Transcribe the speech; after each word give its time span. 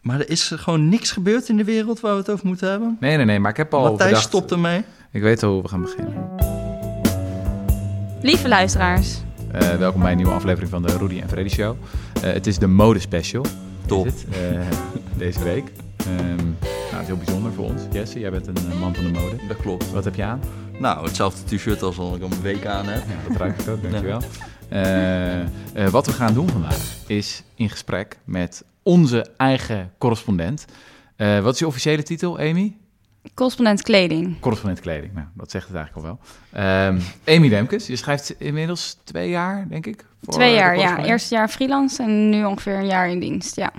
Maar 0.00 0.20
er 0.20 0.30
is 0.30 0.52
gewoon 0.56 0.88
niks 0.88 1.10
gebeurd 1.10 1.48
in 1.48 1.56
de 1.56 1.64
wereld 1.64 2.00
waar 2.00 2.12
we 2.12 2.18
het 2.18 2.30
over 2.30 2.46
moeten 2.46 2.70
hebben. 2.70 2.96
Nee, 3.00 3.16
nee, 3.16 3.26
nee, 3.26 3.40
maar 3.40 3.50
ik 3.50 3.56
heb 3.56 3.74
al 3.74 3.82
Matthijs 3.82 4.08
bedacht... 4.08 4.26
stopt 4.26 4.50
ermee. 4.50 4.84
Ik 5.12 5.22
weet 5.22 5.42
al 5.42 5.52
hoe 5.52 5.62
we 5.62 5.68
gaan 5.68 5.82
beginnen. 5.82 6.28
Lieve 8.22 8.48
luisteraars, 8.48 9.16
Eh, 9.52 9.76
welkom 9.76 10.00
bij 10.00 10.10
een 10.10 10.16
nieuwe 10.16 10.32
aflevering 10.32 10.70
van 10.70 10.82
de 10.82 10.96
Rudy 10.96 11.20
en 11.20 11.28
Freddy 11.28 11.50
Show. 11.54 11.76
Eh, 12.22 12.32
het 12.32 12.46
is 12.46 12.58
de 12.58 12.66
modespecial. 12.66 13.44
Top. 13.86 14.06
Is 14.06 14.12
het, 14.12 14.24
eh, 14.34 14.60
deze 15.24 15.42
week. 15.42 15.72
Ehm, 15.96 16.36
nou, 16.36 16.46
het 16.90 17.00
is 17.00 17.06
heel 17.06 17.16
bijzonder 17.16 17.52
voor 17.52 17.64
ons. 17.64 17.82
Jesse, 17.92 18.18
jij 18.18 18.30
bent 18.30 18.46
een 18.46 18.78
man 18.80 18.94
van 18.94 19.04
de 19.04 19.10
mode. 19.10 19.36
Dat 19.48 19.56
klopt. 19.56 19.90
Wat 19.92 20.04
heb 20.04 20.14
je 20.14 20.22
aan? 20.24 20.40
Nou, 20.78 21.04
hetzelfde 21.06 21.56
t-shirt 21.56 21.82
als 21.82 21.96
wat 21.96 22.16
ik 22.16 22.22
al 22.22 22.30
een 22.30 22.42
week 22.42 22.66
aan 22.66 22.86
heb. 22.86 23.02
Ja, 23.08 23.28
dat 23.28 23.36
ruik 23.36 23.60
ik 23.60 23.68
ook, 23.68 23.82
dankjewel. 23.82 24.20
Eh, 24.68 25.40
eh, 25.40 25.46
wat 25.90 26.06
we 26.06 26.12
gaan 26.12 26.34
doen 26.34 26.48
vandaag 26.48 26.78
is 27.06 27.42
in 27.54 27.70
gesprek 27.70 28.18
met 28.24 28.64
onze 28.88 29.26
eigen 29.36 29.92
correspondent. 29.98 30.64
Eh, 31.16 31.40
wat 31.40 31.52
is 31.52 31.58
je 31.58 31.66
officiële 31.66 32.02
titel, 32.02 32.38
Amy? 32.38 32.76
correspondent 33.34 33.82
kleding. 33.82 34.40
Correspondent 34.40 34.80
kleding. 34.80 35.14
Nou, 35.14 35.26
dat 35.34 35.50
zegt 35.50 35.68
het 35.68 35.76
eigenlijk 35.76 36.06
al 36.06 36.12
wel. 36.12 36.26
Ehm, 36.62 36.98
Amy 37.36 37.48
Demkes, 37.48 37.86
je 37.86 37.96
schrijft 37.96 38.34
inmiddels 38.38 38.98
twee 39.04 39.28
jaar, 39.28 39.66
denk 39.68 39.86
ik. 39.86 40.04
voor 40.22 40.34
Twee 40.34 40.54
jaar, 40.54 40.78
ja. 40.78 41.04
Eerste 41.04 41.34
jaar 41.34 41.48
freelance 41.48 42.02
en 42.02 42.28
nu 42.28 42.44
ongeveer 42.44 42.74
een 42.74 42.86
jaar 42.86 43.10
in 43.10 43.20
dienst, 43.20 43.56
ja. 43.56 43.72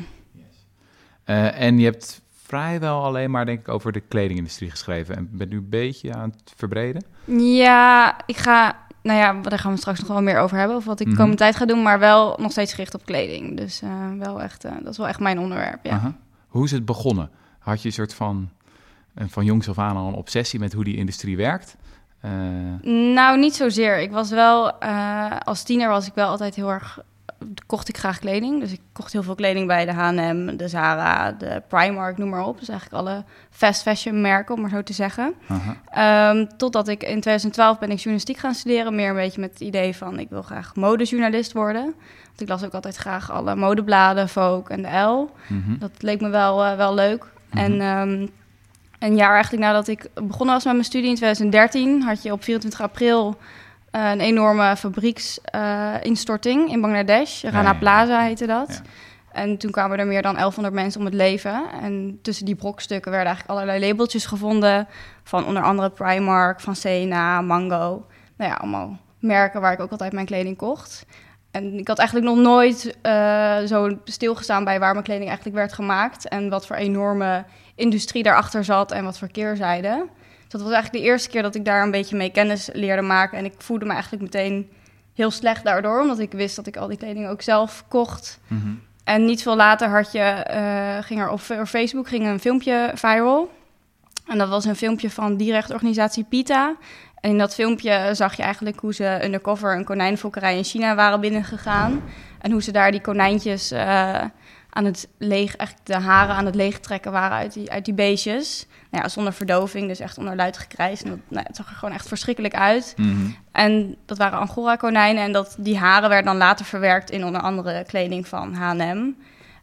Eh, 1.23 1.62
en 1.62 1.80
je 1.80 1.86
hebt 1.86 2.22
vrijwel 2.44 3.03
alleen 3.03 3.31
maar, 3.31 3.45
denk 3.45 3.59
ik, 3.59 3.67
over 3.67 3.91
de 3.91 4.00
kledingindustrie 4.00 4.70
geschreven. 4.70 5.16
En 5.16 5.30
bent 5.31 5.50
nu 5.50 5.58
een 5.58 5.70
beetje 5.70 6.14
aan 6.14 6.30
het 6.30 6.53
verbreden. 6.55 7.03
Ja, 7.38 8.17
ik 8.26 8.38
ga, 8.38 8.88
nou 9.09 9.20
ja, 9.20 9.49
daar 9.49 9.59
gaan 9.59 9.72
we 9.72 9.77
straks 9.77 9.99
nog 9.99 10.08
wel 10.08 10.22
meer 10.22 10.40
over 10.40 10.58
hebben, 10.58 10.77
of 10.77 10.86
wat 10.86 10.99
ik 10.99 11.05
de 11.05 11.12
Mhm. 11.12 11.20
komende 11.22 11.41
tijd 11.41 11.55
ga 11.55 11.66
doen, 11.66 11.81
maar 11.81 12.00
wel 12.00 12.36
nog 12.40 12.52
steeds 12.52 12.72
gericht 12.73 12.94
op 12.94 13.05
kleding. 13.05 13.58
Dus 13.58 13.81
eh, 13.81 13.90
wel 14.20 14.41
echt, 14.41 14.63
eh, 14.63 14.72
dat 14.84 14.91
is 14.91 14.98
wel 14.98 15.08
echt 15.08 15.20
mijn 15.20 15.40
onderwerp, 15.40 15.86
ja. 15.86 15.91
Aha. 15.91 16.13
Hoe 16.48 16.66
is 16.66 16.72
het 16.72 16.86
begonnen? 16.86 17.30
Had 17.59 17.81
je 17.81 17.88
een 17.88 17.94
soort 17.94 18.14
van, 18.14 18.50
eh, 19.16 19.25
van 19.28 19.45
jongs 19.45 19.69
af 19.69 19.78
aan 19.80 19.95
al 19.97 20.08
een 20.08 20.14
obsessie 20.14 20.59
met 20.59 20.73
hoe 20.73 20.84
die 20.84 20.95
industrie 20.97 21.38
werkt? 21.38 21.75
Nou, 23.14 23.39
niet 23.39 23.56
zozeer. 23.56 24.00
Ik 24.00 24.11
was 24.11 24.30
wel, 24.30 24.72
als 25.44 25.64
tiener 25.64 25.89
was 25.89 26.08
ik 26.08 26.14
wel 26.14 26.28
altijd 26.30 26.56
heel 26.56 26.69
erg, 26.72 27.00
kocht 27.66 27.89
ik 27.89 27.97
graag 27.97 28.19
kleding. 28.19 28.59
Dus 28.59 28.72
ik 28.72 28.80
kocht 28.91 29.13
heel 29.13 29.23
veel 29.23 29.35
kleding 29.35 29.67
bij 29.67 29.85
de 29.85 29.91
H&M, 29.91 30.58
de 30.58 30.67
Zara, 30.67 31.31
de 31.31 31.61
Primark, 31.67 32.17
noem 32.17 32.30
maar 32.30 32.45
op. 32.45 32.59
Dus 32.59 32.69
eigenlijk 32.69 33.02
alle 33.02 33.23
fast 33.49 33.81
fashion 33.81 34.22
merken, 34.22 34.55
om 34.55 34.61
maar 34.61 34.69
zo 34.69 34.83
te 34.83 34.94
zeggen. 34.94 35.33
Ehm, 35.91 36.45
totdat 36.57 36.88
ik 36.88 37.03
in 37.03 37.22
2012 37.22 37.80
ben 37.80 37.89
ik 37.89 37.97
journalistiek 37.97 38.38
gaan 38.38 38.53
studeren. 38.53 38.95
Meer 38.95 39.09
een 39.09 39.16
beetje 39.16 39.41
met 39.41 39.50
het 39.50 39.59
idee 39.59 39.95
van 39.95 40.19
ik 40.19 40.30
wil 40.30 40.41
graag 40.41 40.75
modejournalist 40.75 41.53
worden. 41.53 41.83
Want 42.25 42.41
ik 42.41 42.47
las 42.47 42.63
ook 42.63 42.73
altijd 42.73 42.95
graag 42.95 43.31
alle 43.31 43.55
modebladen, 43.55 44.30
Vogue 44.30 44.75
en 44.75 44.81
de 44.81 44.97
L. 44.97 45.31
Mhm. 45.47 45.77
Dat 45.80 45.91
leek 45.97 46.22
me 46.22 46.30
wel, 46.30 46.63
eh, 46.63 46.77
wel 46.77 46.94
leuk. 46.94 47.25
Mhm. 47.50 47.57
En 47.57 47.81
ehm, 47.81 48.27
een 49.00 49.16
jaar 49.16 49.33
eigenlijk 49.33 49.63
nadat 49.63 49.88
ik 49.88 50.09
begonnen 50.13 50.55
was 50.55 50.63
met 50.63 50.73
mijn 50.73 50.85
studie 50.85 51.09
in 51.09 51.16
2013... 51.16 52.02
had 52.02 52.23
je 52.23 52.31
op 52.31 52.44
24 52.44 52.81
april 52.81 53.38
een 53.92 54.20
enorme 54.20 54.76
fabrieksinstorting 54.78 56.72
in 56.72 56.82
Bangladesh. 56.82 57.44
Rana. 57.44 57.73
Plaza 57.73 58.22
heette 58.22 58.46
dat. 58.46 58.68
Ja. 58.70 58.90
En 59.31 59.58
toen 59.58 59.72
kwamen 59.72 60.00
er 60.00 60.08
meer 60.08 60.22
dan 60.22 60.34
1100 60.34 60.76
mensen 60.76 61.00
om 61.00 61.06
het 61.06 61.16
leven. 61.16 61.64
En 61.81 62.20
tussen 62.22 62.46
die 62.46 62.56
brokstukken 62.56 63.12
werden 63.12 63.30
eigenlijk 63.30 63.59
allerlei 63.59 63.88
labeltjes 63.88 64.26
gevonden. 64.26 64.88
Van 65.23 65.46
onder 65.46 65.64
andere 65.64 65.90
Primark, 65.90 66.59
van 66.59 66.76
Sena, 66.76 67.42
Mango. 67.42 68.06
Nou 68.38 68.52
ja, 68.52 68.54
allemaal 68.54 68.98
merken 69.20 69.62
waar 69.62 69.73
ik 69.73 69.80
ook 69.80 69.92
altijd 69.92 70.14
mijn 70.14 70.26
kleding 70.26 70.58
kocht. 70.58 71.06
En 71.52 71.80
ik 71.80 71.88
had 71.88 71.98
eigenlijk 71.98 72.28
nog 72.30 72.38
nooit 72.38 72.98
eh, 73.02 73.58
zo 73.59 73.98
stilgestaan 74.03 74.64
bij 74.64 74.80
waar 74.80 74.92
mijn 74.94 75.03
kleding 75.03 75.28
eigenlijk 75.28 75.58
werd 75.58 75.74
gemaakt. 75.74 76.28
En 76.28 76.50
wat 76.50 76.68
voor 76.68 76.76
enorme 76.76 77.46
industrie 77.76 78.24
daarachter 78.24 78.64
zat 78.64 78.92
en 78.92 79.03
wat 79.03 79.18
voor 79.20 79.31
keerzijde. 79.31 80.08
Dat 80.50 80.61
was 80.61 80.72
eigenlijk 80.72 81.03
de 81.03 81.09
eerste 81.09 81.30
keer 81.30 81.42
dat 81.42 81.55
ik 81.55 81.66
daar 81.66 81.83
een 81.83 81.92
beetje 81.92 82.17
mee 82.17 82.31
kennis 82.31 82.69
leerde 82.73 83.02
maken. 83.02 83.38
En 83.38 83.46
ik 83.46 83.53
voelde 83.57 83.85
me 83.85 83.91
eigenlijk 83.91 84.24
meteen 84.24 84.69
heel 85.13 85.31
slecht 85.31 85.63
daardoor. 85.63 86.01
Omdat 86.01 86.19
ik 86.19 86.31
wist 86.31 86.56
dat 86.56 86.68
ik 86.68 86.78
al 86.78 86.88
die 86.88 86.97
kleding 86.97 87.28
ook 87.28 87.41
zelf 87.41 87.84
kocht. 87.88 88.40
Mhm. 88.47 88.69
En 89.03 89.25
niet 89.25 89.41
veel 89.41 89.56
later 89.56 89.90
had 89.90 90.12
je, 90.12 90.19
eh, 90.19 91.03
ging 91.03 91.19
er 91.19 91.29
op, 91.29 91.41
op 91.59 91.68
Facebook 91.68 92.07
ging 92.07 92.25
een 92.25 92.40
filmpje 92.40 92.91
viral. 92.94 93.51
En 94.28 94.38
dat 94.38 94.50
was 94.50 94.66
een 94.66 94.75
filmpje 94.75 95.09
van 95.09 95.38
die 95.38 95.51
rechtenorganisatie 95.51 96.25
PITA. 96.29 96.75
En 97.19 97.29
in 97.29 97.38
dat 97.38 97.53
filmpje 97.53 98.09
zag 98.13 98.35
je 98.35 98.44
eigenlijk 98.44 98.79
hoe 98.79 98.94
ze 98.94 99.19
undercover 99.24 99.75
een 99.75 99.84
konijnenfokkerij 99.84 100.57
in 100.57 100.63
China 100.63 100.95
waren 100.95 101.19
binnengegaan. 101.19 102.01
En 102.41 102.51
hoe 102.51 102.63
ze 102.63 102.72
daar 102.72 102.91
die 102.91 103.01
konijntjes 103.01 103.72
eh, 103.72 104.24
aan 104.69 104.85
het 104.85 105.07
leeg, 105.18 105.56
eigenlijk 105.56 105.88
de 105.88 106.06
haren 106.06 106.35
aan 106.35 106.45
het 106.45 106.56
leegtrekken 106.56 107.12
waren 107.12 107.38
uit 107.38 107.53
die, 107.53 107.72
uit 107.72 107.85
die 107.85 107.94
beestjes. 107.94 108.68
Nou 108.91 109.03
ja, 109.03 109.09
zonder 109.09 109.33
verdoving, 109.33 109.88
dus 109.88 110.00
echt 110.00 110.17
onder 110.17 110.35
luid 110.35 110.57
gekrijs. 110.57 111.03
En 111.03 111.09
dat, 111.09 111.19
nou, 111.27 111.45
het 111.47 111.55
zag 111.55 111.69
er 111.69 111.75
gewoon 111.75 111.94
echt 111.94 112.07
verschrikkelijk 112.07 112.53
uit. 112.55 112.94
Mhm. 112.97 113.29
En 113.51 113.95
dat 114.05 114.17
waren 114.17 114.39
Angora-konijnen. 114.39 115.23
En 115.23 115.31
dat, 115.31 115.55
die 115.59 115.77
haren 115.77 116.09
werden 116.09 116.25
dan 116.27 116.38
later 116.38 116.66
verwerkt 116.66 117.09
in 117.09 117.25
onder 117.25 117.41
andere 117.41 117.83
kleding 117.88 118.27
van 118.27 118.53
H&M. 118.53 119.09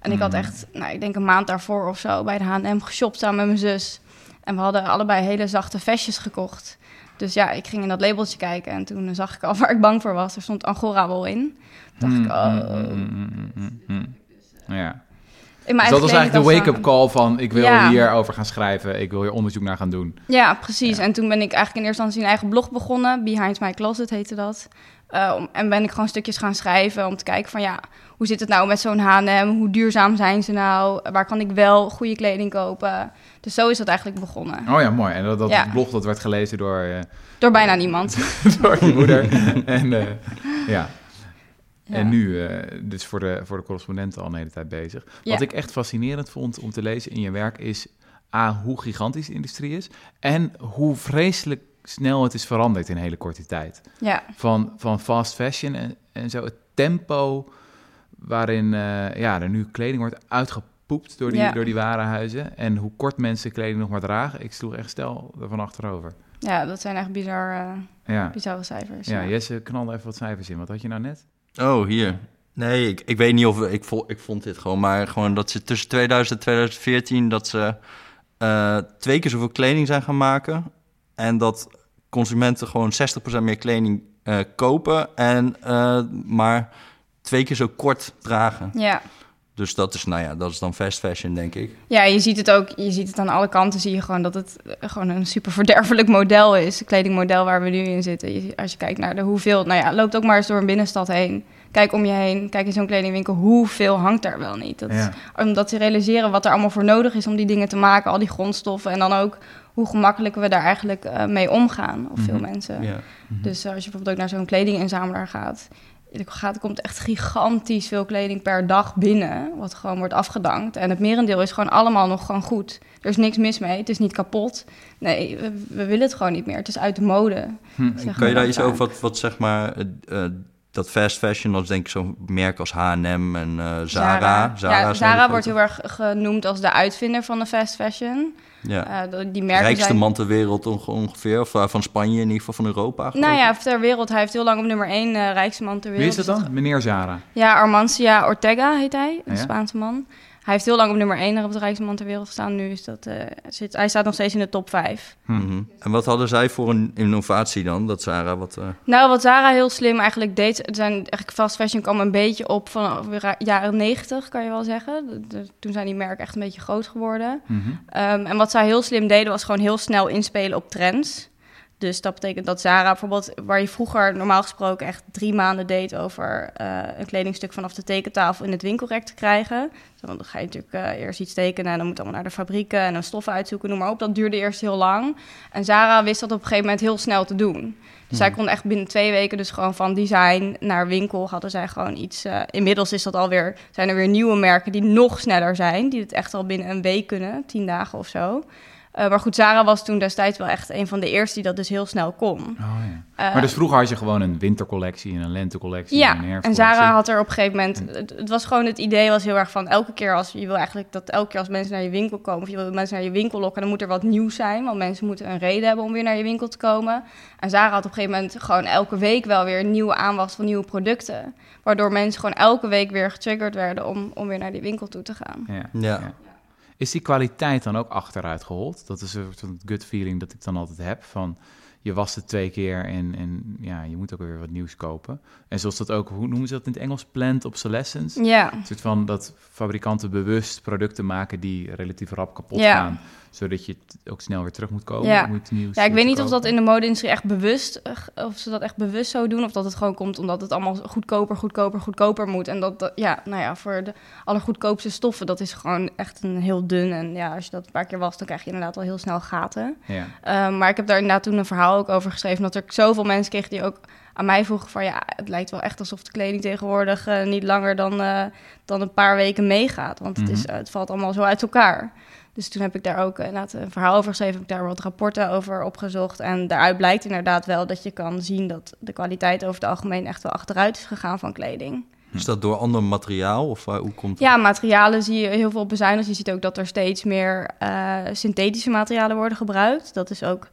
En 0.01 0.13
ik 0.13 0.19
had 0.19 0.31
Mhm. 0.33 0.41
echt, 0.41 0.67
nou, 0.73 0.93
ik 0.93 1.01
denk 1.01 1.17
een 1.17 1.25
maand 1.25 1.47
daarvoor 1.47 1.89
of 1.89 1.99
zo... 1.99 2.25
bij 2.25 2.39
de 2.39 2.45
H&M 2.45 2.79
geshopt 2.81 3.19
samen 3.19 3.37
met 3.37 3.47
mijn 3.47 3.59
zus. 3.59 4.01
En 4.45 4.55
we 4.55 4.61
hadden 4.61 4.85
allebei 4.85 5.25
hele 5.25 5.47
zachte 5.47 5.79
vestjes 5.79 6.19
gekocht. 6.19 6.79
Dus 7.17 7.35
ja, 7.35 7.51
ik 7.51 7.67
ging 7.67 7.83
in 7.83 7.89
dat 7.89 8.01
labeltje 8.01 8.39
kijken... 8.39 8.73
en 8.73 8.85
toen 8.85 9.15
zag 9.15 9.35
ik 9.35 9.43
al 9.43 9.55
waar 9.59 9.71
ik 9.71 9.81
bang 9.81 10.03
voor 10.03 10.13
was. 10.15 10.37
Er 10.37 10.43
stond 10.43 10.65
Angora-wol 10.65 11.25
in. 11.25 11.59
Toen 11.99 12.11
dacht 12.11 12.25
ik, 12.25 12.31
oh... 12.33 12.75
Mhm, 12.75 13.29
mhm. 13.87 14.05
Ja. 14.69 15.05
Dus 15.67 15.89
dat 15.89 16.01
was 16.01 16.11
eigen 16.13 16.33
eigenlijk 16.33 16.65
de 16.65 16.71
wake-up 16.71 16.83
call 16.83 17.09
van 17.09 17.41
ik 17.41 17.53
wil 17.53 17.63
Ja. 17.63 17.89
hierover 17.89 18.35
gaan 18.35 18.45
schrijven, 18.45 19.01
ik 19.01 19.11
wil 19.11 19.23
hier 19.23 19.31
onderzoek 19.33 19.63
naar 19.63 19.77
gaan 19.77 19.91
doen. 19.91 20.19
Ja, 20.27 20.55
precies. 20.55 20.97
Ja. 20.97 21.03
En 21.03 21.13
toen 21.13 21.29
ben 21.29 21.41
ik 21.43 21.53
eigenlijk 21.53 21.77
in 21.77 21.85
eerste 21.85 22.03
instantie 22.03 22.21
een 22.21 22.27
eigen 22.29 22.49
blog 22.49 22.71
begonnen. 22.71 23.25
Behind 23.25 23.61
My 23.61 23.73
Closet 23.73 24.11
heette 24.11 24.35
dat. 24.35 24.69
Eh, 25.07 25.33
en 25.53 25.69
ben 25.69 25.83
ik 25.83 25.91
gewoon 25.91 26.09
stukjes 26.09 26.37
gaan 26.37 26.55
schrijven 26.55 27.07
om 27.07 27.17
te 27.17 27.25
kijken 27.25 27.51
van 27.51 27.61
ja, 27.61 27.81
hoe 28.17 28.27
zit 28.27 28.41
het 28.41 28.49
nou 28.49 28.67
met 28.69 28.81
zo'n 28.81 28.99
H&M? 28.99 29.49
Hoe 29.59 29.71
duurzaam 29.71 30.17
zijn 30.17 30.43
ze 30.43 30.53
nou? 30.53 31.01
Waar 31.13 31.27
kan 31.27 31.41
ik 31.41 31.51
wel 31.51 31.91
goede 31.91 32.17
kleding 32.17 32.51
kopen? 32.51 33.13
Dus 33.41 33.55
zo 33.55 33.69
is 33.69 33.79
dat 33.79 33.87
eigenlijk 33.89 34.21
begonnen. 34.21 34.59
Oh 34.71 34.81
ja, 34.81 34.91
mooi. 34.91 35.15
En 35.15 35.25
dat, 35.25 35.39
dat 35.39 35.51
Ja. 35.51 35.67
blog 35.73 35.91
dat 35.91 36.05
werd 36.05 36.19
gelezen 36.19 36.59
door, 36.59 36.81
eh, 36.81 36.99
Door 37.39 37.51
bijna 37.51 37.75
niemand. 37.75 38.17
door 38.61 38.77
je 38.85 38.93
moeder. 38.95 39.29
en 39.67 39.93
eh, 39.93 40.07
ja. 40.67 40.89
Ja. 41.87 41.95
En 41.95 42.09
nu 42.09 42.49
dus 42.83 43.07
voor 43.07 43.21
de, 43.21 43.41
voor 43.45 43.57
de 43.57 43.63
correspondenten 43.63 44.21
al 44.23 44.29
een 44.29 44.35
hele 44.35 44.51
tijd 44.51 44.69
bezig. 44.69 45.05
Wat 45.05 45.15
Ja. 45.23 45.39
ik 45.41 45.53
echt 45.53 45.73
fascinerend 45.73 46.31
vond 46.31 46.59
om 46.59 46.71
te 46.71 46.83
lezen 46.83 47.13
in 47.13 47.21
je 47.21 47.31
werk 47.31 47.59
is... 47.59 47.87
A, 48.35 48.61
hoe 48.65 48.81
gigantisch 48.81 49.27
de 49.27 49.33
industrie 49.33 49.77
is... 49.77 49.91
en 50.21 50.53
hoe 50.59 50.97
vreselijk 50.97 51.63
snel 51.83 52.23
het 52.23 52.35
is 52.35 52.45
veranderd 52.47 52.89
in 52.89 52.97
een 52.97 53.03
hele 53.03 53.17
korte 53.17 53.47
tijd. 53.47 53.81
Ja, 54.01 54.23
Van, 54.35 54.73
van 54.77 55.01
fast 55.01 55.35
fashion 55.35 55.75
en, 55.75 55.95
en 56.13 56.31
zo 56.31 56.45
het 56.45 56.55
tempo 56.75 57.49
waarin 58.19 58.75
eh, 58.75 59.15
ja, 59.15 59.41
er 59.41 59.49
nu 59.49 59.65
kleding 59.71 59.99
wordt 59.99 60.19
uitgepoept 60.29 61.19
door 61.19 61.31
die, 61.31 61.41
Ja. 61.41 61.53
door 61.53 61.65
die 61.65 61.75
warenhuizen... 61.75 62.57
en 62.57 62.77
hoe 62.77 62.93
kort 62.97 63.17
mensen 63.17 63.53
kleding 63.53 63.79
nog 63.79 63.89
maar 63.89 64.01
dragen. 64.01 64.41
Ik 64.43 64.53
sloeg 64.53 64.75
echt 64.77 64.91
stel 64.91 65.35
ervan 65.41 65.61
achterover. 65.61 66.13
ja 66.39 66.65
dat 66.67 66.81
zijn 66.81 66.97
echt 66.97 67.13
bizar, 67.13 67.51
eh, 67.53 67.73
Ja, 68.15 68.31
bizarre 68.31 68.63
cijfers. 68.63 69.07
ja 69.09 69.27
Jesse, 69.27 69.61
knalde 69.61 69.93
even 69.93 70.05
wat 70.05 70.17
cijfers 70.17 70.51
in. 70.51 70.59
Wat 70.59 70.69
had 70.69 70.81
je 70.83 70.89
nou 70.89 71.01
net? 71.01 71.27
Oh, 71.61 71.87
hier. 71.87 72.19
Nee, 72.53 72.89
ik, 72.89 73.03
ik 73.07 73.17
weet 73.17 73.35
niet 73.35 73.47
of... 73.47 73.61
Ik, 73.63 73.85
ik 74.07 74.19
vond 74.19 74.43
dit 74.43 74.59
gewoon, 74.59 74.81
maar 74.81 75.09
gewoon 75.09 75.35
dat 75.35 75.51
ze 75.51 75.63
tussen 75.63 75.89
2000 75.89 76.39
en 76.39 76.45
2014... 76.45 77.29
dat 77.29 77.49
ze 77.49 77.75
eh, 78.39 78.79
twee 78.99 79.19
keer 79.19 79.31
zoveel 79.31 79.49
kleding 79.49 79.87
zijn 79.87 80.03
gaan 80.03 80.17
maken... 80.17 80.73
en 81.15 81.39
dat 81.39 81.69
consumenten 82.09 82.69
gewoon 82.69 82.93
60% 83.39 83.43
meer 83.43 83.57
kleding 83.57 84.03
eh, 84.23 84.39
kopen... 84.57 85.17
en 85.17 85.57
eh, 85.63 86.01
maar 86.25 86.73
twee 87.21 87.45
keer 87.45 87.57
zo 87.57 87.69
kort 87.69 88.13
dragen. 88.19 88.71
Ja. 88.75 89.03
Dus 89.57 89.75
dat 89.75 89.95
is, 89.95 90.05
nou 90.05 90.23
ja, 90.23 90.35
dat 90.35 90.51
is 90.51 90.59
dan 90.59 90.75
fast 90.75 90.99
fashion, 90.99 91.35
denk 91.35 91.55
ik. 91.55 91.71
Ja, 91.87 92.05
je 92.05 92.21
ziet 92.21 92.37
het 92.37 92.51
ook, 92.51 92.69
je 92.77 92.91
ziet 92.91 93.09
het 93.09 93.19
aan 93.19 93.29
alle 93.29 93.49
kanten, 93.49 93.81
zie 93.81 93.95
je 93.95 94.01
gewoon 94.03 94.23
dat 94.23 94.35
het 94.35 94.57
eh, 94.81 94.89
gewoon 94.91 95.09
een 95.09 95.27
super 95.27 95.53
verderfelijk 95.53 96.09
model 96.09 96.57
is. 96.57 96.79
Het 96.79 96.89
kledingmodel 96.89 97.45
waar 97.45 97.63
we 97.63 97.69
nu 97.71 97.79
in 97.79 98.03
zitten. 98.03 98.33
Je- 98.33 98.53
als 98.57 98.71
je 98.73 98.77
kijkt 98.79 98.99
naar 98.99 99.15
de 99.15 99.21
hoeveel, 99.23 99.65
nou 99.65 99.81
ja, 99.81 99.93
loopt 99.95 100.17
ook 100.17 100.25
maar 100.25 100.37
eens 100.37 100.47
door 100.47 100.59
een 100.59 100.67
binnenstad 100.67 101.09
heen. 101.09 101.45
Kijk 101.71 101.93
om 101.93 102.05
je 102.05 102.13
heen, 102.13 102.49
kijk 102.49 102.67
in 102.67 102.73
zo'n 102.73 102.87
kledingwinkel, 102.87 103.35
hoeveel 103.35 103.97
hangt 103.99 104.23
daar 104.23 104.39
wel 104.39 104.57
niet? 104.57 104.79
Dat, 104.79 104.93
Ja. 104.93 105.13
Omdat 105.37 105.69
ze 105.71 105.79
realiseren 105.79 106.31
wat 106.31 106.45
er 106.45 106.51
allemaal 106.51 106.71
voor 106.71 106.85
nodig 106.85 107.15
is 107.15 107.27
om 107.27 107.37
die 107.37 107.47
dingen 107.47 107.69
te 107.69 107.77
maken, 107.77 108.11
al 108.11 108.19
die 108.19 108.29
grondstoffen. 108.29 108.91
En 108.91 108.99
dan 108.99 109.13
ook 109.13 109.39
hoe 109.75 109.87
gemakkelijk 109.87 110.35
we 110.35 110.49
daar 110.49 110.63
eigenlijk 110.63 111.05
eh, 111.05 111.27
mee 111.27 111.51
omgaan, 111.51 112.09
of 112.13 112.21
veel 112.21 112.35
Mhm. 112.35 112.43
mensen. 112.51 112.83
Ja. 112.83 112.97
Dus 113.29 113.65
eh, 113.65 113.73
als 113.75 113.85
je 113.85 113.91
bijvoorbeeld 113.91 114.09
ook 114.09 114.17
naar 114.17 114.29
zo'n 114.39 114.47
kledinginzamelaar 114.47 115.29
gaat, 115.29 115.69
er 116.13 116.25
gaat, 116.27 116.55
er 116.55 116.61
komt 116.61 116.81
echt 116.81 116.99
gigantisch 116.99 117.89
veel 117.89 118.05
kleding 118.05 118.43
per 118.43 118.67
dag 118.67 118.95
binnen, 118.95 119.57
wat 119.57 119.75
gewoon 119.75 119.99
wordt 119.99 120.13
afgedankt. 120.13 120.77
En 120.77 120.91
het 120.91 120.99
merendeel 120.99 121.43
is 121.43 121.53
gewoon 121.53 121.71
allemaal 121.71 122.07
nog 122.07 122.27
gewoon 122.27 122.43
goed. 122.43 122.79
Er 123.01 123.11
is 123.11 123.17
niks 123.17 123.37
mis 123.37 123.59
mee, 123.59 123.79
het 123.79 123.89
is 123.89 123.99
niet 123.99 124.13
kapot. 124.13 124.65
Nee, 124.99 125.37
we, 125.37 125.65
we 125.69 125.85
willen 125.85 126.07
het 126.07 126.15
gewoon 126.15 126.33
niet 126.33 126.47
meer. 126.47 126.57
Het 126.57 126.69
is 126.69 126.79
uit 126.79 126.97
de 126.97 127.03
mode. 127.03 127.49
Hm. 127.75 127.99
zeg 127.99 128.19
Kan 128.19 128.29
je 128.29 128.35
daar 128.35 128.47
iets 128.47 128.61
over 128.61 128.77
wat, 128.77 129.01
wat 129.01 129.19
zeg 129.19 129.39
maar 129.39 129.77
eh, 129.77 130.25
eh, 130.25 130.31
dat 130.77 130.91
fast 130.91 131.19
fashion, 131.19 131.53
dat 131.53 131.63
is 131.63 131.69
denk 131.69 131.81
ik 131.81 131.89
zo'n 131.89 132.17
merk 132.27 132.59
als 132.59 132.73
H&M 132.73 133.37
en 133.37 133.55
eh 133.59 133.67
Zara. 133.67 133.85
Zara, 133.87 134.53
Zara, 134.57 134.79
ja, 134.81 134.95
Zara 134.95 135.31
wordt 135.31 135.45
heel 135.45 135.61
erg 135.61 135.81
genoemd 135.85 136.45
als 136.45 136.61
de 136.61 136.73
uitvinder 136.73 137.23
van 137.23 137.39
de 137.39 137.47
fast 137.47 137.75
fashion. 137.75 138.35
Ja. 138.61 138.87
Eh, 139.05 139.11
de- 139.11 139.31
die 139.31 139.43
merken 139.43 139.65
Rijkste 139.65 139.87
zijn... 139.87 139.99
man 139.99 140.13
ter 140.13 140.27
wereld 140.27 140.67
onge- 140.67 140.91
ongeveer, 140.91 141.41
of 141.41 141.55
eh, 141.55 141.69
van 141.69 141.83
Spanje 141.83 142.15
in 142.21 142.23
ieder 142.27 142.39
geval, 142.39 142.55
van 142.55 142.67
Europa. 142.67 143.11
geloof 143.11 143.27
Nou 143.27 143.39
ja, 143.39 143.55
ter 143.55 143.81
wereld. 143.81 144.09
Hij 144.09 144.21
heeft 144.21 144.33
heel 144.33 144.45
lang 144.45 144.61
op 144.61 144.67
nummer 144.67 144.89
1 144.89 145.15
eh 145.15 145.33
rijkste 145.33 145.65
man 145.65 145.81
ter 145.81 145.91
Wie 145.91 145.99
wereld. 146.01 146.19
is 146.19 146.25
dat 146.25 146.41
dan? 146.41 146.53
Meneer 146.53 146.81
Zara. 146.81 147.19
Ja, 147.33 147.55
Armancia 147.55 148.27
Ortega 148.27 148.77
heet 148.77 148.93
hij, 148.93 149.23
een 149.25 149.35
Ja. 149.35 149.41
Spaanse 149.41 149.77
man. 149.77 150.07
Hij 150.47 150.55
heeft 150.55 150.67
heel 150.67 150.77
lang 150.77 150.91
op 150.91 150.97
nummer 150.97 151.19
1 151.19 151.45
op 151.45 151.53
de 151.53 151.59
rijkste 151.59 151.85
man 151.85 151.97
ter 151.97 152.07
wereld 152.07 152.27
gestaan. 152.27 152.55
Nu 152.55 152.69
is 152.71 152.85
dat, 152.85 153.07
eh, 153.07 153.15
zit, 153.49 153.73
hij 153.77 153.89
staat 153.89 154.05
nog 154.05 154.15
steeds 154.15 154.35
in 154.35 154.41
de 154.41 154.49
top 154.49 154.71
5. 154.71 155.17
Mhm. 155.25 155.63
En 155.79 155.91
wat 155.91 156.05
hadden 156.05 156.29
zij 156.29 156.49
voor 156.49 156.71
een 156.71 156.91
innovatie 156.95 157.65
dan, 157.65 157.87
dat 157.87 158.03
Zara? 158.03 158.37
Wat, 158.37 158.57
eh, 158.57 158.65
Nou, 158.85 159.09
wat 159.09 159.21
Zara 159.23 159.49
heel 159.51 159.71
slim 159.71 159.99
eigenlijk 160.01 160.37
deed, 160.37 160.57
het 160.57 160.77
zijn 160.77 160.93
eigenlijk 160.93 161.33
fast 161.33 161.57
fashion 161.57 161.83
kwam 161.83 162.01
een 162.01 162.11
beetje 162.11 162.49
op 162.49 162.69
van 162.69 163.11
de 163.11 163.35
jaren 163.39 163.77
90, 163.77 164.29
kan 164.29 164.43
je 164.43 164.49
wel 164.49 164.65
zeggen. 164.65 165.07
De- 165.07 165.27
de- 165.27 165.47
toen 165.59 165.73
zijn 165.73 165.87
die 165.87 165.95
merken 165.95 166.19
echt 166.25 166.35
een 166.35 166.41
beetje 166.43 166.61
groot 166.61 166.87
geworden. 166.87 167.41
Mhm. 167.47 167.61
Ehm, 167.89 168.27
en 168.27 168.37
wat 168.37 168.51
zij 168.51 168.65
heel 168.67 168.83
slim 168.83 169.07
deden, 169.07 169.33
was 169.33 169.45
gewoon 169.45 169.61
heel 169.61 169.79
snel 169.79 170.07
inspelen 170.09 170.57
op 170.59 170.71
trends. 170.71 171.29
Dus 171.79 172.01
dat 172.01 172.15
betekent 172.15 172.47
dat 172.47 172.61
Zara 172.61 172.91
bijvoorbeeld, 172.91 173.33
waar 173.45 173.61
je 173.61 173.69
vroeger 173.69 174.17
normaal 174.17 174.43
gesproken 174.43 174.87
echt 174.87 175.03
drie 175.13 175.35
maanden 175.35 175.67
deed 175.67 175.97
over 175.97 176.51
eh, 176.55 176.83
een 176.99 177.07
kledingstuk 177.07 177.53
vanaf 177.53 177.75
de 177.75 177.83
tekentafel 177.83 178.45
in 178.45 178.51
het 178.51 178.63
winkelrek 178.63 179.05
te 179.05 179.15
krijgen. 179.15 179.71
Dus 179.71 180.01
Dan 180.01 180.25
ga 180.25 180.39
je 180.39 180.45
natuurlijk 180.45 180.73
eh, 180.73 181.01
eerst 181.01 181.21
iets 181.21 181.35
tekenen 181.35 181.73
en 181.73 181.79
dan 181.79 181.87
moet 181.87 181.97
allemaal 181.97 182.15
naar 182.15 182.25
de 182.25 182.35
fabrieken 182.35 182.81
en 182.81 182.93
dan 182.93 183.03
stoffen 183.03 183.33
uitzoeken, 183.33 183.69
noem 183.69 183.79
maar 183.79 183.91
op. 183.91 183.99
Dat 183.99 184.15
duurde 184.15 184.37
eerst 184.37 184.61
heel 184.61 184.77
lang. 184.77 185.17
En 185.53 185.65
Zara 185.65 186.05
wist 186.05 186.21
dat 186.21 186.31
op 186.33 186.37
een 186.39 186.43
gegeven 186.43 186.65
moment 186.65 186.81
heel 186.81 186.99
snel 186.99 187.25
te 187.25 187.35
doen. 187.35 187.77
Dus 188.09 188.19
zij 188.19 188.31
kon 188.31 188.49
echt 188.49 188.65
binnen 188.65 188.89
twee 188.89 189.11
weken, 189.11 189.37
dus 189.37 189.51
gewoon 189.51 189.75
van 189.75 189.95
design 189.95 190.57
naar 190.61 190.87
winkel, 190.87 191.29
hadden 191.29 191.51
zij 191.51 191.69
gewoon 191.69 191.97
iets. 191.97 192.25
eh, 192.25 192.41
inmiddels 192.51 192.93
is 192.93 193.03
dat 193.03 193.15
alweer, 193.15 193.57
zijn 193.71 193.89
er 193.89 193.95
weer 193.95 194.09
nieuwe 194.09 194.37
merken 194.37 194.73
die 194.73 194.83
nog 194.83 195.21
sneller 195.21 195.57
zijn, 195.57 195.89
die 195.89 196.01
het 196.01 196.13
echt 196.13 196.35
al 196.35 196.47
binnen 196.47 196.71
een 196.71 196.83
week 196.83 197.07
kunnen, 197.07 197.45
tien 197.47 197.67
dagen 197.67 197.99
of 197.99 198.07
zo. 198.07 198.45
Eh, 198.97 199.09
maar 199.09 199.21
goed, 199.21 199.35
Zara 199.35 199.65
was 199.65 199.85
toen 199.85 199.99
destijds 199.99 200.39
wel 200.39 200.47
echt 200.47 200.71
een 200.71 200.87
van 200.87 201.01
de 201.01 201.11
eerste 201.11 201.35
die 201.35 201.43
dat 201.43 201.57
dus 201.57 201.69
heel 201.69 201.87
snel 201.87 202.13
kon. 202.13 202.41
Oh, 202.41 202.57
ja. 202.57 203.25
Eh, 203.27 203.33
maar 203.33 203.43
dus 203.43 203.53
vroeger 203.53 203.79
had 203.79 203.89
je 203.89 203.97
gewoon 203.97 204.21
een 204.21 204.39
wintercollectie 204.39 205.15
en 205.15 205.23
een 205.23 205.33
lentecollectie 205.33 205.99
ja, 205.99 206.17
en 206.17 206.25
een 206.25 206.43
en. 206.43 206.55
Zara 206.55 206.93
had 206.93 207.09
er 207.09 207.21
op 207.21 207.27
een 207.27 207.33
gegeven 207.33 207.57
moment... 207.57 207.83
Het, 207.87 208.15
het 208.17 208.29
was 208.29 208.45
gewoon 208.45 208.67
het 208.67 208.79
idee 208.79 209.11
was 209.11 209.25
heel 209.25 209.37
erg 209.37 209.51
van 209.51 209.69
elke 209.69 209.93
keer 209.93 210.15
als... 210.15 210.33
Je 210.33 210.47
wil 210.47 210.57
eigenlijk 210.57 210.93
dat 210.93 211.09
elke 211.09 211.29
keer 211.29 211.39
als 211.39 211.49
mensen 211.49 211.73
naar 211.73 211.83
je 211.83 211.91
winkel 211.91 212.19
komen... 212.19 212.43
of 212.43 212.49
je 212.49 212.57
wil 212.57 212.73
mensen 212.73 212.97
naar 212.97 213.05
je 213.05 213.11
winkel 213.11 213.41
lokken... 213.41 213.61
dan 213.61 213.71
moet 213.71 213.83
er 213.83 213.89
wat 213.89 214.03
nieuws 214.03 214.35
zijn. 214.35 214.65
Want 214.65 214.79
mensen 214.79 215.07
moeten 215.07 215.31
een 215.31 215.39
reden 215.39 215.67
hebben 215.67 215.85
om 215.85 215.93
weer 215.93 216.03
naar 216.03 216.17
je 216.17 216.23
winkel 216.23 216.49
te 216.49 216.59
komen. 216.59 217.03
En 217.39 217.51
Zara 217.51 217.71
had 217.71 217.85
op 217.85 217.91
een 217.91 217.95
gegeven 217.95 218.15
moment 218.15 218.43
gewoon 218.43 218.65
elke 218.65 218.99
week 218.99 219.25
wel 219.25 219.45
weer... 219.45 219.61
een 219.61 219.71
nieuwe 219.71 219.95
aanwas 219.95 220.35
van 220.35 220.45
nieuwe 220.45 220.65
producten. 220.65 221.35
Waardoor 221.63 221.93
mensen 221.93 222.21
gewoon 222.21 222.35
elke 222.35 222.69
week 222.69 222.91
weer 222.91 223.11
getriggerd 223.11 223.55
werden... 223.55 223.87
om, 223.87 224.11
om 224.15 224.29
weer 224.29 224.39
naar 224.39 224.53
die 224.53 224.63
winkel 224.63 224.89
toe 224.89 225.03
te 225.03 225.15
gaan. 225.15 225.45
Ja. 225.47 225.81
ja. 225.81 226.13
Is 226.77 226.91
die 226.91 227.01
kwaliteit 227.01 227.63
dan 227.63 227.77
ook 227.77 227.89
achteruit 227.89 228.45
gehold? 228.45 228.87
Dat 228.87 229.01
is 229.01 229.15
een 229.15 229.33
soort 229.35 229.63
gut 229.65 229.85
feeling 229.85 230.21
dat 230.21 230.33
ik 230.33 230.45
dan 230.45 230.57
altijd 230.57 230.79
heb. 230.79 231.03
Van 231.03 231.39
je 231.87 231.93
wast 231.93 232.15
het 232.15 232.29
twee 232.29 232.51
keer 232.51 232.85
en, 232.85 233.15
en 233.19 233.57
ja, 233.61 233.83
je 233.83 233.97
moet 233.97 234.13
ook 234.13 234.21
weer 234.21 234.39
wat 234.39 234.51
nieuws 234.51 234.77
kopen. 234.77 235.21
En 235.49 235.61
zoals 235.61 235.77
dat 235.77 235.91
ook, 235.93 236.09
hoe 236.09 236.27
noemen 236.29 236.49
ze 236.49 236.55
dat 236.55 236.67
in 236.67 236.73
het 236.73 236.81
Engels? 236.81 237.05
Planned 237.05 237.45
obsolescence. 237.45 238.25
Ja, 238.25 238.53
Een 238.53 238.67
soort 238.67 238.81
van 238.81 239.05
dat 239.05 239.35
fabrikanten 239.39 240.11
bewust 240.11 240.63
producten 240.63 241.07
maken 241.07 241.41
die 241.41 241.75
relatief 241.75 242.11
rap 242.11 242.35
kapot 242.35 242.59
Ja. 242.59 242.75
gaan. 242.75 243.01
Zodat 243.31 243.67
je 243.67 243.77
het 243.87 244.13
ook 244.13 244.21
snel 244.21 244.43
weer 244.43 244.53
terug 244.53 244.71
moet 244.71 244.85
komen. 244.85 245.09
Ja. 245.09 245.27
Moet 245.27 245.51
nieuws 245.51 245.77
Ja, 245.77 245.85
ik 245.85 245.93
weet 245.93 246.05
niet 246.05 246.21
of 246.21 246.29
dat 246.29 246.45
in 246.45 246.55
de 246.57 246.63
mode-industrie 246.63 247.11
echt 247.11 247.25
bewust, 247.25 247.77
eh, 247.77 248.25
of 248.27 248.39
ze 248.39 248.51
dat 248.51 248.61
echt 248.63 248.77
bewust 248.77 249.11
zo 249.11 249.27
doen, 249.27 249.45
of 249.45 249.53
dat 249.53 249.65
het 249.65 249.75
gewoon 249.75 249.95
komt 249.95 250.19
omdat 250.19 250.41
het 250.41 250.53
allemaal 250.53 250.75
goedkoper, 250.75 251.37
goedkoper, 251.37 251.81
goedkoper 251.81 252.27
moet. 252.27 252.49
En 252.49 252.61
dat, 252.61 252.93
ja, 252.95 253.21
nou 253.25 253.43
ja, 253.43 253.57
voor 253.57 253.85
de 253.85 253.93
allergoedkoopste 254.25 254.91
stoffen, 254.91 255.27
dat 255.27 255.41
is 255.41 255.53
gewoon 255.53 255.91
echt 255.97 256.23
een 256.23 256.37
heel 256.41 256.67
dun. 256.67 256.93
En 256.93 257.13
ja, 257.15 257.35
als 257.35 257.45
je 257.45 257.51
dat 257.51 257.67
een 257.67 257.73
paar 257.73 257.85
keer 257.87 257.99
was, 257.99 258.17
dan 258.19 258.27
krijg 258.27 258.43
je 258.45 258.51
inderdaad 258.51 258.77
al 258.77 258.83
heel 258.83 258.99
snel 258.99 259.21
gaten. 259.21 259.77
Ja. 259.87 260.47
Um, 260.49 260.59
maar 260.59 260.69
ik 260.69 260.77
heb 260.77 260.87
daar 260.87 260.99
inderdaad 260.99 261.23
toen 261.23 261.39
een 261.39 261.45
verhaal 261.47 261.76
ook 261.77 261.89
over 261.89 262.11
geschreven, 262.11 262.43
dat 262.43 262.55
er 262.55 262.65
zoveel 262.67 263.05
mensen 263.05 263.31
kregen 263.33 263.51
die 263.51 263.63
ook 263.65 263.81
aan 264.13 264.25
mij 264.25 264.45
vroegen 264.45 264.69
van, 264.69 264.85
ja, 264.85 265.03
het 265.07 265.29
lijkt 265.29 265.51
wel 265.51 265.61
echt 265.61 265.79
alsof 265.79 266.03
de 266.03 266.11
kleding 266.11 266.43
tegenwoordig 266.43 267.07
eh, 267.07 267.25
niet 267.25 267.43
langer 267.43 267.77
dan, 267.77 268.01
eh, 268.01 268.25
dan 268.65 268.81
een 268.81 268.93
paar 268.93 269.17
weken 269.17 269.47
meegaat. 269.47 269.99
Want 269.99 270.17
het, 270.17 270.29
is, 270.29 270.47
Mhm. 270.47 270.57
het 270.57 270.71
valt 270.71 270.91
allemaal 270.91 271.13
zo 271.13 271.23
uit 271.23 271.43
elkaar. 271.43 271.93
Dus 272.33 272.49
toen 272.49 272.63
heb 272.63 272.75
ik 272.75 272.85
daar 272.85 272.99
ook 272.99 273.19
inderdaad 273.19 273.53
een 273.53 273.71
verhaal 273.71 273.97
over 273.97 274.11
geschreven, 274.11 274.35
heb 274.35 274.43
ik 274.43 274.49
daar 274.49 274.67
wat 274.67 274.81
rapporten 274.81 275.31
over 275.31 275.63
opgezocht. 275.63 276.21
En 276.21 276.47
daaruit 276.47 276.77
blijkt 276.77 277.05
inderdaad 277.05 277.47
wel 277.47 277.67
dat 277.67 277.83
je 277.83 277.91
kan 277.91 278.23
zien 278.23 278.47
dat 278.47 278.75
de 278.79 278.93
kwaliteit 278.93 279.43
over 279.45 279.61
het 279.61 279.71
algemeen 279.71 280.07
echt 280.07 280.23
wel 280.23 280.33
achteruit 280.33 280.77
is 280.77 280.85
gegaan 280.85 281.19
van 281.19 281.33
kleding. 281.33 281.85
Is 282.13 282.25
dat 282.25 282.43
door 282.43 282.57
ander 282.57 282.83
materiaal 282.83 283.49
of 283.49 283.67
eh, 283.67 283.77
hoe 283.77 283.93
komt? 283.95 284.19
Ja, 284.19 284.37
materialen 284.37 285.03
zie 285.03 285.19
je 285.19 285.29
heel 285.29 285.51
veel 285.51 285.67
bezuinigd. 285.67 286.09
Je 286.09 286.15
ziet 286.15 286.31
ook 286.31 286.43
dat 286.43 286.59
er 286.59 286.67
steeds 286.67 287.05
meer 287.05 287.51
synthetische 288.13 288.71
materialen 288.71 289.17
worden 289.17 289.37
gebruikt. 289.39 289.95
Dat 289.95 290.11
is 290.11 290.23
ook 290.23 290.49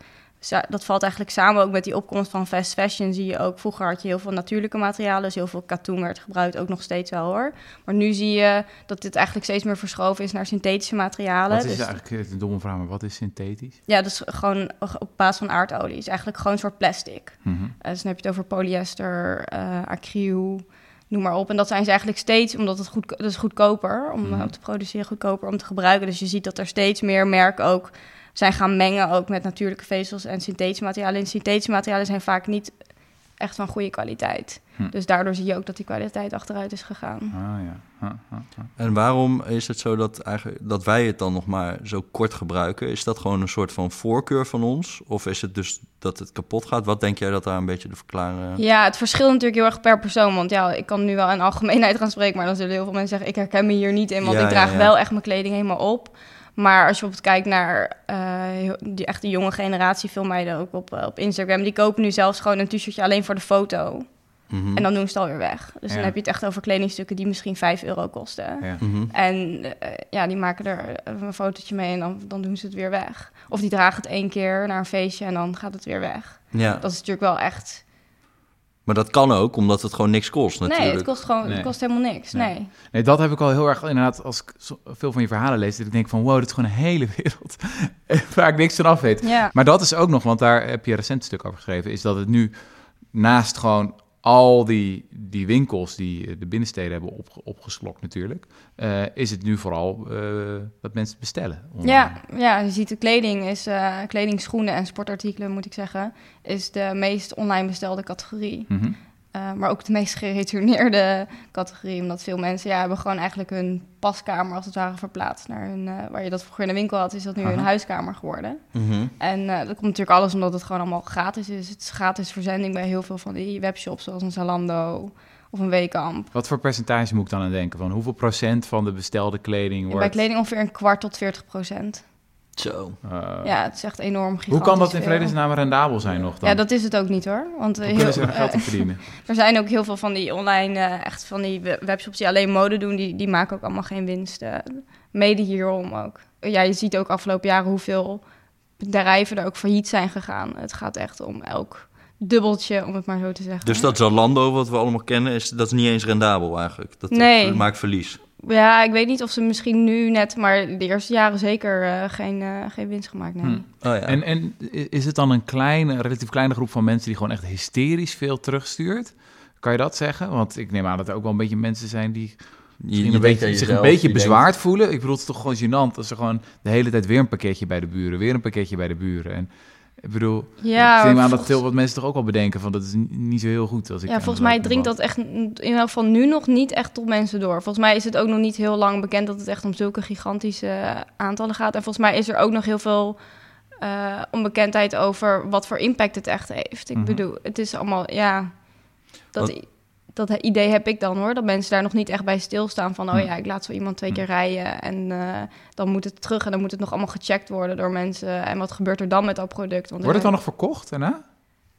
dat 0.70 0.86
valt 0.86 1.02
eigenlijk 1.02 1.32
samen 1.32 1.64
ook 1.64 1.72
met 1.72 1.84
die 1.84 1.96
opkomst 1.96 2.32
van 2.32 2.48
fast 2.48 2.74
fashion. 2.74 3.14
Zie 3.14 3.26
je 3.26 3.38
ook, 3.40 3.60
vroeger 3.60 3.86
had 3.88 4.02
je 4.02 4.08
heel 4.08 4.20
veel 4.20 4.32
natuurlijke 4.32 4.78
materialen, 4.78 5.24
dus 5.24 5.36
heel 5.36 5.48
veel 5.48 5.62
katoen 5.62 6.02
werd 6.02 6.20
gebruikt, 6.20 6.58
ook 6.58 6.68
nog 6.70 6.82
steeds 6.82 7.10
wel 7.12 7.26
hoor. 7.26 7.54
Maar 7.86 7.96
nu 7.96 8.14
zie 8.14 8.32
je 8.32 8.64
dat 8.86 9.02
dit 9.02 9.16
eigenlijk 9.16 9.46
steeds 9.46 9.64
meer 9.64 9.78
verschoven 9.78 10.24
is 10.24 10.32
naar 10.32 10.46
synthetische 10.46 10.96
materialen. 10.96 11.58
Wat 11.58 11.66
is 11.66 11.78
Dus- 11.78 11.86
eigenlijk 11.88 12.32
een 12.32 12.38
domme 12.38 12.60
vraag, 12.60 12.78
maar 12.78 12.88
wat 12.88 13.04
is 13.04 13.16
synthetisch? 13.16 13.82
ja, 13.86 14.02
dus 14.02 14.22
gewoon 14.26 14.72
op 15.00 15.10
basis 15.16 15.38
van 15.38 15.50
aardolie. 15.50 15.98
Is 15.98 16.08
eigenlijk 16.08 16.38
gewoon 16.38 16.54
een 16.54 16.60
soort 16.60 16.78
plastic. 16.78 17.38
Eh, 17.44 17.52
dus 17.92 18.02
dan 18.02 18.12
heb 18.12 18.20
je 18.20 18.28
het 18.28 18.28
over 18.28 18.44
polyester, 18.44 19.44
eh 19.46 19.82
acryl, 19.88 20.62
noem 21.08 21.22
maar 21.22 21.36
op. 21.36 21.50
En 21.50 21.56
dat 21.56 21.68
zijn 21.68 21.84
ze 21.84 21.90
eigenlijk 21.90 22.20
steeds, 22.20 22.56
omdat 22.56 22.78
het 22.78 22.88
goed, 22.88 23.08
dat 23.08 23.20
is 23.30 23.36
goedkoper 23.36 24.12
om 24.12 24.22
Mhm. 24.30 24.42
eh, 24.42 24.48
te 24.48 24.60
produceren, 24.60 25.08
goedkoper 25.08 25.48
om 25.48 25.58
te 25.58 25.66
gebruiken. 25.66 26.08
Dus 26.08 26.20
je 26.20 26.26
ziet 26.28 26.44
dat 26.44 26.58
er 26.58 26.68
steeds 26.68 27.02
meer 27.02 27.28
merken 27.28 27.66
ook 27.66 27.90
zijn 28.34 28.54
gaan 28.54 28.78
mengen, 28.78 29.10
ook 29.10 29.30
met 29.30 29.44
natuurlijke 29.44 29.86
vezels 29.86 30.26
en 30.26 30.42
synthetische 30.42 30.84
materialen. 30.84 31.20
En 31.20 31.28
synthetische 31.28 31.72
materialen 31.72 32.06
zijn 32.06 32.22
vaak 32.22 32.48
niet 32.48 32.72
echt 33.38 33.56
van 33.56 33.68
goede 33.68 33.90
kwaliteit. 33.90 34.62
Hm. 34.76 34.90
Dus 34.90 35.06
daardoor 35.06 35.36
zie 35.36 35.46
je 35.46 35.56
ook 35.56 35.66
dat 35.66 35.76
die 35.76 35.86
kwaliteit 35.86 36.34
achteruit 36.34 36.72
is 36.72 36.82
gegaan. 36.82 37.20
Ah 37.22 37.64
ja. 37.64 37.80
Ha, 38.00 38.18
ha, 38.30 38.44
ha. 38.56 38.66
En 38.76 38.94
waarom 38.94 39.44
is 39.44 39.68
het 39.68 39.80
zo 39.80 39.96
dat, 39.96 40.20
eigenlijk, 40.20 40.58
dat 40.62 40.84
wij 40.84 41.06
het 41.06 41.20
dan 41.20 41.34
nog 41.34 41.46
maar 41.46 41.80
zo 41.84 42.06
kort 42.12 42.34
gebruiken? 42.34 42.88
Is 42.88 43.04
dat 43.04 43.20
gewoon 43.20 43.42
een 43.42 43.48
soort 43.48 43.72
van 43.72 43.92
voorkeur 43.92 44.46
van 44.46 44.64
ons? 44.64 45.02
Of 45.08 45.26
is 45.26 45.42
het 45.42 45.56
dus 45.56 45.80
dat 46.00 46.20
het 46.20 46.32
kapot 46.32 46.66
gaat? 46.66 46.86
Wat 46.86 47.02
denk 47.02 47.18
jij 47.18 47.30
dat 47.30 47.44
daar 47.44 47.58
een 47.58 47.66
beetje 47.66 47.88
de 47.88 47.96
verklaring... 47.96 48.54
Ja, 48.58 48.84
het 48.84 48.98
verschilt 48.98 49.32
natuurlijk 49.32 49.56
heel 49.56 49.66
erg 49.66 49.82
per 49.82 50.00
persoon. 50.00 50.36
Want 50.36 50.50
ja, 50.50 50.72
ik 50.72 50.86
kan 50.86 51.06
nu 51.06 51.16
wel 51.16 51.32
in 51.32 51.42
algemeenheid 51.42 51.98
gaan 51.98 52.12
spreken, 52.12 52.38
maar 52.38 52.46
dan 52.46 52.56
zullen 52.56 52.72
heel 52.72 52.84
veel 52.84 52.94
mensen 52.94 53.18
zeggen: 53.18 53.28
ik 53.28 53.36
herken 53.36 53.66
me 53.66 53.74
hier 53.74 53.94
niet 53.94 54.12
in, 54.12 54.24
want 54.24 54.38
Ja, 54.38 54.44
ik 54.44 54.50
draag 54.50 54.68
ja, 54.68 54.72
ja. 54.72 54.78
wel 54.78 54.98
echt 54.98 55.12
mijn 55.12 55.24
kleding 55.24 55.54
helemaal 55.54 55.92
op. 55.92 56.10
Maar 56.54 56.88
als 56.88 57.00
je 57.00 57.06
bijvoorbeeld 57.08 57.22
kijkt 57.22 57.48
naar 57.48 57.92
eh, 58.06 58.74
die 58.80 59.06
echte 59.06 59.30
jonge 59.30 59.52
generatie, 59.52 60.10
veel 60.10 60.24
meiden 60.24 60.58
ook 60.58 60.74
op, 60.74 60.94
eh, 60.94 61.06
op 61.06 61.20
Instagram, 61.20 61.64
die 61.64 61.74
kopen 61.74 62.02
nu 62.04 62.12
zelfs 62.12 62.40
gewoon 62.40 62.60
een 62.60 62.68
t-shirtje 62.68 63.04
alleen 63.04 63.24
voor 63.24 63.36
de 63.36 63.42
foto. 63.42 64.06
Mhm. 64.48 64.78
En 64.78 64.84
dan 64.84 64.94
doen 64.94 65.08
ze 65.08 65.14
het 65.14 65.18
alweer 65.18 65.38
weg. 65.38 65.72
Dus 65.80 65.90
Ja. 65.90 65.96
dan 65.96 66.06
heb 66.06 66.14
je 66.14 66.20
het 66.20 66.30
echt 66.30 66.46
over 66.46 66.62
kledingstukken 66.62 67.16
die 67.16 67.28
misschien 67.28 67.56
5 67.56 67.84
euro 67.84 68.08
kosten. 68.08 68.58
Ja. 68.62 68.76
Mhm. 68.80 69.04
En 69.12 69.64
eh, 69.80 69.90
ja, 70.10 70.28
die 70.28 70.38
maken 70.38 70.66
er 70.66 70.80
een 71.04 71.34
fotootje 71.34 71.76
mee 71.76 71.94
en 71.94 72.00
dan, 72.00 72.22
dan 72.28 72.42
doen 72.42 72.58
ze 72.58 72.66
het 72.66 72.76
weer 72.76 72.90
weg. 72.90 73.32
Of 73.50 73.60
die 73.60 73.70
dragen 73.70 74.02
het 74.02 74.12
één 74.12 74.30
keer 74.30 74.68
naar 74.68 74.78
een 74.78 74.86
feestje 74.86 75.26
en 75.26 75.34
dan 75.34 75.56
gaat 75.58 75.74
het 75.74 75.86
weer 75.86 76.00
weg. 76.00 76.40
Ja, 76.50 76.74
Dat 76.78 76.92
is 76.92 76.98
natuurlijk 76.98 77.26
wel 77.26 77.40
echt 77.40 77.86
maar 78.84 78.96
dat 78.96 79.10
kan 79.10 79.32
ook, 79.32 79.56
omdat 79.56 79.82
het 79.82 79.94
gewoon 79.94 80.12
niks 80.12 80.30
kost 80.30 80.60
natuurlijk. 80.60 80.88
Nee, 80.88 80.96
het 80.98 81.06
kost 81.06 81.24
gewoon 81.24 81.46
Nee. 81.46 81.54
het 81.54 81.66
kost 81.66 81.80
helemaal 81.80 82.12
niks. 82.12 82.32
Nee. 82.32 82.54
Nee. 82.54 82.68
Nee, 82.92 83.04
dat 83.04 83.20
heb 83.20 83.32
ik 83.32 83.42
al 83.42 83.50
heel 83.50 83.68
erg 83.68 83.82
inderdaad, 83.82 84.24
als 84.24 84.42
ik 84.42 84.54
veel 84.86 85.12
van 85.12 85.22
je 85.22 85.28
verhalen 85.28 85.60
lees, 85.60 85.78
dat 85.78 85.86
ik 85.86 85.92
denk 85.92 86.10
van 86.10 86.22
wow, 86.22 86.36
dit 86.40 86.46
is 86.46 86.52
gewoon 86.54 86.70
een 86.70 86.76
hele 86.76 87.08
wereld 87.18 87.56
waar 88.36 88.48
ik 88.50 88.58
niks 88.58 88.76
van 88.76 88.86
af 88.86 89.02
weet. 89.02 89.22
Ja. 89.26 89.50
Maar 89.54 89.66
dat 89.66 89.82
is 89.82 89.94
ook 89.94 90.10
nog, 90.10 90.24
want 90.24 90.40
daar 90.40 90.68
heb 90.68 90.86
je 90.86 90.96
recent 90.96 91.20
een 91.20 91.26
stuk 91.28 91.46
over 91.46 91.58
geschreven, 91.58 91.92
is 91.92 92.02
dat 92.02 92.16
het 92.16 92.28
nu 92.28 92.52
naast 93.12 93.58
gewoon 93.58 93.94
al 94.24 94.66
die, 94.66 95.08
die 95.10 95.48
winkels 95.48 95.96
die 95.96 96.28
eh, 96.28 96.36
de 96.40 96.46
binnensteden 96.46 96.92
hebben 96.92 97.10
op, 97.10 97.42
opgeslokt 97.44 98.02
natuurlijk, 98.02 98.48
eh, 98.76 99.04
is 99.14 99.32
het 99.32 99.44
nu 99.44 99.58
vooral 99.58 100.08
eh, 100.10 100.56
dat 100.82 100.94
mensen 100.94 101.20
bestellen. 101.20 101.70
online. 101.72 101.92
Ja, 101.92 102.22
ja, 102.38 102.60
je 102.60 102.70
ziet 102.70 102.90
de 102.90 102.96
kleding 102.96 103.44
is, 103.44 103.68
eh 103.68 103.98
kleding, 104.08 104.42
schoenen 104.42 104.74
en 104.74 104.86
sportartikelen 104.86 105.52
moet 105.52 105.66
ik 105.66 105.74
zeggen, 105.74 106.14
is 106.42 106.72
de 106.72 106.92
meest 106.94 107.34
online 107.34 107.68
bestelde 107.68 108.04
categorie. 108.04 108.66
Mhm. 108.68 108.92
Eh, 109.34 109.54
maar 109.54 109.70
ook 109.70 109.84
de 109.84 109.92
meest 109.92 110.16
geretourneerde 110.16 111.28
categorie. 111.52 112.02
Omdat 112.02 112.24
veel 112.24 112.38
mensen 112.38 112.70
ja, 112.70 112.80
hebben 112.80 112.98
gewoon 112.98 113.18
eigenlijk 113.18 113.50
hun 113.50 113.84
paskamer 114.00 114.56
als 114.56 114.66
het 114.66 114.76
ware 114.76 114.98
verplaatst 114.98 115.48
naar 115.48 115.66
hun, 115.68 115.88
eh, 115.88 115.94
waar 116.12 116.24
je 116.24 116.30
dat 116.30 116.44
vroeger 116.44 116.64
in 116.64 116.70
de 116.70 116.76
winkel 116.76 116.98
had, 116.98 117.14
is 117.14 117.24
dat 117.24 117.36
nu 117.36 117.44
Aha. 117.44 117.52
een 117.52 117.60
huiskamer 117.60 118.16
geworden. 118.16 118.60
Mhm. 118.72 119.08
En 119.18 119.50
eh, 119.50 119.58
dat 119.58 119.68
komt 119.68 119.82
natuurlijk 119.82 120.18
alles 120.18 120.34
omdat 120.34 120.54
het 120.54 120.64
gewoon 120.64 120.82
allemaal 120.82 121.02
gratis 121.02 121.50
is. 121.50 121.70
Het 121.70 121.82
is 121.82 121.90
gratis 121.90 122.32
verzending 122.32 122.74
bij 122.74 122.88
heel 122.88 123.02
veel 123.02 123.18
van 123.18 123.34
die 123.34 123.60
webshops, 123.60 124.04
zoals 124.04 124.22
een 124.22 124.32
Zalando 124.32 125.12
of 125.50 125.60
een 125.60 125.70
Weekamp. 125.70 126.30
Wat 126.32 126.48
voor 126.48 126.60
percentage 126.60 127.16
moet 127.16 127.24
ik 127.24 127.30
dan 127.30 127.42
aan 127.42 127.52
denken? 127.52 127.80
Van 127.80 127.92
hoeveel 127.92 128.12
procent 128.12 128.66
van 128.66 128.86
de 128.86 128.92
bestelde 128.92 129.38
kleding 129.38 129.84
wordt... 129.84 130.00
bij 130.00 130.10
kleding 130.10 130.38
ongeveer 130.38 130.60
een 130.60 130.72
kwart 130.72 131.00
tot 131.00 131.18
40 131.18 131.46
procent. 131.46 132.04
Zo. 132.56 132.92
Eh, 133.12 133.20
ja, 133.44 133.64
het 133.64 133.76
is 133.76 133.84
echt 133.84 134.00
enorm 134.00 134.38
gigantisch 134.38 134.54
hoe 134.54 134.62
kan 134.62 134.80
dat 134.80 134.94
in 134.94 135.02
vredesnaam 135.02 135.52
rendabel 135.52 136.00
zijn 136.00 136.22
nog 136.22 136.40
dan? 136.40 136.50
Ja, 136.50 136.56
dat 136.56 136.72
is 136.72 136.84
het 136.84 136.96
ook 136.96 137.10
niet 137.10 137.26
hoor. 137.26 137.48
Want 137.60 137.80
eh, 137.80 137.86
Hoe 137.88 137.96
kunnen 137.96 138.14
ze 138.14 138.20
heel- 138.20 138.28
er 138.30 138.36
geld 138.36 138.50
eh, 138.50 138.56
op 138.56 138.62
verdienen? 138.62 139.00
er 139.26 139.36
zijn 139.36 139.58
ook 139.60 139.68
heel 139.70 139.84
veel 139.84 139.98
van 139.98 140.14
die 140.14 140.34
online, 140.36 140.80
eh, 140.80 141.06
echt 141.06 141.26
van 141.26 141.42
die 141.42 141.60
we- 141.62 141.80
webshops 141.86 142.18
die 142.18 142.28
alleen 142.28 142.52
mode 142.52 142.78
doen, 142.78 142.96
die, 142.96 143.16
die 143.16 143.28
maken 143.28 143.56
ook 143.58 143.64
allemaal 143.64 143.84
geen 143.84 144.06
winst. 144.06 144.42
eh, 144.42 144.56
mede 145.12 145.42
hierom 145.42 145.94
ook. 145.94 146.20
Ja, 146.40 146.62
je 146.62 146.74
ziet 146.74 146.98
ook 146.98 147.08
afgelopen 147.08 147.50
jaren 147.50 147.70
hoeveel 147.70 148.24
bedrijven 148.78 149.38
er 149.38 149.46
ook 149.46 149.56
failliet 149.58 149.88
zijn 149.88 150.10
gegaan. 150.10 150.52
Het 150.58 150.74
gaat 150.74 150.98
echt 150.98 151.22
om 151.22 151.42
elk 151.42 151.88
dubbeltje, 152.18 152.86
om 152.86 152.96
het 152.96 153.06
maar 153.06 153.20
zo 153.20 153.32
te 153.32 153.44
zeggen. 153.44 153.66
Dus 153.66 153.80
dat 153.82 153.98
Zalando, 153.98 154.52
wat 154.52 154.70
we 154.70 154.78
allemaal 154.78 155.04
kennen, 155.04 155.34
is, 155.34 155.50
dat 155.50 155.66
is 155.66 155.72
niet 155.74 155.88
eens 155.88 156.06
rendabel 156.06 156.60
eigenlijk. 156.60 157.00
Dat 157.00 157.10
Nee. 157.10 157.54
maakt 157.54 157.78
verlies. 157.78 158.20
Ja, 158.48 158.84
ik 158.84 158.92
weet 158.92 159.08
niet 159.08 159.24
of 159.24 159.32
ze 159.32 159.42
misschien 159.42 159.84
nu 159.84 160.10
net, 160.10 160.36
maar 160.36 160.68
de 160.68 160.86
eerste 160.86 161.14
jaren 161.14 161.40
zeker 161.40 161.84
eh, 161.84 162.04
geen, 162.10 162.42
eh, 162.42 162.66
geen 162.70 162.88
winst 162.88 163.10
gemaakt. 163.10 163.36
Nee. 163.36 163.44
Hm. 163.46 163.52
Oh, 163.52 163.62
ja. 163.82 164.00
En, 164.00 164.24
en 164.24 164.56
is 164.90 165.06
het 165.06 165.16
dan 165.16 165.32
een 165.32 165.44
kleine, 165.44 166.02
relatief 166.02 166.30
kleine 166.30 166.54
groep 166.54 166.70
van 166.70 166.84
mensen 166.84 167.08
die 167.08 167.16
gewoon 167.18 167.32
echt 167.32 167.46
hysterisch 167.46 168.14
veel 168.14 168.40
terugstuurt? 168.40 169.14
Kan 169.60 169.72
je 169.72 169.78
dat 169.78 169.96
zeggen? 169.96 170.30
Want 170.30 170.58
ik 170.58 170.72
neem 170.72 170.86
aan 170.86 170.98
dat 170.98 171.08
er 171.08 171.16
ook 171.16 171.22
wel 171.22 171.32
een 171.32 171.38
beetje 171.38 171.56
mensen 171.58 171.88
zijn 171.88 172.12
die 172.12 172.36
Je- 172.38 172.46
misschien 172.78 173.06
je 173.12 173.16
een 173.16 173.22
denkt 173.22 173.40
beetje, 173.40 173.54
aan 173.54 173.60
zich 173.68 173.76
een 173.76 173.82
beetje 173.82 173.98
denkt- 174.08 174.14
bezwaard 174.14 174.58
voelen. 174.58 174.92
Ik 174.92 174.96
bedoel, 175.00 175.12
het 175.12 175.20
is 175.20 175.26
toch 175.26 175.42
gewoon 175.42 175.56
gênant 175.92 175.96
als 175.96 176.10
er 176.10 176.16
gewoon 176.16 176.42
de 176.62 176.70
hele 176.70 176.90
tijd 176.90 177.06
weer 177.06 177.20
een 177.20 177.28
pakketje 177.28 177.66
bij 177.66 177.80
de 177.80 177.88
buren, 177.88 178.20
weer 178.20 178.34
een 178.34 178.42
pakketje 178.42 178.76
bij 178.76 178.88
de 178.88 178.96
buren. 178.96 179.34
En 179.34 179.50
ik 180.04 180.12
bedoel, 180.12 180.46
Ja, 180.62 180.98
ik 181.00 181.04
neem 181.06 181.14
aan 181.14 181.20
dat 181.22 181.30
volgens- 181.30 181.50
heel 181.50 181.64
wat 181.64 181.74
mensen 181.74 181.96
toch 181.96 182.06
ook 182.06 182.14
wel 182.14 182.24
bedenken 182.24 182.60
van 182.60 182.72
dat 182.72 182.84
is 182.84 182.94
niet 183.10 183.42
zo 183.42 183.48
heel 183.48 183.68
goed. 183.68 183.92
Als 183.92 184.04
ik 184.04 184.10
Ja, 184.10 184.16
volgens 184.22 184.40
mij 184.40 184.60
dringt 184.60 184.86
dat 184.86 185.00
echt 185.00 185.18
in 185.18 185.54
elk 185.62 185.80
geval 185.82 186.04
nu 186.06 186.26
nog 186.26 186.48
niet 186.48 186.72
echt 186.72 186.94
tot 186.94 187.06
mensen 187.06 187.40
door. 187.40 187.54
Volgens 187.64 187.86
mij 187.86 187.96
is 187.96 188.04
het 188.04 188.18
ook 188.18 188.28
nog 188.28 188.40
niet 188.40 188.56
heel 188.56 188.76
lang 188.78 189.02
bekend 189.02 189.28
dat 189.28 189.40
het 189.40 189.48
echt 189.48 189.66
om 189.66 189.74
zulke 189.74 190.02
gigantische 190.02 190.68
eh, 190.68 191.02
aantallen 191.18 191.56
gaat. 191.56 191.76
En 191.76 191.84
volgens 191.84 192.06
mij 192.06 192.18
is 192.18 192.30
er 192.30 192.36
ook 192.38 192.52
nog 192.52 192.66
heel 192.66 192.80
veel 192.80 193.18
eh, 193.80 194.22
onbekendheid 194.32 194.96
over 194.96 195.50
wat 195.50 195.68
voor 195.68 195.78
impact 195.78 196.16
het 196.16 196.28
echt 196.28 196.50
heeft. 196.54 196.90
Ik 196.90 196.96
Mhm. 196.98 197.06
bedoel, 197.06 197.38
het 197.42 197.60
is 197.60 197.76
allemaal, 197.76 198.12
ja, 198.14 198.52
dat, 199.32 199.48
Wat- 199.50 199.66
dat 200.14 200.30
idee 200.30 200.70
heb 200.70 200.88
ik 200.88 201.00
dan 201.00 201.18
hoor. 201.18 201.34
Dat 201.34 201.44
mensen 201.44 201.72
daar 201.72 201.82
nog 201.82 201.94
niet 201.94 202.10
echt 202.10 202.24
bij 202.24 202.40
stilstaan 202.40 202.96
van, 202.96 203.10
oh 203.10 203.16
Hm. 203.16 203.26
ja, 203.26 203.36
ik 203.36 203.46
laat 203.46 203.66
zo 203.66 203.72
iemand 203.72 203.98
twee 203.98 204.10
Hm. 204.10 204.16
keer 204.16 204.26
rijden 204.26 204.82
en 204.82 205.12
eh, 205.12 205.42
dan 205.74 205.90
moet 205.90 206.04
het 206.04 206.22
terug 206.22 206.46
en 206.46 206.52
dan 206.52 206.62
moet 206.62 206.72
het 206.72 206.80
nog 206.80 206.90
allemaal 206.90 207.08
gecheckt 207.08 207.50
worden 207.50 207.78
door 207.78 207.92
mensen. 207.92 208.46
En 208.46 208.58
wat 208.58 208.72
gebeurt 208.72 209.00
er 209.02 209.08
dan 209.10 209.26
met 209.26 209.36
dat 209.36 209.50
product? 209.50 209.90
Want 209.90 210.02
Wordt 210.02 210.18
het 210.18 210.24
dan 210.26 210.32
nog 210.36 210.44
verkocht 210.44 210.90
daarna? 210.90 211.22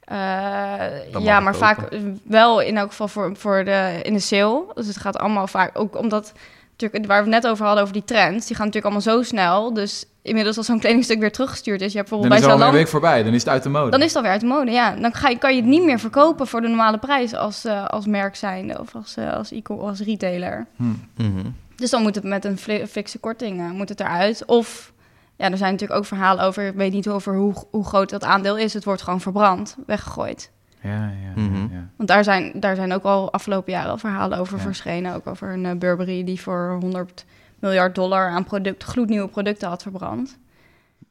eh, 0.05 1.21
ja, 1.23 1.39
maar 1.39 1.55
vaak 1.55 1.79
wel 2.23 2.61
in 2.61 2.77
elk 2.77 2.89
geval 2.89 3.07
voor, 3.07 3.35
voor 3.35 3.63
de, 3.65 3.99
in 4.03 4.13
de 4.13 4.19
sale. 4.19 4.63
Dus 4.73 4.87
het 4.87 4.97
gaat 4.97 5.17
allemaal 5.17 5.47
vaak 5.47 5.79
ook 5.79 5.97
omdat 5.97 6.33
natuurlijk 6.77 7.05
waar 7.05 7.23
we 7.23 7.31
het 7.31 7.43
net 7.43 7.51
over 7.51 7.65
hadden 7.65 7.83
over 7.83 7.93
die 7.93 8.03
trends, 8.03 8.47
die 8.47 8.55
gaan 8.55 8.65
natuurlijk 8.65 8.93
allemaal 8.93 9.15
zo 9.15 9.23
snel. 9.23 9.73
Dus 9.73 10.05
inmiddels 10.21 10.57
als 10.57 10.65
zo'n 10.65 10.79
kledingstuk 10.79 11.19
weer 11.19 11.31
teruggestuurd 11.31 11.81
is, 11.81 11.91
je 11.91 11.97
hebt 11.97 12.09
Dan 12.09 12.19
bijvoorbeeld 12.19 12.49
is 12.49 12.53
er 12.53 12.57
bij 12.57 12.65
alweer 12.65 12.79
een 12.79 12.85
week 12.85 13.01
voorbij, 13.01 13.23
dan 13.23 13.33
is 13.33 13.39
het 13.39 13.49
uit 13.49 13.63
de 13.63 13.69
mode. 13.69 13.91
dan 13.91 13.99
is 14.01 14.07
het 14.07 14.15
alweer 14.15 14.31
uit 14.31 14.41
de 14.41 14.47
mode. 14.47 14.71
Ja, 14.71 14.95
dan 14.95 15.13
ga 15.13 15.29
je, 15.29 15.37
kan 15.37 15.55
je 15.55 15.61
het 15.61 15.69
niet 15.69 15.83
meer 15.83 15.99
verkopen 15.99 16.47
voor 16.47 16.61
de 16.61 16.67
normale 16.67 16.97
prijs 16.97 17.33
als, 17.33 17.65
eh, 17.65 17.85
als 17.85 18.05
merk 18.05 18.35
zijnde 18.35 18.79
of 18.79 18.95
als, 18.95 19.15
eh, 19.15 19.33
als, 19.33 19.51
e 19.51 19.61
als 19.67 19.99
retailer. 19.99 20.65
Hm. 20.75 20.83
Mhm. 21.15 21.45
Dus 21.75 21.89
dan 21.89 22.01
moet 22.01 22.15
het 22.15 22.23
met 22.23 22.45
een 22.45 22.57
fikse 22.87 23.19
korting 23.19 23.59
eh, 23.59 23.71
moet 23.71 23.89
het 23.89 23.99
eruit. 23.99 24.45
Of 24.45 24.93
ja, 25.35 25.51
er 25.51 25.57
zijn 25.57 25.71
natuurlijk 25.71 25.99
ook 25.99 26.05
verhalen 26.05 26.43
over, 26.43 26.67
ik 26.67 26.75
weet 26.75 26.91
niet 26.91 27.07
over 27.07 27.35
hoe, 27.35 27.53
hoe 27.71 27.85
groot 27.85 28.09
dat 28.09 28.23
aandeel 28.23 28.57
is. 28.57 28.73
Het 28.73 28.83
wordt 28.83 29.01
gewoon 29.01 29.21
verbrand, 29.21 29.75
weggegooid. 29.85 30.51
Ja, 30.85 31.11
ja, 31.35 31.41
Mhm. 31.41 31.55
ja, 31.55 31.67
ja. 31.71 31.89
Want 31.95 32.09
daar 32.09 32.23
zijn, 32.23 32.51
daar 32.55 32.75
zijn 32.75 32.93
ook 32.93 33.03
al 33.03 33.31
afgelopen 33.33 33.71
jaren 33.71 33.91
al 33.91 33.97
verhalen 33.97 34.37
over 34.37 34.57
Ja. 34.57 34.63
verschenen. 34.63 35.13
Ook 35.15 35.27
over 35.27 35.53
een 35.53 35.65
eh, 35.65 35.75
Burberry 35.77 36.23
die 36.23 36.41
voor 36.41 36.77
100 36.79 37.25
miljard 37.59 37.95
dollar 37.95 38.29
aan 38.29 38.43
product, 38.43 38.83
gloednieuwe 38.83 39.27
producten 39.27 39.67
had 39.67 39.81
verbrand. 39.81 40.37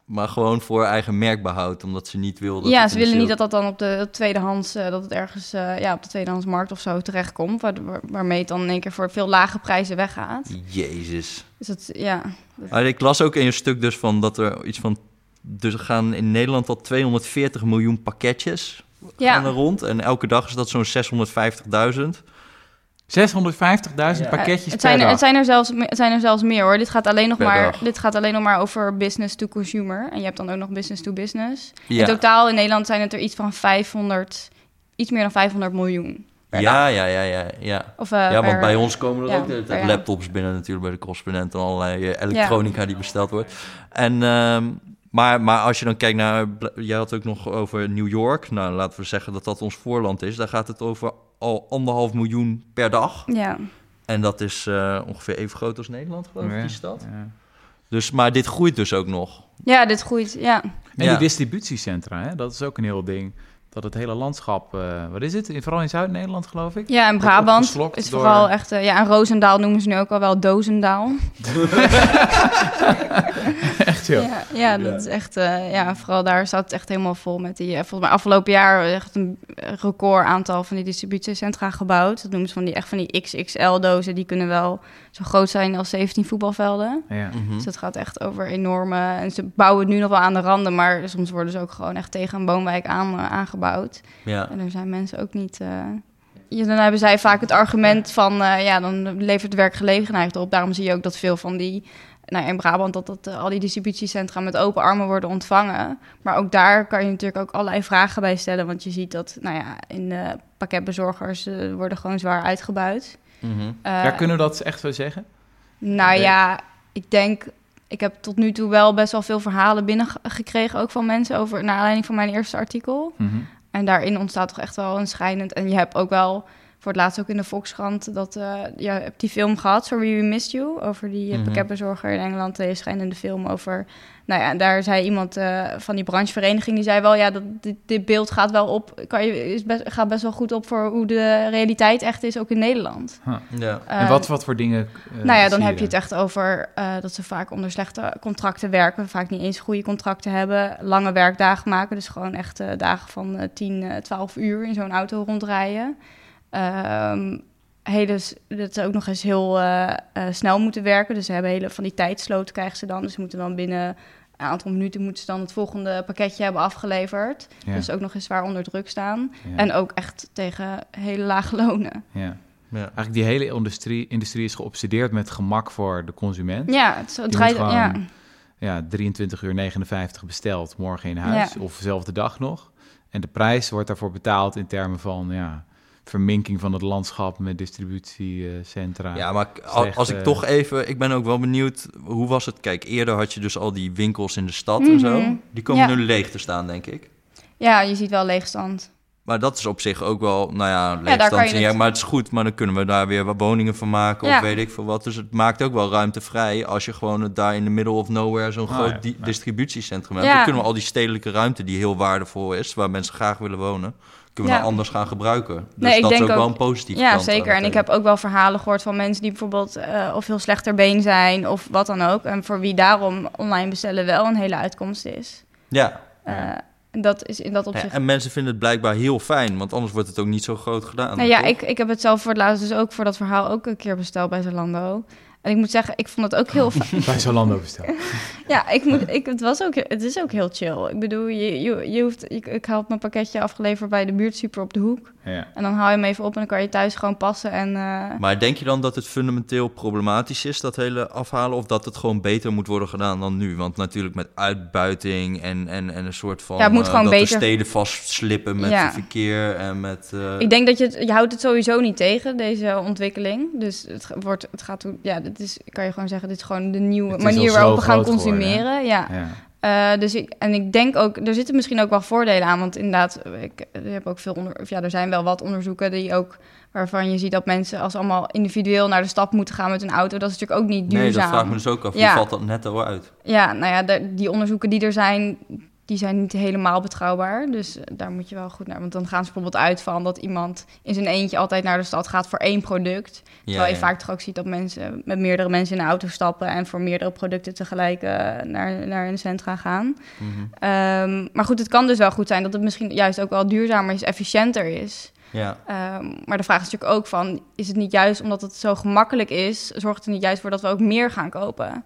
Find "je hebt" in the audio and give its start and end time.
30.19-30.37, 125.69-125.95, 128.77-129.21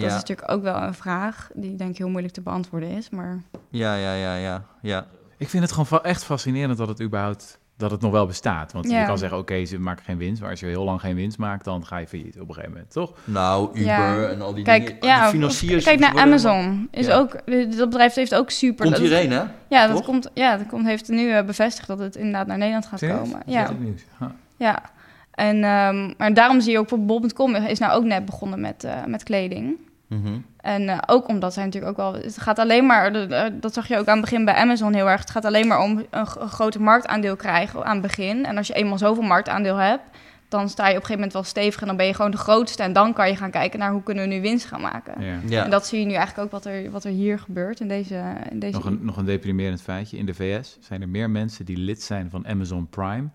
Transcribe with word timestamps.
Dat 0.00 0.02
is 0.02 0.08
Ja. 0.08 0.14
natuurlijk 0.16 0.50
ook 0.50 0.62
wel 0.62 0.82
een 0.82 0.94
vraag 0.94 1.50
die 1.54 1.76
denk 1.76 1.90
ik 1.90 1.98
heel 1.98 2.08
moeilijk 2.08 2.34
te 2.34 2.40
beantwoorden 2.40 2.88
is. 2.88 3.10
Maar 3.10 3.42
ja, 3.70 3.94
ja, 3.96 4.14
ja, 4.14 4.36
ja, 4.36 4.64
ja. 4.82 5.06
Ik 5.36 5.48
vind 5.48 5.62
het 5.62 5.72
gewoon 5.72 6.02
echt 6.02 6.24
fascinerend 6.24 6.78
dat 6.78 6.88
het 6.88 7.00
überhaupt 7.02 7.60
dat 7.76 7.90
het 7.90 8.00
nog 8.00 8.10
wel 8.12 8.26
bestaat. 8.26 8.72
Want 8.72 8.84
je 8.84 8.92
Ja. 8.94 9.04
kan 9.04 9.18
zeggen, 9.18 9.38
oké, 9.38 9.64
ze 9.64 9.78
maken 9.78 10.04
geen 10.04 10.18
winst. 10.18 10.40
Maar 10.40 10.50
als 10.50 10.60
je 10.60 10.66
heel 10.66 10.84
lang 10.84 11.00
geen 11.00 11.14
winst 11.14 11.38
maakt, 11.38 11.64
dan 11.64 11.86
ga 11.86 11.96
je 11.96 12.06
failliet 12.06 12.40
op 12.40 12.48
een 12.48 12.54
gegeven 12.54 12.72
moment, 12.72 12.92
toch? 12.92 13.12
Nou, 13.24 13.68
Uber 13.70 13.82
Ja. 13.84 14.26
en 14.28 14.40
al 14.42 14.54
die 14.54 14.64
kijk, 14.64 14.86
dingen. 14.86 15.06
ja, 15.06 15.20
die 15.22 15.30
financiers... 15.30 15.84
kijk 15.84 15.98
naar 15.98 16.16
Amazon. 16.18 16.88
Is 16.90 17.06
Ja. 17.06 17.14
ook, 17.16 17.32
dat 17.76 17.88
bedrijf 17.90 18.14
heeft 18.14 18.34
ook 18.34 18.50
super. 18.50 18.84
Komt 18.84 18.98
hierheen, 18.98 19.30
hè? 19.30 19.42
Ja, 19.68 19.86
dat 19.86 19.96
toch? 19.96 20.04
komt, 20.04 20.30
ja, 20.34 20.56
dat 20.56 20.66
komt, 20.66 20.86
heeft 20.86 21.08
nu 21.08 21.30
eh, 21.32 21.44
bevestigd 21.44 21.86
dat 21.88 21.98
het 21.98 22.16
inderdaad 22.16 22.46
naar 22.46 22.58
Nederland 22.58 22.86
gaat 22.86 23.00
komen. 23.00 23.30
Dat 23.30 23.42
is 23.46 23.52
Ja, 23.52 23.70
nieuws. 23.78 24.02
Huh. 24.18 24.28
ja. 24.56 24.82
En, 25.32 25.64
ehm, 25.64 26.12
maar 26.16 26.34
daarom 26.34 26.60
zie 26.60 26.72
je 26.72 26.78
ook 26.78 26.88
voor 26.88 27.04
bol.com 27.04 27.54
is 27.54 27.78
nou 27.78 27.92
ook 27.92 28.04
net 28.04 28.24
begonnen 28.24 28.60
met, 28.60 28.84
eh, 28.84 29.04
met 29.06 29.22
kleding. 29.22 29.76
Mhm. 30.06 30.38
En 30.56 30.88
eh, 30.88 30.98
ook 31.06 31.28
omdat 31.28 31.52
zij 31.52 31.64
natuurlijk 31.64 31.90
ook 31.90 32.12
wel... 32.12 32.22
Het 32.22 32.38
gaat 32.38 32.58
alleen 32.58 32.86
maar... 32.86 33.12
Dat 33.60 33.74
zag 33.74 33.88
je 33.88 33.98
ook 33.98 34.06
aan 34.06 34.16
het 34.16 34.24
begin 34.30 34.44
bij 34.44 34.54
Amazon 34.54 34.94
heel 34.94 35.08
erg. 35.08 35.20
Het 35.20 35.30
gaat 35.30 35.44
alleen 35.44 35.66
maar 35.66 35.80
om 35.80 35.98
een, 35.98 36.06
een 36.10 36.26
groter 36.26 36.80
marktaandeel 36.80 37.36
krijgen 37.36 37.84
aan 37.84 37.92
het 37.92 38.02
begin. 38.02 38.44
En 38.44 38.56
als 38.56 38.66
je 38.66 38.74
eenmaal 38.74 38.98
zoveel 38.98 39.22
marktaandeel 39.22 39.76
hebt... 39.76 40.02
dan 40.48 40.68
sta 40.68 40.82
je 40.82 40.90
op 40.90 40.94
een 40.94 41.06
gegeven 41.06 41.14
moment 41.14 41.32
wel 41.32 41.42
stevig... 41.42 41.80
en 41.80 41.86
dan 41.86 41.96
ben 41.96 42.06
je 42.06 42.14
gewoon 42.14 42.30
de 42.30 42.36
grootste. 42.36 42.82
En 42.82 42.92
dan 42.92 43.12
kan 43.12 43.28
je 43.28 43.36
gaan 43.36 43.50
kijken 43.50 43.78
naar 43.78 43.92
hoe 43.92 44.02
kunnen 44.02 44.28
we 44.28 44.34
nu 44.34 44.40
winst 44.40 44.66
gaan 44.66 44.80
maken. 44.80 45.24
Ja. 45.24 45.38
Ja. 45.46 45.64
En 45.64 45.70
dat 45.70 45.86
zie 45.86 46.00
je 46.00 46.06
nu 46.06 46.12
eigenlijk 46.12 46.44
ook 46.46 46.62
wat 46.62 46.72
er, 46.72 46.90
wat 46.90 47.04
er 47.04 47.10
hier 47.10 47.38
gebeurt 47.38 47.80
in 47.80 47.88
deze... 47.88 48.22
In 48.50 48.58
deze 48.58 48.72
Nog, 48.72 48.84
een, 48.84 48.98
nog 49.02 49.16
een 49.16 49.24
deprimerend 49.24 49.82
feitje. 49.82 50.16
In 50.16 50.26
de 50.26 50.34
VS 50.34 50.76
zijn 50.80 51.02
er 51.02 51.08
meer 51.08 51.30
mensen 51.30 51.64
die 51.64 51.76
lid 51.76 52.02
zijn 52.02 52.30
van 52.30 52.46
Amazon 52.46 52.88
Prime... 52.88 53.28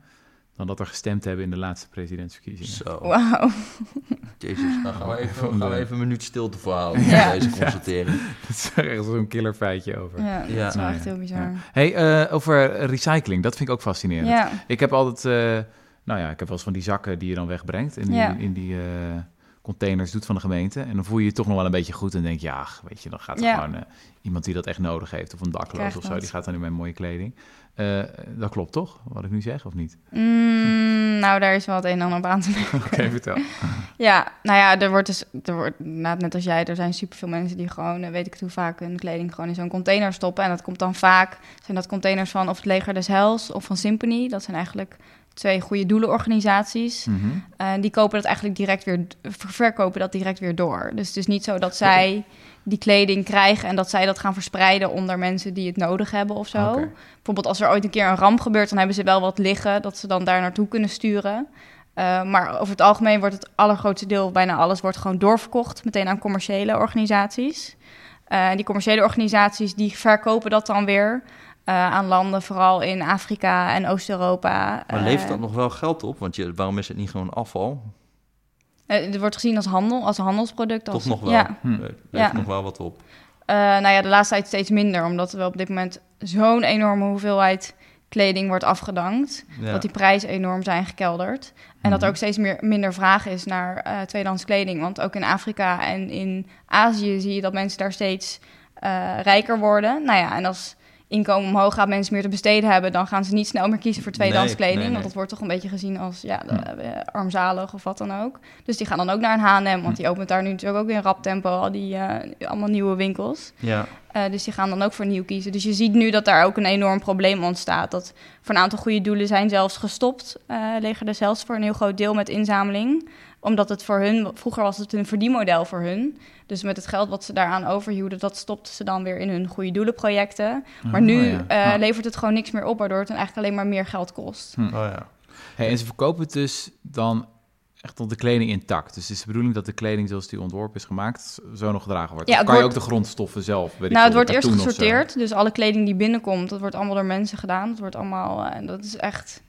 dan 0.57 0.67
dat 0.67 0.79
er 0.79 0.85
gestemd 0.87 1.23
hebben 1.23 1.43
in 1.43 1.49
de 1.51 1.57
laatste 1.57 1.89
presidentsverkiezingen. 1.89 2.71
Zo. 2.71 2.99
Wauw. 3.07 3.49
Jezus, 4.37 4.83
dan 4.83 4.93
gaan 4.93 5.09
we 5.09 5.17
even, 5.17 5.59
gaan 5.59 5.69
we 5.69 5.75
even 5.75 5.93
een 5.93 5.99
minuut 5.99 6.23
stilte 6.23 6.57
voor 6.57 6.73
houden 6.73 7.03
Ja. 7.05 7.31
deze 7.31 7.49
constatering. 7.49 8.19
Dat 8.47 8.49
is 8.49 8.71
echt 8.75 9.05
zo'n 9.05 9.27
killer 9.27 9.53
feitje 9.53 9.97
over. 9.97 10.19
Ja, 10.23 10.39
dat 10.41 10.49
Ja. 10.49 10.67
is 10.67 10.73
wel 10.75 10.83
Nou 10.83 10.95
echt 10.95 11.03
ja, 11.03 11.09
heel 11.09 11.19
bizar. 11.19 11.51
Hey, 11.71 11.95
eh, 11.95 12.33
over 12.33 12.85
recycling, 12.85 13.43
dat 13.43 13.55
vind 13.55 13.69
ik 13.69 13.75
ook 13.75 13.81
fascinerend. 13.81 14.27
Ja, 14.27 14.49
Ik 14.67 14.79
heb 14.79 14.93
altijd, 14.93 15.25
eh, 15.25 15.71
nou 16.03 16.19
ja, 16.19 16.29
ik 16.29 16.39
heb 16.39 16.47
wel 16.47 16.51
eens 16.57 16.63
van 16.63 16.73
die 16.73 16.81
zakken 16.81 17.19
die 17.19 17.29
je 17.29 17.35
dan 17.35 17.47
wegbrengt 17.47 17.97
en 17.97 18.05
die, 18.05 18.15
Ja. 18.15 18.35
in 18.35 18.53
die 18.53 18.75
eh, 18.75 18.81
containers 19.61 20.11
doet 20.11 20.25
van 20.25 20.35
de 20.35 20.41
gemeente. 20.41 20.81
En 20.81 20.95
dan 20.95 21.05
voel 21.05 21.17
je 21.17 21.25
je 21.25 21.31
toch 21.31 21.47
nog 21.47 21.55
wel 21.55 21.65
een 21.65 21.71
beetje 21.71 21.93
goed 21.93 22.15
en 22.15 22.21
denk 22.23 22.39
je, 22.39 22.47
ja, 22.47 22.67
weet 22.87 23.03
je, 23.03 23.09
dan 23.09 23.19
gaat 23.19 23.37
er 23.37 23.43
Ja. 23.43 23.53
gewoon 23.55 23.75
eh, 23.75 23.81
iemand 24.21 24.43
die 24.43 24.53
dat 24.53 24.65
echt 24.65 24.79
nodig 24.79 25.11
heeft 25.11 25.33
of 25.33 25.41
een 25.41 25.51
dakloos 25.51 25.95
of 25.95 26.03
zo, 26.03 26.09
dat. 26.09 26.19
die 26.19 26.29
gaat 26.29 26.45
dan 26.45 26.53
in 26.53 26.59
mijn 26.59 26.73
mooie 26.73 26.93
kleding. 26.93 27.35
Eh, 27.77 27.99
dat 28.27 28.49
klopt 28.49 28.71
toch, 28.71 28.99
wat 29.03 29.23
ik 29.23 29.31
nu 29.31 29.41
zeg, 29.41 29.65
of 29.65 29.73
niet? 29.73 29.97
Mm, 30.09 31.19
nou 31.19 31.39
daar 31.39 31.55
is 31.55 31.65
wel 31.65 31.75
het 31.75 31.85
een 31.85 31.91
en 31.91 32.01
ander 32.01 32.17
op 32.17 32.25
aan 32.25 32.41
te 32.41 32.49
merken. 32.55 32.77
Oké, 32.85 33.09
vertel. 33.09 33.37
Ja, 33.97 34.27
nou 34.43 34.57
ja, 34.57 34.79
er 34.79 34.89
wordt 34.89 35.07
dus, 35.07 35.23
er 35.43 35.53
wordt, 35.55 35.79
net 35.79 36.35
als 36.35 36.43
jij, 36.43 36.65
er 36.65 36.75
zijn 36.75 36.93
superveel 36.93 37.27
mensen 37.27 37.57
die 37.57 37.67
gewoon, 37.69 38.01
eh, 38.03 38.09
weet 38.11 38.25
ik 38.25 38.31
het 38.31 38.41
hoe 38.41 38.49
vaak, 38.49 38.79
hun 38.79 38.97
kleding 38.99 39.33
gewoon 39.33 39.49
in 39.49 39.55
zo'n 39.55 39.69
container 39.69 40.13
stoppen. 40.13 40.43
En 40.43 40.49
dat 40.49 40.61
komt 40.61 40.79
dan 40.79 40.95
vaak, 40.95 41.37
zijn 41.63 41.77
dat 41.77 41.87
containers 41.87 42.31
van 42.31 42.49
of 42.49 42.55
het 42.55 42.65
Leger 42.65 42.93
des 42.93 43.07
Heils 43.07 43.51
of 43.51 43.63
van 43.63 43.77
Symphony. 43.77 44.27
Dat 44.27 44.43
zijn 44.43 44.55
eigenlijk 44.55 44.95
twee 45.33 45.61
goede 45.61 45.85
doelenorganisaties. 45.85 47.05
Mhm. 47.05 47.17
En 47.57 47.81
die 47.81 47.91
kopen 47.91 48.15
dat 48.15 48.25
eigenlijk 48.25 48.55
direct 48.55 48.83
weer, 48.83 49.05
ver- 49.21 49.49
verkopen 49.51 49.99
dat 49.99 50.11
direct 50.11 50.39
weer 50.39 50.55
door. 50.55 50.91
Dus 50.95 51.07
het 51.07 51.17
is 51.17 51.27
niet 51.27 51.43
zo 51.43 51.57
dat 51.59 51.75
zij 51.75 52.23
die 52.69 52.77
kleding 52.77 53.25
krijgen 53.25 53.69
en 53.69 53.75
dat 53.75 53.89
zij 53.89 54.05
dat 54.05 54.19
gaan 54.19 54.33
verspreiden 54.33 54.91
onder 54.91 55.19
mensen 55.19 55.53
die 55.53 55.67
het 55.67 55.77
nodig 55.77 56.11
hebben 56.11 56.35
of 56.35 56.47
zo. 56.47 56.73
Bijvoorbeeld 57.15 57.47
als 57.47 57.61
er 57.61 57.69
ooit 57.69 57.83
een 57.83 57.89
keer 57.89 58.07
een 58.07 58.15
ramp 58.15 58.39
gebeurt, 58.39 58.69
dan 58.69 58.77
hebben 58.77 58.95
ze 58.95 59.03
wel 59.03 59.21
wat 59.21 59.37
liggen 59.37 59.81
dat 59.81 59.97
ze 59.97 60.07
dan 60.07 60.23
daar 60.23 60.41
naartoe 60.41 60.67
kunnen 60.67 60.89
sturen. 60.89 61.47
Uh, 61.95 62.23
maar 62.23 62.59
over 62.59 62.69
het 62.69 62.81
algemeen 62.81 63.19
wordt 63.19 63.35
het 63.35 63.49
allergrootste 63.55 64.05
deel, 64.07 64.31
bijna 64.31 64.55
alles, 64.55 64.81
wordt 64.81 64.97
gewoon 64.97 65.17
doorverkocht 65.17 65.85
meteen 65.85 66.07
aan 66.07 66.19
commerciële 66.19 66.77
organisaties. 66.77 67.75
Uh, 68.29 68.51
die 68.55 68.65
commerciële 68.65 69.03
organisaties 69.03 69.75
die 69.75 69.97
verkopen 69.97 70.49
dat 70.49 70.65
dan 70.65 70.85
weer 70.85 71.23
uh, 71.65 71.93
aan 71.93 72.05
landen, 72.05 72.41
vooral 72.41 72.81
in 72.81 73.01
Afrika 73.01 73.73
en 73.73 73.87
Oost-Europa. 73.87 74.83
Maar 74.87 75.01
levert 75.01 75.29
dat 75.29 75.39
nog 75.39 75.53
wel 75.53 75.69
geld 75.69 76.03
op? 76.03 76.19
Want 76.19 76.35
je, 76.35 76.53
waarom 76.53 76.77
is 76.77 76.87
het 76.87 76.97
niet 76.97 77.09
gewoon 77.11 77.29
afval? 77.29 77.81
Uh, 78.87 78.97
het 79.05 79.17
wordt 79.17 79.35
gezien 79.35 79.55
als 79.55 79.65
handel, 79.65 80.05
als 80.05 80.17
een 80.17 80.23
handelsproduct. 80.25 80.89
Als, 80.89 81.03
Toch 81.03 81.11
nog 81.11 81.21
wel? 81.21 81.31
Ja. 81.31 81.55
Hm. 81.61 81.69
Levert 81.71 81.97
Ja. 82.11 82.33
nog 82.33 82.45
wel 82.45 82.63
wat 82.63 82.79
op? 82.79 82.97
Uh, 82.97 83.55
nou 83.55 83.87
ja, 83.87 84.01
de 84.01 84.07
laatste 84.07 84.33
tijd 84.33 84.47
steeds 84.47 84.69
minder, 84.69 85.05
omdat 85.05 85.31
er 85.31 85.37
wel 85.37 85.47
op 85.47 85.57
dit 85.57 85.69
moment 85.69 85.99
zo'n 86.19 86.63
enorme 86.63 87.05
hoeveelheid 87.05 87.75
kleding 88.09 88.47
wordt 88.47 88.63
afgedankt. 88.63 89.45
Ja. 89.59 89.71
Dat 89.71 89.81
die 89.81 89.91
prijzen 89.91 90.29
enorm 90.29 90.63
zijn 90.63 90.85
gekelderd. 90.85 91.53
En 91.81 91.89
dat 91.89 91.91
er 91.91 91.97
Mhm. 91.97 92.07
ook 92.07 92.15
steeds 92.15 92.37
meer, 92.37 92.57
minder 92.59 92.93
vraag 92.93 93.25
is 93.27 93.43
naar 93.43 93.85
uh, 93.87 94.01
tweedehands 94.01 94.45
kleding. 94.45 94.81
Want 94.81 95.01
ook 95.01 95.15
in 95.15 95.23
Afrika 95.23 95.85
en 95.85 96.09
in 96.09 96.47
Azië 96.65 97.19
zie 97.19 97.33
je 97.33 97.41
dat 97.41 97.53
mensen 97.53 97.77
daar 97.77 97.91
steeds 97.91 98.39
uh, 98.83 99.19
rijker 99.21 99.59
worden. 99.59 100.03
Nou 100.03 100.19
ja, 100.19 100.35
en 100.37 100.45
als 100.45 100.75
inkomen 101.07 101.49
omhoog 101.49 101.73
gaat, 101.73 101.87
mensen 101.87 102.13
meer 102.13 102.21
te 102.21 102.29
besteden 102.29 102.71
hebben, 102.71 102.91
dan 102.91 103.07
gaan 103.07 103.25
ze 103.25 103.33
niet 103.33 103.47
snel 103.47 103.67
meer 103.67 103.77
kiezen 103.77 104.03
voor 104.03 104.11
tweedehands 104.11 104.47
Nee, 104.47 104.57
kleding. 104.57 104.77
nee, 104.77 104.85
nee. 104.85 104.93
Want 104.93 105.05
dat 105.05 105.13
wordt 105.13 105.29
toch 105.29 105.41
een 105.41 105.47
beetje 105.47 105.69
gezien 105.69 105.97
als 105.97 106.21
ja, 106.21 106.37
de, 106.37 106.53
eh, 106.53 107.01
armzalig 107.11 107.73
of 107.73 107.83
wat 107.83 107.97
dan 107.97 108.21
ook. 108.21 108.39
Dus 108.63 108.77
die 108.77 108.87
gaan 108.87 108.97
dan 108.97 109.09
ook 109.09 109.19
naar 109.19 109.33
een 109.33 109.73
H&M, 109.73 109.81
want 109.81 109.95
die 109.95 110.09
opent 110.09 110.27
daar 110.27 110.43
nu 110.43 110.49
natuurlijk 110.49 110.79
ook 110.79 110.87
weer 110.87 110.95
in 110.95 111.01
rap 111.01 111.21
tempo 111.23 111.49
al 111.49 111.71
die 111.71 111.95
eh, 111.95 112.49
allemaal 112.49 112.69
nieuwe 112.69 112.95
winkels. 112.95 113.51
Ja. 113.55 113.85
Eh, 114.11 114.23
dus 114.31 114.43
die 114.43 114.53
gaan 114.53 114.69
dan 114.69 114.81
ook 114.81 114.93
voor 114.93 115.05
nieuw 115.05 115.23
kiezen. 115.23 115.51
Dus 115.51 115.63
je 115.63 115.73
ziet 115.73 115.93
nu 115.93 116.09
dat 116.09 116.25
daar 116.25 116.43
ook 116.43 116.57
een 116.57 116.65
enorm 116.65 116.99
probleem 116.99 117.43
ontstaat. 117.43 117.91
Dat 117.91 118.13
voor 118.41 118.55
een 118.55 118.61
aantal 118.61 118.79
goede 118.79 119.01
doelen 119.01 119.27
zijn 119.27 119.49
zelfs 119.49 119.77
gestopt. 119.77 120.37
liggen 120.79 121.07
er 121.07 121.15
zelfs 121.15 121.43
voor 121.43 121.55
een 121.55 121.63
heel 121.63 121.73
groot 121.73 121.97
deel 121.97 122.13
met 122.13 122.29
inzameling. 122.29 123.09
Omdat 123.47 123.69
het 123.69 123.83
voor 123.83 123.99
hun, 123.99 124.31
vroeger 124.33 124.63
was 124.63 124.77
het 124.77 124.93
een 124.93 125.05
verdienmodel 125.05 125.65
voor 125.65 125.81
hun. 125.81 126.17
Dus 126.45 126.63
met 126.63 126.75
het 126.77 126.87
geld 126.87 127.09
wat 127.09 127.23
ze 127.23 127.33
daaraan 127.33 127.65
overhielden, 127.65 128.19
dat 128.19 128.37
stopten 128.37 128.73
ze 128.73 128.83
dan 128.83 129.03
weer 129.03 129.17
in 129.17 129.29
hun 129.29 129.47
goede 129.47 129.71
doelenprojecten. 129.71 130.63
Maar 130.91 131.01
nu 131.01 131.21
ja. 131.23 131.43
eh, 131.47 131.57
Ja. 131.57 131.75
levert 131.77 132.05
het 132.05 132.15
gewoon 132.17 132.33
niks 132.33 132.51
meer 132.51 132.65
op, 132.65 132.77
waardoor 132.77 132.97
het 132.99 133.07
dan 133.07 133.17
eigenlijk 133.17 133.47
alleen 133.47 133.57
maar 133.57 133.67
meer 133.73 133.85
geld 133.85 134.11
kost. 134.13 134.55
Oh 134.59 134.69
ja. 134.71 135.07
Hey, 135.55 135.69
en 135.69 135.77
ze 135.77 135.85
verkopen 135.85 136.23
het 136.23 136.33
dus 136.33 136.69
dan 136.81 137.27
echt 137.81 137.95
tot 137.95 138.09
de 138.09 138.15
kleding 138.15 138.49
intact. 138.49 138.93
Dus 138.93 139.03
het 139.03 139.11
is 139.11 139.19
de 139.19 139.27
bedoeling 139.27 139.53
dat 139.53 139.65
de 139.65 139.71
kleding 139.73 140.09
zoals 140.09 140.27
die 140.27 140.41
ontworpen 140.41 140.75
is 140.75 140.85
gemaakt, 140.85 141.39
zo 141.55 141.71
nog 141.71 141.83
gedragen 141.83 142.13
wordt. 142.15 142.29
Ja, 142.29 142.35
kan 142.35 142.45
je 142.45 142.51
wordt- 142.61 142.65
ook 142.65 142.73
de 142.83 142.87
grondstoffen 142.89 143.43
zelf? 143.43 143.77
Weet 143.77 143.89
ik 143.89 143.91
nou, 143.95 144.05
het 144.05 144.13
wordt 144.13 144.29
eerst 144.29 144.47
gesorteerd. 144.49 145.13
Dus 145.13 145.31
alle 145.31 145.51
kleding 145.51 145.85
die 145.85 145.95
binnenkomt, 145.95 146.49
dat 146.49 146.59
wordt 146.59 146.75
allemaal 146.75 146.95
door 146.95 147.05
mensen 147.05 147.37
gedaan. 147.37 147.69
Dat 147.69 147.79
wordt 147.79 147.95
allemaal, 147.95 148.45
eh, 148.45 148.55
en 148.55 148.65
dat 148.65 148.83
is 148.83 148.95
echt... 148.95 149.41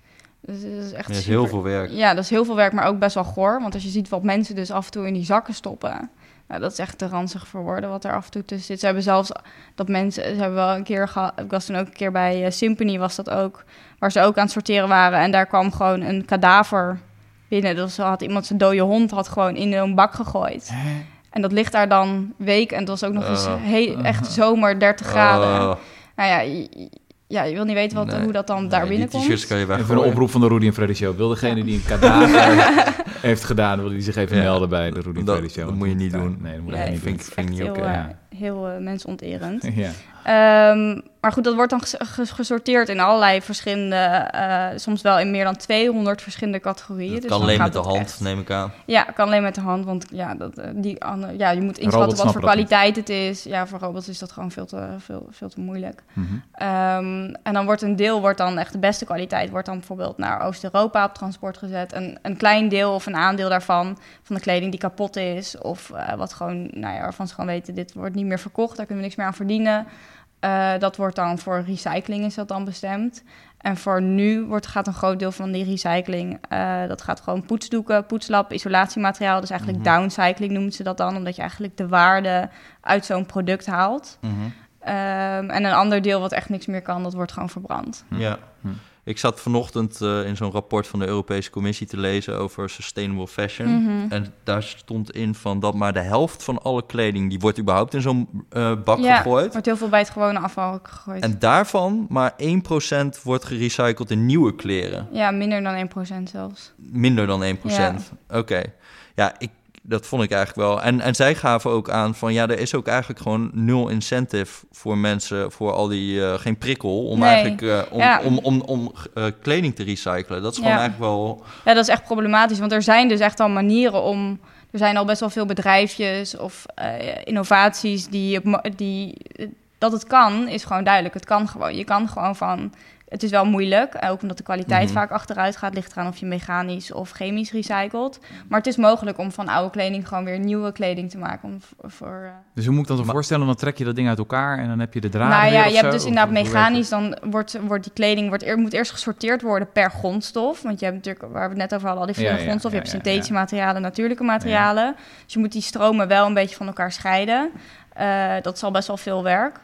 Dat 0.48 0.56
is, 0.56 0.62
dat 0.62 0.84
is 0.84 0.92
echt 0.92 1.08
Er 1.08 1.14
is 1.14 1.22
super- 1.22 1.32
heel 1.38 1.46
veel 1.48 1.62
werk. 1.62 1.90
Ja, 1.90 2.14
dat 2.14 2.24
is 2.24 2.30
heel 2.30 2.44
veel 2.44 2.56
werk, 2.56 2.72
maar 2.72 2.86
ook 2.86 2.98
best 2.98 3.14
wel 3.14 3.24
goor. 3.24 3.60
Want 3.60 3.74
als 3.74 3.82
je 3.82 3.88
ziet 3.88 4.08
wat 4.08 4.22
mensen 4.22 4.54
dus 4.54 4.70
af 4.70 4.84
en 4.84 4.90
toe 4.90 5.06
in 5.06 5.14
die 5.14 5.24
zakken 5.24 5.54
stoppen... 5.54 6.10
Nou, 6.48 6.60
dat 6.60 6.72
is 6.72 6.78
echt 6.78 6.98
te 6.98 7.08
ranzig 7.08 7.46
voor 7.48 7.62
woorden 7.62 7.90
wat 7.90 8.04
er 8.04 8.12
af 8.14 8.24
en 8.24 8.30
toe 8.30 8.44
tussen 8.44 8.66
zit. 8.66 8.78
Ze 8.78 8.84
hebben 8.84 9.02
zelfs 9.02 9.32
dat 9.74 9.88
mensen... 9.88 10.22
Ze 10.22 10.28
hebben 10.40 10.54
wel 10.54 10.74
een 10.76 10.82
keer 10.82 11.08
gehad... 11.08 11.32
Ik 11.40 11.50
was 11.50 11.64
toen 11.64 11.76
ook 11.76 11.86
een 11.86 11.92
keer 11.92 12.12
bij 12.12 12.44
eh, 12.44 12.50
Symphony, 12.50 12.98
was 12.98 13.16
dat 13.16 13.30
ook... 13.30 13.64
Waar 13.98 14.12
ze 14.12 14.20
ook 14.20 14.36
aan 14.36 14.42
het 14.44 14.52
sorteren 14.52 14.88
waren. 14.88 15.18
En 15.18 15.30
daar 15.30 15.46
kwam 15.46 15.72
gewoon 15.72 16.00
een 16.00 16.24
kadaver 16.24 16.98
binnen. 17.48 17.76
Dus 17.76 17.96
had 17.96 18.22
iemand 18.22 18.46
zijn 18.46 18.58
dode 18.58 18.80
hond 18.80 19.10
had 19.10 19.28
gewoon 19.28 19.56
in 19.56 19.72
een 19.72 19.94
bak 19.94 20.12
gegooid. 20.14 20.68
Hè? 20.72 21.04
En 21.30 21.42
dat 21.42 21.52
ligt 21.52 21.72
daar 21.72 21.88
dan 21.88 22.32
week. 22.36 22.72
En 22.72 22.78
het 22.78 22.88
was 22.88 23.04
ook 23.04 23.12
nog 23.12 23.28
eens 23.28 23.46
Oh. 23.46 23.54
heel, 23.58 23.98
echt 24.02 24.26
zomer 24.26 24.78
30 24.80 25.06
graden. 25.06 25.68
Oh. 25.70 25.76
Nou 26.16 26.28
ja, 26.28 26.40
je, 26.40 26.90
ja, 27.28 27.42
je 27.44 27.54
wil 27.54 27.64
niet 27.64 27.74
weten 27.74 27.96
wat, 27.96 28.06
Nee. 28.06 28.22
hoe 28.22 28.32
dat 28.32 28.46
dan 28.46 28.68
daar 28.68 28.86
binnenkomt. 28.88 29.12
Die 29.12 29.20
t-shirts 29.36 29.46
kan 29.46 29.58
je 29.58 29.64
Even 29.82 29.96
een 29.96 30.04
oproep 30.04 30.30
van 30.30 30.40
de 30.40 30.48
Rudy 30.48 30.66
en 30.66 30.72
Freddy 30.74 30.94
Show. 30.94 31.16
Wil 31.16 31.28
degene 31.28 31.64
die 31.64 31.74
een 31.74 31.84
kadaver 31.86 32.94
heeft 33.28 33.44
gedaan, 33.44 33.80
wil 33.80 33.88
die 33.88 34.00
zich 34.00 34.16
even 34.16 34.36
Ja. 34.36 34.42
melden 34.42 34.68
bij 34.68 34.90
de 34.90 35.00
Rudy 35.00 35.18
en 35.18 35.26
Freddy 35.26 35.48
Show? 35.48 35.64
dat 35.66 35.74
moet 35.74 35.88
je 35.88 35.94
niet 35.94 36.12
doen. 36.12 36.38
Nee, 36.42 36.52
dat 36.54 36.62
moet 36.62 36.72
Nee, 36.72 36.84
je 36.84 36.90
niet 36.90 37.00
vind 37.00 37.18
doen. 37.18 37.26
ik- 37.26 37.32
vind 37.34 37.46
ik 37.48 37.52
niet 37.52 37.62
heel, 37.62 37.70
oké. 37.70 37.80
eh, 37.80 37.92
Ja. 37.92 38.18
heel 38.36 38.68
eh, 38.68 38.78
mensonterend. 38.80 39.68
Ja. 39.74 39.90
Ehm, 40.28 41.00
maar 41.20 41.32
goed, 41.32 41.44
dat 41.44 41.54
wordt 41.54 41.70
dan 41.70 41.80
ges- 41.80 41.94
ges- 41.98 42.30
gesorteerd 42.30 42.88
in 42.88 43.00
allerlei 43.00 43.42
verschillende, 43.42 43.96
eh, 43.96 44.66
soms 44.76 45.02
wel 45.02 45.18
in 45.18 45.30
meer 45.30 45.44
dan 45.44 45.56
200 45.56 46.22
verschillende 46.22 46.60
categorieën. 46.60 47.12
Dat 47.12 47.20
Dus 47.22 47.30
kan 47.30 47.40
alleen 47.40 47.58
met 47.58 47.72
de 47.72 47.78
hand, 47.78 47.98
echt- 47.98 48.20
neem 48.20 48.38
ik 48.40 48.50
aan. 48.50 48.72
Ja, 48.86 49.02
kan 49.02 49.26
alleen 49.26 49.42
met 49.42 49.54
de 49.54 49.60
hand, 49.60 49.84
want 49.84 50.06
ja, 50.12 50.34
dat, 50.34 50.58
eh, 50.58 50.70
die, 50.74 51.04
andere- 51.04 51.38
ja, 51.38 51.50
je 51.50 51.60
moet 51.60 51.78
inschatten 51.78 52.16
wat 52.16 52.32
voor 52.32 52.40
kwaliteit 52.40 52.96
het 52.96 53.08
is. 53.08 53.42
Ja, 53.42 53.66
voor 53.66 53.78
robots 53.78 54.08
is 54.08 54.18
dat 54.18 54.32
gewoon 54.32 54.50
veel 54.50 54.66
te, 54.66 54.86
veel, 54.98 55.26
veel 55.30 55.48
te 55.48 55.60
moeilijk. 55.60 56.02
Mhm. 56.12 56.26
Ehm, 56.52 57.34
en 57.42 57.52
dan 57.52 57.64
wordt 57.64 57.82
een 57.82 57.96
deel, 57.96 58.20
wordt 58.20 58.38
dan 58.38 58.58
echt 58.58 58.72
de 58.72 58.78
beste 58.78 59.04
kwaliteit, 59.04 59.50
wordt 59.50 59.66
dan 59.66 59.76
bijvoorbeeld 59.78 60.18
naar 60.18 60.42
Oost-Europa 60.46 61.04
op 61.04 61.14
transport 61.14 61.58
gezet. 61.58 61.92
En 61.92 62.18
een 62.22 62.36
klein 62.36 62.68
deel 62.68 62.94
of 62.94 63.06
een 63.06 63.16
aandeel 63.16 63.48
daarvan, 63.48 63.98
van 64.22 64.36
de 64.36 64.42
kleding 64.42 64.70
die 64.70 64.80
kapot 64.80 65.16
is, 65.16 65.58
of 65.58 65.90
eh, 65.90 66.14
wat 66.14 66.32
gewoon, 66.32 66.68
nou 66.72 66.94
ja, 66.94 67.00
waarvan 67.00 67.26
ze 67.28 67.34
gewoon 67.34 67.50
weten, 67.50 67.74
dit 67.74 67.92
wordt 67.92 68.14
niet 68.14 68.26
meer 68.26 68.38
verkocht, 68.38 68.76
daar 68.76 68.86
kunnen 68.86 68.96
we 68.96 69.08
niks 69.08 69.16
meer 69.16 69.26
aan 69.26 69.34
verdienen. 69.34 69.86
Eh, 70.40 70.72
dat 70.78 70.96
wordt 70.96 71.16
dan 71.16 71.38
voor 71.38 71.62
recycling 71.66 72.24
is 72.24 72.34
dat 72.34 72.48
dan 72.48 72.64
bestemd. 72.64 73.22
En 73.58 73.76
voor 73.76 74.02
nu 74.02 74.44
wordt, 74.44 74.66
gaat 74.66 74.86
een 74.86 74.92
groot 74.92 75.18
deel 75.18 75.32
van 75.32 75.52
die 75.52 75.64
recycling, 75.64 76.38
eh, 76.48 76.86
dat 76.88 77.02
gaat 77.02 77.20
gewoon 77.20 77.42
poetsdoeken, 77.46 78.06
poetslap, 78.06 78.52
isolatiemateriaal. 78.52 79.40
Dus 79.40 79.50
eigenlijk 79.50 79.80
Mhm. 79.84 79.94
downcycling 79.94 80.52
noemen 80.52 80.72
ze 80.72 80.82
dat 80.82 80.96
dan, 80.96 81.16
omdat 81.16 81.34
je 81.34 81.40
eigenlijk 81.40 81.76
de 81.76 81.88
waarde 81.88 82.48
uit 82.80 83.04
zo'n 83.04 83.26
product 83.26 83.66
haalt. 83.66 84.18
Mhm. 84.20 84.32
Ehm, 84.80 85.50
en 85.50 85.64
een 85.64 85.72
ander 85.72 86.02
deel 86.02 86.20
wat 86.20 86.32
echt 86.32 86.48
niks 86.48 86.66
meer 86.66 86.82
kan, 86.82 87.02
dat 87.02 87.14
wordt 87.14 87.32
gewoon 87.32 87.50
verbrand. 87.50 88.04
Ja. 88.08 88.38
Hm. 88.60 88.68
Ik 89.08 89.18
zat 89.18 89.40
vanochtend 89.40 90.00
eh, 90.00 90.26
in 90.26 90.36
zo'n 90.36 90.50
rapport 90.50 90.86
van 90.86 90.98
de 90.98 91.06
Europese 91.06 91.50
Commissie 91.50 91.86
te 91.86 91.96
lezen 91.96 92.38
over 92.38 92.70
sustainable 92.70 93.28
fashion. 93.28 93.82
Mhm. 93.82 94.12
En 94.12 94.34
daar 94.44 94.62
stond 94.62 95.10
in 95.10 95.34
van 95.34 95.60
dat 95.60 95.74
maar 95.74 95.92
de 95.92 96.00
helft 96.00 96.44
van 96.44 96.62
alle 96.62 96.86
kleding... 96.86 97.28
die 97.28 97.38
wordt 97.38 97.58
überhaupt 97.58 97.94
in 97.94 98.00
zo'n 98.00 98.28
eh, 98.50 98.72
bak 98.84 98.98
Ja, 98.98 99.16
gegooid. 99.16 99.52
wordt 99.52 99.66
heel 99.66 99.76
veel 99.76 99.88
bij 99.88 99.98
het 99.98 100.10
gewone 100.10 100.38
afval 100.38 100.78
gegooid. 100.82 101.22
En 101.22 101.38
daarvan 101.38 102.06
maar 102.08 102.32
1% 102.32 103.22
wordt 103.22 103.44
gerecycled 103.44 104.10
in 104.10 104.26
nieuwe 104.26 104.54
kleren. 104.54 105.08
Ja, 105.12 105.30
minder 105.30 105.62
dan 105.62 105.90
1% 106.20 106.22
zelfs. 106.30 106.72
Minder 106.76 107.26
dan 107.26 107.42
1%. 107.42 108.12
Oké. 108.28 108.62
Ja, 109.14 109.34
ik, 109.38 109.50
dat 109.88 110.06
vond 110.06 110.22
ik 110.22 110.30
eigenlijk 110.30 110.68
wel. 110.68 110.82
En, 110.82 111.00
en 111.00 111.14
zij 111.14 111.34
gaven 111.34 111.70
ook 111.70 111.90
aan 111.90 112.14
van 112.14 112.32
ja, 112.32 112.42
er 112.48 112.58
is 112.58 112.74
ook 112.74 112.86
eigenlijk 112.86 113.20
gewoon 113.20 113.50
nul 113.52 113.88
incentive 113.88 114.66
voor 114.70 114.98
mensen, 114.98 115.52
voor 115.52 115.72
al 115.72 115.88
die, 115.88 116.24
eh, 116.24 116.34
geen 116.34 116.58
prikkel 116.58 117.06
om 117.06 117.18
Nee. 117.18 117.28
eigenlijk 117.28 117.62
eh, 117.62 117.92
om, 117.92 117.98
Ja. 118.00 118.20
om, 118.24 118.38
om, 118.38 118.60
om, 118.60 118.92
eh, 119.14 119.24
kleding 119.42 119.74
te 119.74 119.82
recyclen. 119.84 120.42
Dat 120.42 120.52
is 120.52 120.58
gewoon 120.58 120.72
Ja. 120.72 120.78
eigenlijk 120.78 121.10
wel. 121.10 121.42
Ja, 121.64 121.74
dat 121.74 121.82
is 121.82 121.90
echt 121.90 122.04
problematisch, 122.04 122.58
want 122.58 122.72
er 122.72 122.82
zijn 122.82 123.08
dus 123.08 123.20
echt 123.20 123.40
al 123.40 123.48
manieren 123.48 124.02
om... 124.02 124.40
Er 124.70 124.78
zijn 124.78 124.96
al 124.96 125.04
best 125.04 125.20
wel 125.20 125.30
veel 125.30 125.46
bedrijfjes 125.46 126.36
of 126.36 126.64
innovaties 127.24 128.06
die, 128.08 128.40
die... 128.76 129.14
Dat 129.78 129.92
het 129.92 130.04
kan, 130.06 130.48
is 130.48 130.64
gewoon 130.64 130.84
duidelijk. 130.84 131.14
Het 131.14 131.24
kan 131.24 131.48
gewoon. 131.48 131.76
Je 131.76 131.84
kan 131.84 132.08
gewoon 132.08 132.36
van... 132.36 132.72
Het 133.08 133.22
is 133.22 133.30
wel 133.30 133.44
moeilijk, 133.44 133.94
eh, 133.94 134.10
ook 134.10 134.22
omdat 134.22 134.36
de 134.36 134.42
kwaliteit 134.42 134.84
Mhm. 134.84 134.92
vaak 134.92 135.10
achteruit 135.10 135.56
gaat. 135.56 135.74
Ligt 135.74 135.92
eraan 135.92 136.06
of 136.06 136.16
je 136.16 136.26
mechanisch 136.26 136.92
of 136.92 137.10
chemisch 137.10 137.52
recycelt. 137.52 138.18
Maar 138.48 138.58
het 138.58 138.66
is 138.68 138.76
mogelijk 138.76 139.18
om 139.18 139.32
van 139.32 139.48
oude 139.48 139.70
kleding 139.70 140.08
gewoon 140.08 140.24
weer 140.24 140.38
nieuwe 140.38 140.72
kleding 140.72 141.10
te 141.10 141.18
maken. 141.18 141.48
Om, 141.48 141.58
voor, 141.90 142.22
eh, 142.24 142.30
Dus 142.54 142.64
hoe 142.64 142.74
moet 142.74 142.82
ik 142.90 142.96
dat 142.96 143.04
Maar- 143.04 143.14
voorstellen? 143.14 143.46
Dan 143.46 143.54
trek 143.54 143.78
je 143.78 143.84
dat 143.84 143.96
ding 143.96 144.08
uit 144.08 144.18
elkaar 144.18 144.58
en 144.58 144.68
dan 144.68 144.78
heb 144.78 144.94
je 144.94 145.00
de 145.00 145.08
draden 145.08 145.38
Nou 145.38 145.52
ja, 145.52 145.60
of 145.60 145.66
je 145.68 145.72
hebt 145.72 145.84
zo? 145.84 145.90
dus 145.90 146.04
inderdaad 146.04 146.30
mechanisch, 146.32 146.88
dan 146.88 147.18
wordt, 147.22 147.58
wordt 147.60 147.84
die 147.84 147.92
kleding 147.92 148.28
wordt, 148.28 148.56
moet 148.56 148.72
eerst 148.72 148.90
gesorteerd 148.90 149.42
worden 149.42 149.72
per 149.72 149.90
grondstof. 149.90 150.62
Want 150.62 150.78
je 150.78 150.84
hebt 150.84 150.96
natuurlijk, 150.96 151.32
waar 151.32 151.42
we 151.42 151.48
het 151.48 151.70
net 151.70 151.74
over 151.74 151.86
hadden, 151.86 152.00
al 152.00 152.12
die 152.12 152.14
verschillende 152.14 152.42
Ja, 152.42 152.44
ja, 152.44 152.48
grondstoffen. 152.58 152.80
Je 152.80 152.86
hebt 152.88 153.04
ja, 153.06 153.10
synthetische 153.10 153.32
materialen, 153.32 153.82
natuurlijke 153.82 154.24
materialen. 154.24 154.94
Dus 155.24 155.32
je 155.34 155.38
moet 155.38 155.52
die 155.52 155.62
stromen 155.62 156.08
wel 156.08 156.26
een 156.26 156.34
beetje 156.34 156.56
van 156.56 156.66
elkaar 156.66 156.92
scheiden. 156.92 157.50
Eh, 157.92 158.32
dat 158.42 158.54
is 158.56 158.62
al 158.62 158.70
best 158.70 158.86
wel 158.86 158.96
veel 158.96 159.22
werk. 159.22 159.58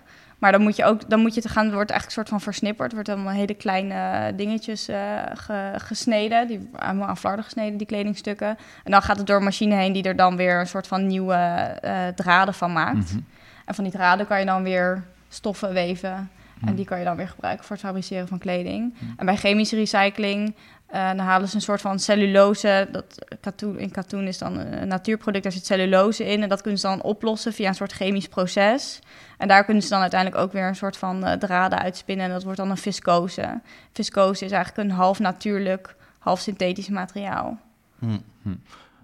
Maar 0.45 0.53
dan 0.53 0.63
moet 0.63 0.77
je 0.77 0.85
ook, 0.85 1.11
dan 1.11 1.21
moet 1.21 1.35
je 1.35 1.41
te 1.41 1.49
gaan, 1.49 1.73
wordt 1.73 1.91
eigenlijk 1.91 2.05
een 2.07 2.13
soort 2.13 2.29
van 2.29 2.41
versnipperd. 2.41 2.93
Wordt 2.93 3.09
allemaal 3.09 3.33
hele 3.33 3.55
kleine 3.55 4.33
dingetjes 4.37 4.89
eh, 4.89 4.99
ge- 5.35 5.75
gesneden, 5.77 6.47
die 6.47 6.69
allemaal 6.73 7.09
aan 7.09 7.17
flarden 7.17 7.45
gesneden, 7.45 7.79
die 7.79 7.87
kledingstukken. 7.87 8.49
En 8.85 8.91
dan 8.91 9.03
gaat 9.03 9.17
het 9.17 9.27
door 9.27 9.37
een 9.37 9.45
machine 9.45 9.75
heen 9.75 9.93
die 9.93 10.03
er 10.03 10.17
dan 10.17 10.37
weer 10.37 10.61
een 10.61 10.67
soort 10.67 10.87
van 10.87 11.07
nieuwe 11.07 11.35
eh, 11.35 12.07
draden 12.15 12.55
van 12.55 12.73
maakt. 12.73 13.13
Mhm. 13.13 13.21
En 13.65 13.75
van 13.75 13.85
die 13.85 13.93
draden 13.93 14.27
kan 14.27 14.39
je 14.39 14.47
dan 14.47 14.63
weer 14.63 15.05
stoffen 15.29 15.73
weven. 15.73 16.31
Mhm. 16.59 16.69
En 16.69 16.75
die 16.75 16.85
kan 16.85 16.99
je 16.99 17.05
dan 17.05 17.17
weer 17.17 17.29
gebruiken 17.29 17.65
voor 17.65 17.77
het 17.77 17.85
fabriceren 17.85 18.29
van 18.29 18.39
kleding. 18.39 18.95
En 19.17 19.27
bij 19.27 19.37
chemische 19.37 19.77
recycling, 19.77 20.55
eh, 20.95 21.07
dan 21.07 21.19
halen 21.19 21.49
ze 21.49 21.55
een 21.55 21.61
soort 21.61 21.81
van 21.81 21.99
cellulose. 21.99 22.89
Dat, 22.91 23.05
katoen, 23.41 23.79
in 23.79 23.91
katoen 23.91 24.27
is 24.27 24.39
dan 24.39 24.59
een 24.59 24.89
natuurproduct, 24.89 25.45
daar 25.45 25.53
zit 25.53 25.67
cellulose 25.67 26.25
in. 26.25 26.43
En 26.43 26.49
dat 26.49 26.61
kunnen 26.61 26.81
ze 26.81 26.87
dan 26.87 27.03
oplossen 27.03 27.53
via 27.53 27.69
een 27.69 27.75
soort 27.75 27.93
chemisch 27.93 28.29
proces. 28.29 28.99
En 29.39 29.49
daar 29.49 29.65
kunnen 29.65 29.83
ze 29.83 29.89
dan 29.89 30.01
uiteindelijk 30.01 30.43
ook 30.43 30.53
weer 30.53 30.69
een 30.69 30.77
soort 30.77 30.97
van 30.97 31.25
eh, 31.25 31.39
draden 31.39 31.79
uitspinnen. 31.79 32.27
En 32.27 32.33
dat 32.33 32.43
wordt 32.43 32.59
dan 32.59 32.71
een 32.71 32.77
viscose. 32.77 33.61
Viscose 33.93 34.45
is 34.45 34.51
eigenlijk 34.51 34.89
een 34.89 34.97
half 34.97 35.19
natuurlijk, 35.19 35.97
half 36.19 36.41
synthetisch 36.41 36.89
materiaal. 36.89 37.59
Hm. 37.99 38.19
Hm. 38.43 38.55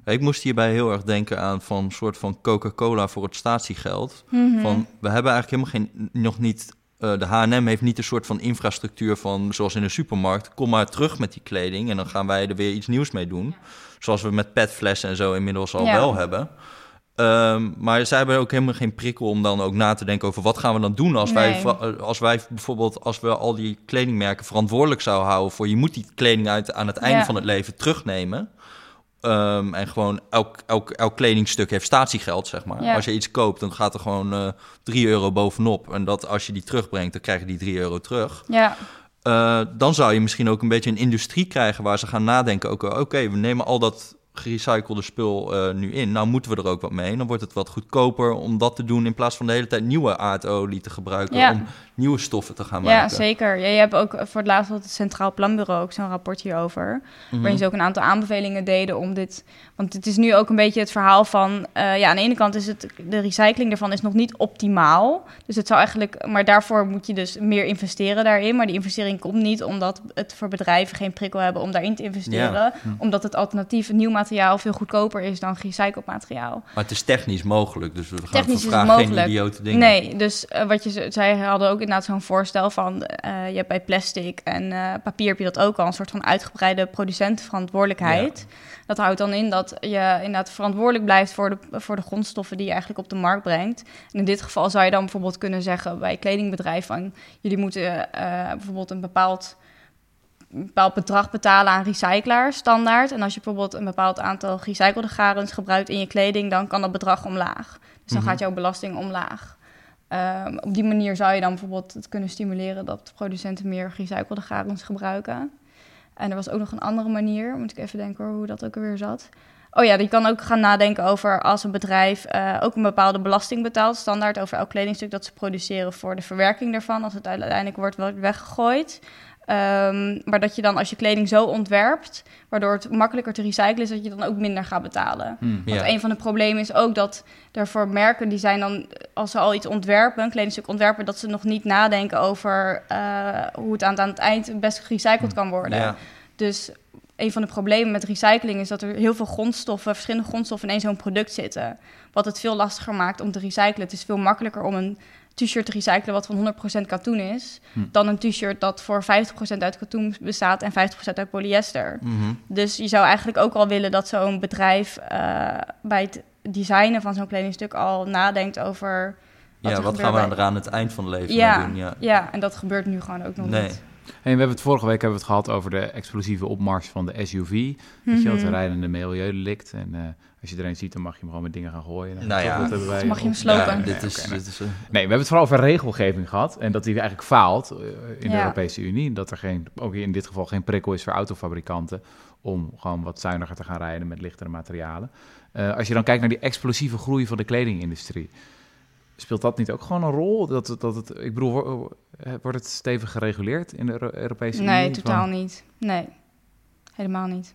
Ik 0.04 0.20
moest 0.20 0.42
hierbij 0.42 0.72
heel 0.72 0.92
erg 0.92 1.02
denken 1.02 1.40
aan 1.40 1.60
van 1.60 1.84
een 1.84 1.90
soort 1.90 2.18
van 2.18 2.38
Coca-Cola 2.42 3.08
voor 3.08 3.22
het 3.22 3.36
statiegeld. 3.36 4.24
Mhm. 4.28 4.60
Van, 4.60 4.86
we 5.00 5.10
hebben 5.10 5.32
eigenlijk 5.32 5.68
helemaal 5.68 5.90
geen, 5.92 6.10
nog 6.12 6.38
niet, 6.38 6.72
eh, 7.00 7.18
de 7.18 7.24
H&M 7.24 7.66
heeft 7.66 7.82
niet 7.82 7.98
een 7.98 8.04
soort 8.04 8.26
van 8.26 8.40
infrastructuur 8.40 9.16
van, 9.16 9.54
zoals 9.54 9.74
in 9.74 9.82
de 9.82 9.88
supermarkt, 9.88 10.54
kom 10.54 10.70
maar 10.70 10.86
terug 10.86 11.18
met 11.18 11.32
die 11.32 11.42
kleding 11.42 11.90
en 11.90 11.96
dan 11.96 12.06
gaan 12.08 12.26
wij 12.26 12.48
er 12.48 12.54
weer 12.56 12.72
iets 12.72 12.86
nieuws 12.86 13.10
mee 13.10 13.26
doen. 13.26 13.54
Zoals 13.98 14.22
we 14.22 14.30
met 14.30 14.52
petflessen 14.52 15.08
en 15.10 15.16
zo 15.16 15.32
inmiddels 15.32 15.74
al 15.74 15.84
Ja. 15.84 15.92
wel 15.92 16.14
hebben. 16.14 16.48
Ehm, 17.14 17.70
maar 17.76 18.06
zij 18.06 18.18
hebben 18.18 18.38
ook 18.38 18.50
helemaal 18.50 18.74
geen 18.74 18.94
prikkel 18.94 19.28
om 19.28 19.42
dan 19.42 19.60
ook 19.60 19.74
na 19.74 19.94
te 19.94 20.04
denken 20.04 20.28
over 20.28 20.42
wat 20.42 20.58
gaan 20.58 20.74
we 20.74 20.80
dan 20.80 20.94
doen 20.94 21.16
als, 21.16 21.32
wij, 21.32 21.50
Nee. 21.50 21.74
eh, 21.74 21.96
als 21.96 22.18
wij 22.18 22.40
bijvoorbeeld, 22.48 23.00
als 23.00 23.20
we 23.20 23.36
al 23.36 23.54
die 23.54 23.78
kledingmerken 23.86 24.44
verantwoordelijk 24.44 25.00
zouden 25.00 25.28
houden 25.28 25.52
voor 25.52 25.68
je 25.68 25.76
moet 25.76 25.94
die 25.94 26.06
kleding 26.14 26.48
uit 26.48 26.72
aan 26.72 26.86
het 26.86 26.96
einde 26.96 27.18
Ja. 27.18 27.24
van 27.24 27.34
het 27.34 27.44
leven 27.44 27.76
terugnemen. 27.76 28.48
Ehm, 29.20 29.74
en 29.74 29.88
gewoon 29.88 30.20
elk, 30.30 30.56
elk, 30.66 30.90
elk 30.90 31.16
kledingstuk 31.16 31.70
heeft 31.70 31.84
statiegeld, 31.86 32.46
zeg 32.48 32.64
maar. 32.64 32.82
Ja. 32.82 32.94
Als 32.94 33.04
je 33.04 33.12
iets 33.12 33.30
koopt, 33.30 33.60
dan 33.60 33.72
gaat 33.72 33.94
er 33.94 34.00
gewoon 34.00 34.32
eh 34.32 34.48
3 34.82 35.06
euro 35.06 35.32
bovenop. 35.32 35.92
En 35.92 36.04
dat 36.04 36.26
als 36.28 36.46
je 36.46 36.52
die 36.52 36.62
terugbrengt, 36.62 37.12
dan 37.12 37.20
krijg 37.20 37.40
je 37.40 37.46
die 37.46 37.58
3 37.58 37.78
euro 37.78 37.98
terug. 37.98 38.44
Ja, 38.48 38.76
Eh, 39.22 39.60
dan 39.72 39.94
zou 39.94 40.12
je 40.12 40.20
misschien 40.20 40.48
ook 40.48 40.62
een 40.62 40.68
beetje 40.68 40.90
een 40.90 40.96
industrie 40.96 41.44
krijgen 41.44 41.84
waar 41.84 41.98
ze 41.98 42.06
gaan 42.06 42.24
nadenken. 42.24 42.70
Oké, 42.70 42.86
oké, 42.86 43.30
we 43.30 43.36
nemen 43.36 43.66
al 43.66 43.78
dat 43.78 44.16
gerecyclede 44.32 45.02
spul 45.02 45.54
eh, 45.54 45.74
nu 45.74 45.92
in. 45.92 46.12
Nou 46.12 46.26
moeten 46.26 46.50
we 46.50 46.56
er 46.56 46.66
ook 46.68 46.80
wat 46.80 46.90
mee. 46.90 47.16
Dan 47.16 47.26
wordt 47.26 47.42
het 47.42 47.52
wat 47.52 47.68
goedkoper 47.68 48.32
om 48.32 48.58
dat 48.58 48.76
te 48.76 48.84
doen 48.84 49.06
in 49.06 49.14
plaats 49.14 49.36
van 49.36 49.46
de 49.46 49.52
hele 49.52 49.66
tijd 49.66 49.84
nieuwe 49.84 50.18
aardolie 50.18 50.80
te 50.80 50.90
gebruiken 50.90 51.36
Ja. 51.36 51.52
om 51.52 51.64
nieuwe 51.94 52.18
stoffen 52.18 52.54
te 52.54 52.64
gaan 52.64 52.82
Ja, 52.84 52.94
maken. 53.00 53.16
zeker. 53.16 53.56
Ja, 53.58 53.66
je 53.66 53.78
hebt 53.78 53.94
ook 53.94 54.10
voor 54.18 54.40
het 54.40 54.46
laatst 54.46 54.70
had 54.70 54.82
het 54.82 54.90
Centraal 54.92 55.32
Planbureau 55.34 55.82
ook 55.82 55.92
zo'n 55.92 56.08
rapport 56.08 56.40
hierover. 56.40 57.02
Mhm. 57.30 57.40
Waarin 57.40 57.58
ze 57.58 57.66
ook 57.66 57.72
een 57.72 57.80
aantal 57.80 58.02
aanbevelingen 58.02 58.64
deden 58.64 58.98
om 58.98 59.14
dit. 59.14 59.44
Want 59.76 59.92
het 59.92 60.06
is 60.06 60.16
nu 60.16 60.34
ook 60.34 60.48
een 60.48 60.56
beetje 60.56 60.80
het 60.80 60.90
verhaal 60.90 61.24
van. 61.24 61.66
eh, 61.72 61.98
ja, 61.98 62.10
aan 62.10 62.16
de 62.16 62.22
ene 62.22 62.34
kant 62.34 62.54
is 62.54 62.66
het. 62.66 62.86
De 63.08 63.18
recycling 63.18 63.68
daarvan 63.68 63.92
is 63.92 64.00
nog 64.00 64.12
niet 64.12 64.36
optimaal. 64.36 65.24
Dus 65.46 65.56
het 65.56 65.66
zou 65.66 65.78
eigenlijk. 65.78 66.26
Maar 66.26 66.44
daarvoor 66.44 66.86
moet 66.86 67.06
je 67.06 67.14
dus 67.14 67.36
meer 67.40 67.64
investeren 67.64 68.24
daarin. 68.24 68.56
Maar 68.56 68.66
die 68.66 68.74
investering 68.74 69.20
komt 69.20 69.34
niet 69.42 69.62
omdat 69.62 70.00
het 70.14 70.34
voor 70.34 70.48
bedrijven 70.48 70.96
geen 70.96 71.12
prikkel 71.12 71.40
hebben 71.40 71.62
om 71.62 71.70
daarin 71.70 71.94
te 71.94 72.02
investeren. 72.02 72.52
Ja. 72.52 72.72
Omdat 72.98 73.22
het 73.22 73.34
alternatief 73.34 73.92
nieuw 73.92 74.10
materiaal 74.20 74.58
veel 74.58 74.72
goedkoper 74.72 75.20
is 75.20 75.40
dan 75.40 75.56
gerecycled 75.56 76.06
materiaal. 76.06 76.62
Maar 76.74 76.82
het 76.82 76.92
is 76.92 77.02
technisch 77.02 77.42
mogelijk, 77.42 77.94
dus 77.94 78.10
we 78.10 78.16
gaan 78.16 78.30
Technisch 78.30 78.54
is 78.54 78.62
voor 78.62 78.70
vragen 78.72 79.06
geen 79.06 79.24
idiote 79.28 79.62
dingen. 79.62 79.78
Nee, 79.78 80.16
dus 80.16 80.46
eh, 80.46 80.66
wat 80.66 80.84
je 80.84 80.90
ze- 80.90 81.06
zij 81.08 81.36
hadden 81.36 81.68
ook 81.68 81.80
inderdaad 81.80 82.04
zo'n 82.04 82.20
voorstel 82.22 82.70
van 82.70 83.02
eh, 83.04 83.48
je 83.50 83.56
hebt 83.56 83.68
bij 83.68 83.80
plastic 83.80 84.40
en 84.44 84.72
eh, 84.72 84.94
papier 85.04 85.28
heb 85.28 85.38
je 85.38 85.44
dat 85.44 85.58
ook 85.58 85.76
al 85.78 85.86
een 85.86 85.92
soort 85.92 86.10
van 86.10 86.24
uitgebreide 86.24 86.86
producentenverantwoordelijkheid. 86.86 88.46
Dat 88.86 88.96
houdt 88.98 89.18
dan 89.18 89.32
in 89.32 89.50
dat 89.50 89.74
je 89.80 90.14
inderdaad 90.16 90.50
verantwoordelijk 90.50 91.04
blijft 91.04 91.32
voor 91.32 91.50
de, 91.50 91.58
voor 91.80 91.96
de 91.96 92.02
grondstoffen 92.02 92.56
die 92.56 92.66
je 92.66 92.72
eigenlijk 92.72 93.00
op 93.00 93.08
de 93.08 93.16
markt 93.16 93.42
brengt. 93.42 93.82
En 94.12 94.18
in 94.18 94.24
dit 94.24 94.42
geval 94.42 94.70
zou 94.70 94.84
je 94.84 94.90
dan 94.90 95.00
bijvoorbeeld 95.00 95.38
kunnen 95.38 95.62
zeggen 95.62 95.98
bij 95.98 96.16
kledingbedrijf 96.16 96.86
van 96.86 97.14
jullie 97.40 97.58
moeten 97.58 98.08
bijvoorbeeld 98.56 98.90
een 98.90 99.00
bepaald 99.00 99.56
een 100.52 100.66
bepaald 100.66 100.94
bedrag 100.94 101.30
betalen 101.30 101.72
aan 101.72 101.82
recyclaars 101.82 102.56
standaard. 102.56 103.12
En 103.12 103.22
als 103.22 103.34
je 103.34 103.40
bijvoorbeeld 103.40 103.74
een 103.74 103.84
bepaald 103.84 104.20
aantal 104.20 104.58
gerecyclede 104.58 105.08
garens 105.08 105.52
gebruikt 105.52 105.88
in 105.88 105.98
je 105.98 106.06
kleding, 106.06 106.50
dan 106.50 106.66
kan 106.66 106.80
dat 106.80 106.92
bedrag 106.92 107.24
omlaag. 107.24 107.78
Dus 108.04 108.12
dan 108.12 108.18
Mhm. 108.20 108.28
gaat 108.30 108.38
jouw 108.38 108.52
belasting 108.52 108.96
omlaag. 108.96 109.58
Ehm, 110.08 110.56
op 110.60 110.74
die 110.74 110.84
manier 110.84 111.16
zou 111.16 111.34
je 111.34 111.40
dan 111.40 111.50
bijvoorbeeld 111.50 111.94
het 111.94 112.08
kunnen 112.08 112.28
stimuleren 112.28 112.84
dat 112.84 113.12
producenten 113.14 113.68
meer 113.68 113.90
gerecyclede 113.90 114.40
garens 114.42 114.82
gebruiken. 114.82 115.50
En 116.14 116.30
er 116.30 116.36
was 116.36 116.48
ook 116.50 116.58
nog 116.58 116.72
een 116.72 116.80
andere 116.80 117.08
manier, 117.08 117.56
moet 117.56 117.70
ik 117.70 117.78
even 117.78 117.98
denken 117.98 118.24
hoor, 118.24 118.34
hoe 118.34 118.46
dat 118.46 118.64
ook 118.64 118.76
alweer 118.76 118.98
zat. 118.98 119.28
Oh 119.72 119.84
ja, 119.84 119.94
je 119.94 120.08
kan 120.08 120.26
ook 120.26 120.40
gaan 120.40 120.60
nadenken 120.60 121.04
over 121.04 121.40
als 121.40 121.64
een 121.64 121.70
bedrijf 121.70 122.24
eh, 122.24 122.56
ook 122.60 122.74
een 122.76 122.82
bepaalde 122.82 123.20
belasting 123.20 123.62
betaalt, 123.62 123.96
standaard 123.96 124.38
over 124.38 124.58
elk 124.58 124.68
kledingstuk 124.68 125.10
dat 125.10 125.24
ze 125.24 125.32
produceren 125.32 125.92
voor 125.92 126.16
de 126.16 126.22
verwerking 126.22 126.72
daarvan, 126.72 127.04
als 127.04 127.14
het 127.14 127.26
uiteindelijk 127.26 127.76
wordt 127.76 127.96
weggegooid. 128.20 129.00
Ehm, 129.50 130.18
maar 130.24 130.40
dat 130.40 130.56
je 130.56 130.62
dan 130.62 130.76
als 130.76 130.90
je 130.90 130.96
kleding 130.96 131.28
zo 131.28 131.44
ontwerpt, 131.44 132.22
waardoor 132.48 132.72
het 132.72 132.90
makkelijker 132.90 133.32
te 133.32 133.42
recyclen 133.42 133.78
is, 133.78 133.88
dat 133.88 134.04
je 134.04 134.10
dan 134.10 134.22
ook 134.22 134.36
minder 134.36 134.64
gaat 134.64 134.82
betalen. 134.82 135.36
Hmm. 135.38 135.62
Want 135.64 135.80
Ja. 135.80 135.88
een 135.88 136.00
van 136.00 136.10
de 136.10 136.16
problemen 136.16 136.60
is 136.62 136.72
ook 136.72 136.94
dat 136.94 137.24
er 137.52 137.66
voor 137.66 137.88
merken 137.88 138.28
die 138.28 138.38
zijn 138.38 138.60
dan, 138.60 138.86
als 139.14 139.30
ze 139.30 139.38
al 139.38 139.54
iets 139.54 139.66
ontwerpen, 139.66 140.24
een 140.24 140.30
kledingstuk 140.30 140.68
ontwerpen, 140.68 141.04
dat 141.04 141.18
ze 141.18 141.26
nog 141.26 141.44
niet 141.44 141.64
nadenken 141.64 142.20
over 142.20 142.82
eh, 142.88 142.98
hoe 143.54 143.72
het 143.72 143.82
aan, 143.82 143.98
aan 143.98 144.08
het 144.08 144.18
eind 144.18 144.60
best 144.60 144.78
gerecycled 144.78 145.34
kan 145.34 145.48
worden. 145.50 145.78
Ja. 145.78 145.94
Dus 146.36 146.70
een 147.16 147.32
van 147.32 147.42
de 147.42 147.48
problemen 147.48 147.92
met 147.92 148.04
recycling 148.04 148.60
is 148.60 148.68
dat 148.68 148.82
er 148.82 148.94
heel 148.94 149.14
veel 149.14 149.26
grondstoffen, 149.26 149.94
verschillende 149.94 150.28
grondstoffen 150.28 150.68
in 150.68 150.74
één 150.74 150.82
zo'n 150.82 150.96
product 150.96 151.32
zitten. 151.32 151.78
Wat 152.12 152.24
het 152.24 152.40
veel 152.40 152.56
lastiger 152.56 152.94
maakt 152.94 153.20
om 153.20 153.30
te 153.32 153.38
recyclen. 153.38 153.80
Het 153.80 153.92
is 153.92 154.04
veel 154.04 154.16
makkelijker 154.18 154.62
om 154.62 154.74
een 154.74 154.98
t-shirt 155.44 155.66
te 155.66 155.72
recyclen 155.72 156.14
wat 156.14 156.26
van 156.26 156.36
100% 156.36 156.86
katoen 156.86 157.18
is, 157.18 157.60
Hm. 157.72 157.80
dan 157.92 158.08
een 158.08 158.18
t-shirt 158.18 158.60
dat 158.60 158.82
voor 158.82 159.02
50% 159.04 159.62
uit 159.62 159.78
katoen 159.78 160.14
bestaat 160.20 160.62
en 160.62 160.72
50% 160.72 161.18
uit 161.18 161.30
polyester. 161.30 161.98
Mhm. 162.02 162.32
Dus 162.48 162.76
je 162.76 162.88
zou 162.88 163.04
eigenlijk 163.06 163.38
ook 163.38 163.54
al 163.54 163.68
willen 163.68 163.90
dat 163.90 164.08
zo'n 164.08 164.40
bedrijf 164.40 164.96
eh, 164.96 165.48
bij 165.82 166.02
het 166.02 166.22
designen 166.42 167.02
van 167.02 167.14
zo'n 167.14 167.26
kledingstuk 167.26 167.74
al 167.74 168.06
nadenkt 168.06 168.58
over. 168.58 169.16
Wat 169.60 169.70
Ja, 169.70 169.76
er 169.78 169.82
wat 169.84 169.98
gaan 169.98 170.12
we 170.14 170.18
bij- 170.28 170.30
er 170.38 170.42
aan 170.44 170.54
het 170.54 170.66
eind 170.66 170.92
van 170.92 171.04
het 171.04 171.14
leven 171.20 171.34
Ja, 171.34 171.66
doen? 171.66 171.76
Ja. 171.76 171.94
Ja, 171.98 172.32
en 172.32 172.40
dat 172.40 172.56
gebeurt 172.56 172.86
nu 172.86 173.00
gewoon 173.00 173.22
ook 173.24 173.36
nog 173.36 173.48
Nee. 173.48 173.62
niet. 173.62 173.82
En 174.06 174.16
we 174.22 174.28
hebben 174.28 174.48
het 174.48 174.60
vorige 174.60 174.86
week 174.86 175.00
hebben 175.02 175.20
we 175.20 175.24
het 175.26 175.34
gehad 175.34 175.50
over 175.50 175.70
de 175.70 175.80
explosieve 175.80 176.46
opmars 176.46 176.88
van 176.88 177.06
de 177.06 177.26
SUV. 177.26 177.50
Weet 177.50 177.76
je 178.04 178.22
wel, 178.22 178.32
het 178.32 178.42
Mhm. 178.42 178.50
rijdende 178.52 178.88
milieudelict. 178.88 179.72
En 179.72 179.88
eh, 179.94 180.00
als 180.40 180.50
je 180.50 180.56
er 180.56 180.64
een 180.64 180.76
ziet, 180.76 180.92
dan 180.92 181.02
mag 181.02 181.12
je 181.12 181.18
hem 181.20 181.28
gewoon 181.28 181.42
met 181.42 181.52
dingen 181.52 181.70
gaan 181.72 181.82
gooien. 181.82 182.14
Nou, 182.14 182.26
Nou 182.28 182.42
ja, 182.42 182.68
dat 182.68 182.84
wij 182.86 183.04
mag 183.04 183.16
je 183.16 183.22
hem 183.22 183.32
op- 183.32 183.38
slopen. 183.38 183.64
Ja, 183.66 183.76
dit 183.76 183.84
nee, 184.00 184.38
is, 184.38 184.44
dit 184.44 184.60
eh, 184.60 184.66
Nee, 184.66 184.68
we 184.90 184.98
hebben 184.98 185.18
het 185.18 185.26
vooral 185.26 185.44
over 185.44 185.60
regelgeving 185.60 186.28
gehad. 186.28 186.56
En 186.58 186.72
dat 186.72 186.84
die 186.84 186.92
eigenlijk 186.98 187.22
faalt 187.28 187.70
eh, 187.70 187.78
in 188.18 188.30
de 188.30 188.36
Ja. 188.36 188.40
Europese 188.40 188.80
Unie. 188.82 189.12
Dat 189.12 189.30
er 189.30 189.36
geen, 189.36 189.66
ook 189.76 189.94
in 189.94 190.12
dit 190.12 190.26
geval 190.26 190.46
geen 190.46 190.64
prikkel 190.64 190.92
is 190.92 191.02
voor 191.02 191.12
autofabrikanten 191.12 192.02
om 192.40 192.72
gewoon 192.76 193.02
wat 193.02 193.20
zuiniger 193.20 193.54
te 193.56 193.64
gaan 193.64 193.76
rijden 193.78 194.08
met 194.08 194.20
lichtere 194.20 194.50
materialen. 194.50 195.10
Eh, 195.52 195.76
als 195.76 195.88
je 195.88 195.94
dan 195.94 196.02
kijkt 196.02 196.20
naar 196.20 196.28
die 196.28 196.38
explosieve 196.38 196.98
groei 196.98 197.26
van 197.26 197.36
de 197.36 197.44
kledingindustrie. 197.44 198.30
Speelt 199.16 199.40
dat 199.40 199.58
niet 199.58 199.70
ook 199.70 199.82
gewoon 199.82 200.02
een 200.02 200.10
rol? 200.10 200.46
Dat, 200.46 200.66
het- 200.66 200.80
dat 200.80 200.94
het, 200.94 201.10
ik 201.10 201.34
bedoel, 201.34 201.52
wo- 201.52 201.88
wordt 202.42 202.58
het 202.58 202.66
stevig 202.66 203.10
gereguleerd 203.12 203.72
in 203.72 203.86
de 203.86 203.92
Euro- 203.92 204.10
Europese 204.14 204.58
Unie? 204.62 204.70
Nee, 204.70 204.84
Van- 204.84 204.92
totaal 204.92 205.26
niet. 205.26 205.64
Nee, 205.78 206.08
helemaal 206.94 207.26
niet. 207.26 207.54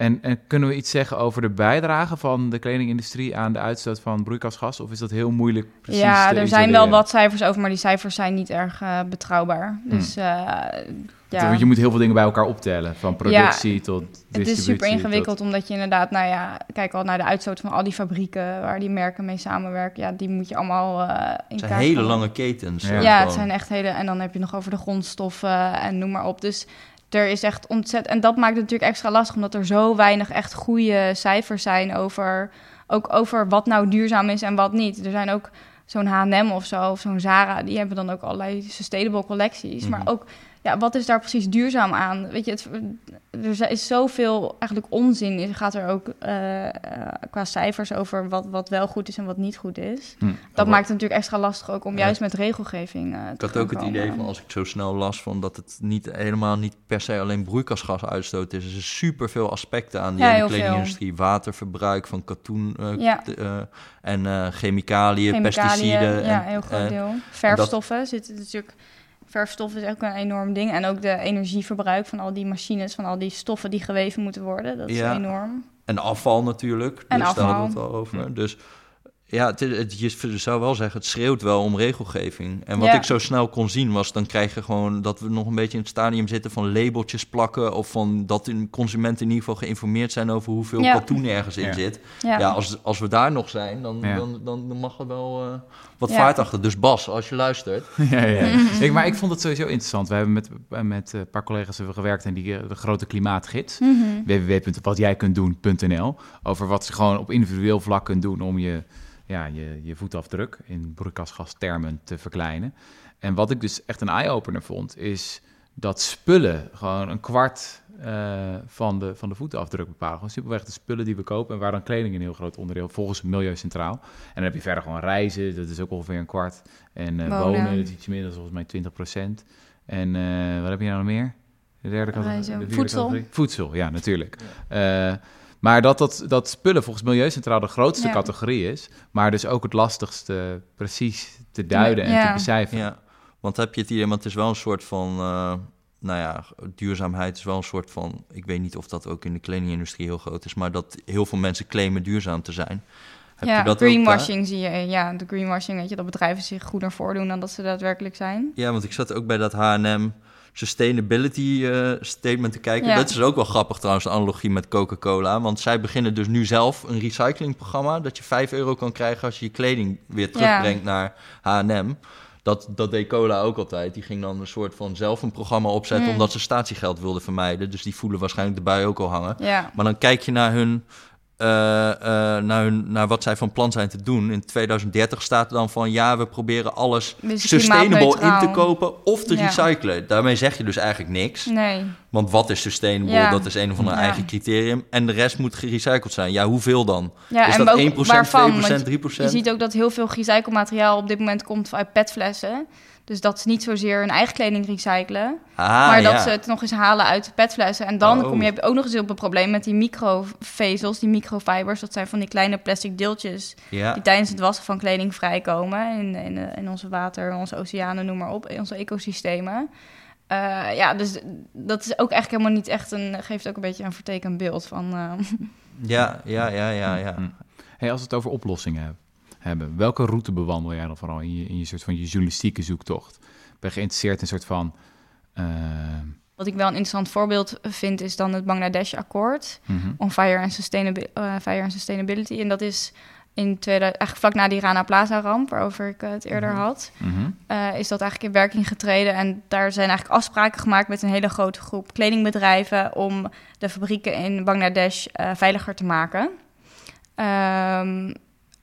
En, 0.00 0.18
en 0.22 0.38
kunnen 0.46 0.68
we 0.68 0.74
iets 0.74 0.90
zeggen 0.90 1.18
over 1.18 1.42
de 1.42 1.50
bijdrage 1.50 2.16
van 2.16 2.50
de 2.50 2.58
kledingindustrie 2.58 3.36
aan 3.36 3.52
de 3.52 3.58
uitstoot 3.58 4.00
van 4.00 4.22
broeikasgas? 4.22 4.80
Of 4.80 4.90
is 4.90 4.98
dat 4.98 5.10
heel 5.10 5.30
moeilijk 5.30 5.66
precies 5.82 6.02
ja, 6.02 6.28
te 6.28 6.34
er 6.34 6.48
zijn 6.48 6.70
wel 6.70 6.88
wat 6.88 7.08
cijfers 7.08 7.42
over, 7.42 7.60
maar 7.60 7.70
die 7.70 7.78
cijfers 7.78 8.14
zijn 8.14 8.34
niet 8.34 8.50
erg 8.50 8.82
eh, 8.82 9.00
betrouwbaar. 9.08 9.80
Hmm. 9.82 9.98
Dus 9.98 10.16
eh, 10.16 10.24
ja, 11.28 11.46
Want 11.46 11.58
je 11.58 11.64
moet 11.64 11.76
heel 11.76 11.90
veel 11.90 11.98
dingen 11.98 12.14
bij 12.14 12.22
elkaar 12.22 12.44
optellen. 12.44 12.96
Van 12.96 13.16
productie 13.16 13.80
tot 13.80 14.00
distributie. 14.00 14.38
het 14.38 14.48
is 14.48 14.64
super 14.64 14.86
tot- 14.88 14.96
ingewikkeld, 14.96 15.40
omdat 15.40 15.68
je 15.68 15.74
inderdaad, 15.74 16.10
nou 16.10 16.26
ja, 16.28 16.56
kijk 16.72 16.94
al 16.94 17.02
naar 17.02 17.18
de 17.18 17.24
uitstoot 17.24 17.60
van 17.60 17.70
al 17.70 17.82
die 17.82 17.92
fabrieken 17.92 18.60
waar 18.60 18.80
die 18.80 18.90
merken 18.90 19.24
mee 19.24 19.36
samenwerken. 19.36 20.02
Ja, 20.02 20.12
die 20.12 20.28
moet 20.28 20.48
je 20.48 20.56
allemaal 20.56 21.00
eh 21.00 21.08
in 21.48 21.56
het 21.56 21.58
zijn 21.58 21.70
kaart 21.70 21.82
hele 21.82 22.02
lange 22.02 22.32
ketens. 22.32 22.88
Ja. 22.88 23.00
Ja, 23.00 23.20
het 23.20 23.32
zijn 23.32 23.50
echt 23.50 23.68
hele. 23.68 23.88
En 23.88 24.06
dan 24.06 24.20
heb 24.20 24.32
je 24.32 24.38
nog 24.38 24.54
over 24.54 24.70
de 24.70 24.76
grondstoffen 24.76 25.80
en 25.80 25.98
noem 25.98 26.10
maar 26.10 26.24
op. 26.24 26.40
Dus 26.40 26.66
er 27.14 27.28
is 27.28 27.42
echt 27.42 27.66
ontzettend. 27.66 28.14
En 28.14 28.20
dat 28.20 28.36
maakt 28.36 28.54
het 28.54 28.62
natuurlijk 28.62 28.90
extra 28.90 29.10
lastig, 29.10 29.34
omdat 29.34 29.54
er 29.54 29.66
zo 29.66 29.96
weinig 29.96 30.30
echt 30.30 30.54
goede 30.54 31.12
cijfers 31.14 31.62
zijn 31.62 31.94
over. 31.94 32.50
Ook 32.86 33.12
over 33.12 33.48
wat 33.48 33.66
nou 33.66 33.88
duurzaam 33.88 34.28
is 34.28 34.42
en 34.42 34.54
wat 34.54 34.72
niet. 34.72 35.04
Er 35.04 35.10
zijn 35.10 35.30
ook 35.30 35.50
zo'n 35.84 36.06
HM 36.06 36.50
of 36.50 36.64
zo, 36.64 36.90
of 36.90 37.00
zo'n 37.00 37.20
Zara, 37.20 37.62
die 37.62 37.78
hebben 37.78 37.96
dan 37.96 38.10
ook 38.10 38.22
allerlei 38.22 38.62
sustainable 38.62 39.24
collecties. 39.24 39.82
Mhm. 39.82 39.90
Maar 39.90 40.02
ook, 40.04 40.24
ja, 40.62 40.78
wat 40.78 40.94
is 40.94 41.06
daar 41.06 41.18
precies 41.20 41.48
duurzaam 41.48 41.92
aan? 41.92 42.28
Weet 42.28 42.44
je, 42.44 42.50
het, 42.50 42.68
er 43.60 43.70
is 43.70 43.86
zoveel 43.86 44.56
eigenlijk 44.58 44.92
onzin. 44.92 45.38
Er 45.38 45.54
gaat 45.54 45.74
er 45.74 45.88
ook 45.88 46.08
eh, 46.18 46.66
eh, 46.68 46.72
qua 47.30 47.44
cijfers 47.44 47.92
over 47.92 48.28
wat, 48.28 48.46
wat 48.46 48.68
wel 48.68 48.86
goed 48.86 49.08
is 49.08 49.18
en 49.18 49.24
wat 49.24 49.36
niet 49.36 49.56
goed 49.56 49.78
is. 49.78 50.16
Hm. 50.18 50.26
Dat 50.54 50.66
maakt 50.66 50.82
het 50.82 50.92
natuurlijk 50.92 51.20
extra 51.20 51.38
lastig 51.38 51.70
ook 51.70 51.84
om 51.84 51.96
Ja. 51.98 52.04
juist 52.04 52.20
met 52.20 52.32
regelgeving 52.34 53.14
eh, 53.14 53.26
te 53.26 53.32
Ik 53.34 53.40
had 53.40 53.50
gaan 53.50 53.62
ook 53.62 53.70
het 53.70 53.78
komen. 53.78 53.94
idee 53.94 54.12
van 54.12 54.26
als 54.26 54.38
ik 54.42 54.50
zo 54.50 54.64
snel 54.64 54.94
las 54.94 55.22
van 55.22 55.40
dat 55.40 55.56
het 55.56 55.78
niet 55.82 56.08
helemaal 56.12 56.56
niet 56.58 56.76
per 56.86 57.00
se 57.00 57.20
alleen 57.20 57.44
broeikasgasuitstoot 57.44 58.52
is. 58.52 58.64
Er 58.64 58.70
zijn 58.70 58.82
super 58.82 59.30
veel 59.30 59.50
aspecten 59.50 60.02
aan 60.02 60.14
die 60.14 60.24
Ja, 60.24 60.46
kledingindustrie. 60.46 61.14
Waterverbruik 61.16 62.06
van 62.06 62.24
katoen 62.24 62.76
Ja. 62.98 63.22
en 64.02 64.26
eh, 64.26 64.46
chemicaliën, 64.50 65.32
Chemicaliën, 65.32 65.42
pesticiden. 65.42 66.24
ja, 66.24 66.42
en, 66.44 66.48
heel 66.48 66.60
groot 66.60 66.88
deel. 66.88 67.14
Verfstoffen 67.30 68.06
zitten 68.06 68.34
natuurlijk. 68.34 68.74
Verfstof 69.30 69.74
is 69.74 69.84
ook 69.90 70.02
een 70.02 70.12
enorm 70.14 70.52
ding. 70.52 70.70
En 70.72 70.84
ook 70.84 71.02
de 71.02 71.16
energieverbruik 71.18 72.06
van 72.06 72.20
al 72.20 72.32
die 72.32 72.46
machines, 72.46 72.94
van 72.94 73.04
al 73.04 73.18
die 73.18 73.30
stoffen 73.30 73.70
die 73.70 73.82
geweven 73.82 74.22
moeten 74.22 74.42
worden. 74.42 74.78
Dat 74.78 74.88
is 74.88 74.96
Ja. 74.98 75.14
enorm. 75.14 75.64
En 75.84 75.98
afval 75.98 76.42
natuurlijk. 76.42 77.04
En 77.08 77.18
dus 77.18 77.34
daar 77.34 77.44
hadden 77.44 77.62
we 77.62 77.68
afval. 77.68 77.82
het 77.82 77.92
al 77.92 77.98
over. 77.98 78.24
Hm. 78.26 78.32
Dus 78.34 78.56
ja, 79.30 79.46
het, 79.46 79.60
is- 79.60 79.76
het, 79.76 79.98
je 80.20 80.38
zou 80.38 80.60
wel 80.60 80.74
zeggen, 80.74 80.98
het 81.00 81.08
schreeuwt 81.08 81.42
wel 81.42 81.62
om 81.62 81.76
regelgeving. 81.76 82.64
En 82.64 82.78
wat 82.78 82.88
Ja. 82.88 82.94
ik 82.94 83.02
zo 83.02 83.18
snel 83.18 83.48
kon 83.48 83.68
zien 83.68 83.92
was, 83.92 84.12
dan 84.12 84.26
krijg 84.26 84.54
je 84.54 84.62
gewoon 84.62 85.02
dat 85.02 85.20
we 85.20 85.28
nog 85.28 85.46
een 85.46 85.54
beetje 85.54 85.72
in 85.72 85.78
het 85.78 85.88
stadium 85.88 86.28
zitten 86.28 86.50
van 86.50 86.72
labeltjes 86.72 87.26
plakken. 87.26 87.74
Of 87.74 87.90
van 87.90 88.26
dat 88.26 88.44
de 88.44 88.68
consumenten 88.70 89.22
in 89.26 89.28
ieder 89.32 89.44
geval 89.44 89.60
geïnformeerd 89.60 90.12
zijn 90.12 90.30
over 90.30 90.52
hoeveel 90.52 90.80
Ja. 90.80 90.92
katoen 90.92 91.24
ergens 91.24 91.56
in 91.56 91.66
Ja. 91.66 91.72
zit. 91.72 92.00
Ja, 92.20 92.38
Ja, 92.38 92.50
als, 92.50 92.78
als 92.84 92.98
we 92.98 93.08
daar 93.08 93.32
nog 93.32 93.48
zijn, 93.48 93.82
dan, 93.82 93.98
Ja. 94.02 94.16
dan, 94.16 94.40
dan, 94.44 94.68
dan 94.68 94.76
mag 94.76 94.98
er 94.98 95.06
wel 95.06 95.42
eh, 95.44 95.58
wat 95.98 96.08
Ja. 96.10 96.16
vaart 96.16 96.38
achter. 96.38 96.62
Dus 96.62 96.78
Bas, 96.78 97.08
als 97.08 97.28
je 97.28 97.34
luistert. 97.34 97.84
ja, 98.10 98.24
ja. 98.24 98.46
Ik, 98.80 98.92
maar 98.92 99.06
ik 99.06 99.14
vond 99.14 99.30
het 99.32 99.40
sowieso 99.40 99.66
interessant. 99.66 100.08
We 100.08 100.14
hebben 100.14 100.32
met, 100.32 100.48
met 100.82 101.14
eh, 101.14 101.20
een 101.20 101.30
paar 101.30 101.44
collega's 101.44 101.76
hebben 101.76 101.94
we 101.94 102.00
gewerkt 102.00 102.26
aan 102.26 102.34
die, 102.34 102.56
eh, 102.56 102.68
de 102.68 102.74
grote 102.74 103.06
klimaatgids. 103.06 103.78
Mhm. 103.78 104.24
www.watjijkuntdoen.nl 104.26 106.16
Over 106.42 106.66
wat 106.66 106.84
ze 106.84 106.92
gewoon 106.92 107.18
op 107.18 107.30
individueel 107.30 107.80
vlak 107.80 108.04
kunt 108.04 108.22
doen 108.22 108.40
om 108.40 108.58
je, 108.58 108.82
ja, 109.30 109.44
je, 109.46 109.80
je 109.82 109.96
voetafdruk 109.96 110.58
in 110.64 110.94
broeikasgastermen 110.94 112.00
te 112.04 112.18
verkleinen. 112.18 112.74
En 113.18 113.34
wat 113.34 113.50
ik 113.50 113.60
dus 113.60 113.84
echt 113.84 114.00
een 114.00 114.08
eye-opener 114.08 114.62
vond, 114.62 114.96
is 114.96 115.42
dat 115.74 116.00
spullen 116.00 116.68
gewoon 116.72 117.08
een 117.08 117.20
kwart 117.20 117.82
eh, 118.00 118.54
van, 118.66 118.98
de, 118.98 119.14
van 119.14 119.28
de 119.28 119.34
voetafdruk 119.34 119.86
bepalen. 119.86 120.14
Gewoon 120.14 120.30
simpelweg 120.30 120.64
de 120.64 120.72
spullen 120.72 121.04
die 121.04 121.16
we 121.16 121.22
kopen 121.22 121.54
en 121.54 121.60
waar 121.60 121.70
dan 121.70 121.82
kleding 121.82 122.14
een 122.14 122.20
heel 122.20 122.32
groot 122.32 122.56
onderdeel, 122.56 122.88
volgens 122.88 123.22
Milieu 123.22 123.56
Centraal. 123.56 123.92
En 124.02 124.34
dan 124.34 124.44
heb 124.44 124.54
je 124.54 124.60
verder 124.60 124.82
gewoon 124.82 125.00
reizen, 125.00 125.56
dat 125.56 125.68
is 125.68 125.80
ook 125.80 125.90
ongeveer 125.90 126.18
een 126.18 126.26
kwart. 126.26 126.62
En 126.92 127.20
eh, 127.20 127.28
Wonen. 127.28 127.62
wonen. 127.62 127.76
dat 127.76 127.86
is 127.86 127.92
iets 127.92 128.06
meer, 128.06 128.20
dat 128.20 128.28
is 128.30 128.34
volgens 128.34 128.54
mij 128.54 128.64
20 128.64 128.92
procent. 128.92 129.44
En 129.86 130.16
eh, 130.16 130.60
wat 130.60 130.70
heb 130.70 130.80
je 130.80 130.86
nou 130.86 130.98
nog 130.98 131.06
meer? 131.06 131.34
De 131.80 131.88
derde 131.88 132.12
categorie. 132.12 132.66
De 132.66 132.74
Voedsel. 132.74 133.14
Voedsel, 133.30 133.74
ja, 133.74 133.90
natuurlijk. 133.90 134.36
Maar 135.60 135.82
dat, 135.82 135.98
dat, 135.98 136.24
dat 136.26 136.48
spullen 136.48 136.82
volgens 136.82 137.04
Milieucentraal 137.04 137.60
de 137.60 137.66
grootste 137.66 138.06
Ja. 138.06 138.12
categorie 138.12 138.70
is, 138.72 138.88
maar 139.10 139.30
dus 139.30 139.46
ook 139.46 139.62
het 139.62 139.72
lastigste 139.72 140.62
precies 140.74 141.38
te 141.52 141.66
duiden 141.66 142.04
en 142.04 142.12
Ja. 142.12 142.26
te 142.26 142.32
becijferen. 142.32 142.84
Ja, 142.84 142.98
want 143.40 143.56
heb 143.56 143.74
je 143.74 143.80
het 143.80 143.90
idee, 143.90 144.02
want 144.06 144.14
het 144.14 144.24
is 144.24 144.34
wel 144.34 144.48
een 144.48 144.54
soort 144.54 144.84
van, 144.84 145.08
eh, 145.18 145.52
nou 145.98 146.18
ja, 146.18 146.44
duurzaamheid 146.74 147.36
is 147.36 147.44
wel 147.44 147.56
een 147.56 147.62
soort 147.62 147.90
van, 147.90 148.24
ik 148.32 148.44
weet 148.44 148.60
niet 148.60 148.76
of 148.76 148.88
dat 148.88 149.06
ook 149.06 149.24
in 149.24 149.32
de 149.32 149.38
kledingindustrie 149.38 150.06
heel 150.06 150.18
groot 150.18 150.44
is, 150.44 150.54
maar 150.54 150.72
dat 150.72 150.96
heel 151.04 151.26
veel 151.26 151.38
mensen 151.38 151.66
claimen 151.66 152.02
duurzaam 152.02 152.42
te 152.42 152.52
zijn. 152.52 152.84
Heb 153.36 153.48
ja, 153.48 153.58
je 153.58 153.64
dat 153.64 153.82
ook 153.82 153.88
greenwashing 153.88 154.46
zie 154.46 154.58
je. 154.58 154.70
Ja, 154.70 155.12
de 155.12 155.24
greenwashing, 155.26 155.78
weet 155.80 155.88
je, 155.88 155.96
dat 155.96 156.04
bedrijven 156.04 156.42
zich 156.42 156.62
goeder 156.64 156.92
voordoen 156.92 157.28
dan 157.28 157.40
dat 157.40 157.50
ze 157.50 157.62
daadwerkelijk 157.62 158.16
zijn. 158.16 158.52
Ja, 158.54 158.70
want 158.72 158.84
ik 158.84 158.92
zat 158.92 159.12
ook 159.12 159.26
bij 159.26 159.36
dat 159.36 159.52
H&M 159.52 160.08
sustainability 160.52 161.66
eh, 161.66 161.90
statement 162.00 162.52
te 162.52 162.58
kijken. 162.58 162.88
Ja. 162.88 162.96
Dat 162.96 163.10
is 163.10 163.20
ook 163.20 163.34
wel 163.34 163.44
grappig 163.44 163.78
trouwens, 163.78 164.04
de 164.04 164.10
analogie 164.10 164.50
met 164.50 164.68
Coca-Cola, 164.68 165.40
want 165.40 165.60
zij 165.60 165.80
beginnen 165.80 166.14
dus 166.14 166.26
nu 166.26 166.44
zelf 166.44 166.82
een 166.82 166.98
recyclingprogramma 166.98 168.00
dat 168.00 168.16
je 168.16 168.22
5 168.22 168.52
euro 168.52 168.74
kan 168.74 168.92
krijgen 168.92 169.24
als 169.24 169.38
je 169.38 169.44
je 169.44 169.50
kleding 169.50 169.98
weer 170.06 170.32
terugbrengt 170.32 170.84
naar 170.84 171.14
H&M. 171.42 171.94
Dat, 172.42 172.66
dat 172.68 172.90
deed 172.90 173.08
Cola 173.08 173.40
ook 173.40 173.56
altijd. 173.56 173.94
Die 173.94 174.02
ging 174.02 174.20
dan 174.20 174.40
een 174.40 174.46
soort 174.46 174.74
van 174.74 174.96
zelf 174.96 175.22
een 175.22 175.32
programma 175.32 175.68
opzetten... 175.68 176.06
Mm. 176.06 176.12
omdat 176.12 176.32
ze 176.32 176.38
statiegeld 176.38 177.00
wilden 177.00 177.22
vermijden. 177.22 177.70
Dus 177.70 177.82
die 177.82 177.94
voelen 177.94 178.20
waarschijnlijk 178.20 178.58
de 178.58 178.64
bui 178.64 178.86
ook 178.86 178.98
al 178.98 179.10
hangen. 179.10 179.36
Ja, 179.38 179.70
Maar 179.74 179.84
dan 179.84 179.98
kijk 179.98 180.20
je 180.22 180.32
naar 180.32 180.52
hun, 180.52 180.84
eh, 181.40 181.46
naar 182.42 182.62
hun, 182.62 182.84
naar 182.92 183.06
wat 183.06 183.22
zij 183.22 183.36
van 183.36 183.52
plan 183.52 183.72
zijn 183.72 183.88
te 183.88 184.02
doen. 184.02 184.30
In 184.32 184.44
2030 184.44 185.22
staat 185.22 185.50
er 185.50 185.56
dan 185.56 185.70
van 185.70 185.90
ja, 185.90 186.18
we 186.18 186.26
proberen 186.26 186.74
alles 186.76 187.16
Dus 187.20 187.48
sustainable 187.48 188.20
in 188.20 188.38
te 188.38 188.50
kopen 188.52 189.04
of 189.04 189.24
te 189.24 189.36
Ja. 189.36 189.44
recyclen. 189.46 190.06
Daarmee 190.06 190.36
zeg 190.36 190.56
je 190.56 190.64
dus 190.64 190.76
eigenlijk 190.76 191.10
niks. 191.10 191.46
nee. 191.46 191.84
Want 192.10 192.30
wat 192.30 192.50
is 192.50 192.60
sustainable? 192.60 193.14
Ja. 193.14 193.30
Dat 193.30 193.46
is 193.46 193.54
een 193.54 193.70
of 193.72 193.78
ander 193.78 193.94
Ja. 193.94 194.00
eigen 194.00 194.26
criterium. 194.26 194.84
En 194.90 195.06
de 195.06 195.12
rest 195.12 195.38
moet 195.38 195.54
gerecycled 195.54 196.12
zijn. 196.12 196.32
Ja, 196.32 196.46
hoeveel 196.46 196.84
dan? 196.84 197.12
Is 197.48 197.56
dat 197.56 197.68
ook 197.70 197.78
1%, 197.78 197.92
2%, 197.94 198.06
waarvan? 198.06 198.60
Want 198.60 198.84
3%? 198.84 199.30
Je 199.30 199.36
ziet 199.38 199.50
ook 199.50 199.58
dat 199.58 199.72
heel 199.72 199.90
veel 199.90 200.08
recyclemateriaal 200.14 200.96
op 200.98 201.08
dit 201.08 201.18
moment 201.18 201.42
komt 201.42 201.74
uit 201.74 201.92
petflessen. 201.92 202.66
Dus 203.10 203.20
dat 203.20 203.40
ze 203.40 203.48
niet 203.48 203.62
zozeer 203.62 203.98
hun 203.98 204.08
eigen 204.08 204.34
kleding 204.34 204.66
recyclen, 204.66 205.38
ah, 205.54 205.66
maar 205.68 206.02
dat 206.02 206.12
ja. 206.12 206.18
ze 206.22 206.30
het 206.30 206.46
nog 206.46 206.62
eens 206.62 206.70
halen 206.70 207.06
uit 207.06 207.24
de 207.24 207.30
petflessen. 207.34 207.86
En 207.86 207.98
dan 207.98 208.22
Oh. 208.24 208.28
kom 208.30 208.42
je 208.42 208.62
ook 208.62 208.74
nog 208.74 208.84
eens 208.84 208.98
op 208.98 209.10
een 209.10 209.16
probleem 209.16 209.50
met 209.50 209.64
die 209.64 209.74
microvezels, 209.74 210.98
die 210.98 211.08
microfibers. 211.08 211.80
Dat 211.80 211.92
zijn 211.92 212.06
van 212.06 212.18
die 212.18 212.28
kleine 212.28 212.58
plastic 212.58 212.98
deeltjes 212.98 213.54
Ja. 213.70 213.92
die 213.92 214.02
tijdens 214.02 214.28
het 214.30 214.40
wassen 214.40 214.64
van 214.64 214.78
kleding 214.78 215.14
vrijkomen 215.14 215.98
in, 215.98 216.14
in, 216.14 216.54
in 216.56 216.68
onze 216.70 216.88
water, 216.88 217.34
onze 217.34 217.56
oceanen, 217.56 218.06
noem 218.06 218.16
maar 218.18 218.30
op, 218.32 218.48
in 218.48 218.58
onze 218.58 218.74
ecosystemen. 218.74 219.70
Eh, 220.26 220.76
ja, 220.76 220.94
dus 220.94 221.18
dat 221.52 221.80
is 221.84 221.92
ook 221.98 222.10
eigenlijk 222.10 222.30
helemaal 222.42 222.52
niet 222.52 222.68
echt 222.68 222.92
een, 222.92 223.16
geeft 223.22 223.48
ook 223.48 223.54
een 223.56 223.62
beetje 223.62 223.84
een 223.84 223.92
vertekend 223.92 224.36
beeld 224.36 224.66
van. 224.66 224.92
eh, 224.92 225.12
ja, 225.96 226.20
ja, 226.24 226.48
ja, 226.48 226.70
ja, 226.70 226.96
ja. 226.96 227.14
Hm. 227.14 227.28
Hey, 227.76 227.90
als 227.90 228.00
we 228.00 228.04
het 228.06 228.14
over 228.14 228.30
oplossingen 228.30 228.84
heb- 228.84 228.94
hebben, 229.40 229.76
welke 229.76 230.04
route 230.04 230.32
bewandel 230.32 230.74
jij 230.74 230.86
dan 230.86 230.96
vooral 230.96 231.20
in 231.20 231.36
je, 231.36 231.44
in 231.44 231.58
je 231.58 231.64
soort 231.64 231.82
van 231.82 231.96
je 231.96 232.04
journalistieke 232.04 232.62
zoektocht? 232.62 233.18
Ben 233.20 233.70
je 233.70 233.70
geïnteresseerd 233.70 234.14
in 234.16 234.20
een 234.22 234.28
soort 234.28 234.44
van... 234.44 234.74
eh, 235.32 235.44
Wat 236.34 236.46
ik 236.46 236.54
wel 236.54 236.66
een 236.66 236.76
interessant 236.76 237.08
voorbeeld 237.08 237.58
vind, 237.62 238.00
is 238.00 238.16
dan 238.16 238.32
het 238.32 238.44
Bangladesh-akkoord 238.44 239.60
mhm, 239.66 239.92
on 239.96 240.10
fire 240.10 240.38
and, 240.42 240.58
eh, 241.12 241.36
fire 241.42 241.62
and 241.62 241.72
sustainability. 241.72 242.40
En 242.40 242.48
dat 242.48 242.60
is 242.60 242.92
in 243.34 243.58
2000, 243.58 243.80
eigenlijk 243.98 244.16
vlak 244.16 244.34
na 244.34 244.48
die 244.48 244.60
Rana 244.60 244.82
Plaza-ramp, 244.82 245.50
waarover 245.50 245.88
ik 245.88 246.00
het 246.00 246.24
eerder 246.24 246.50
Mhm. 246.50 246.58
had, 246.60 246.92
mhm, 246.96 247.30
eh, 247.46 247.78
is 247.78 247.88
dat 247.88 248.00
eigenlijk 248.00 248.34
in 248.34 248.40
werking 248.40 248.68
getreden. 248.68 249.14
En 249.14 249.42
daar 249.48 249.72
zijn 249.72 249.88
eigenlijk 249.88 250.18
afspraken 250.18 250.60
gemaakt 250.60 250.88
met 250.88 251.02
een 251.02 251.08
hele 251.08 251.28
grote 251.28 251.60
groep 251.60 251.92
kledingbedrijven 251.92 252.96
om 252.96 253.26
de 253.58 253.68
fabrieken 253.68 254.14
in 254.14 254.44
Bangladesh 254.44 255.06
veiliger 255.34 255.74
te 255.74 255.84
maken. 255.84 256.28
Ehm, 257.14 258.14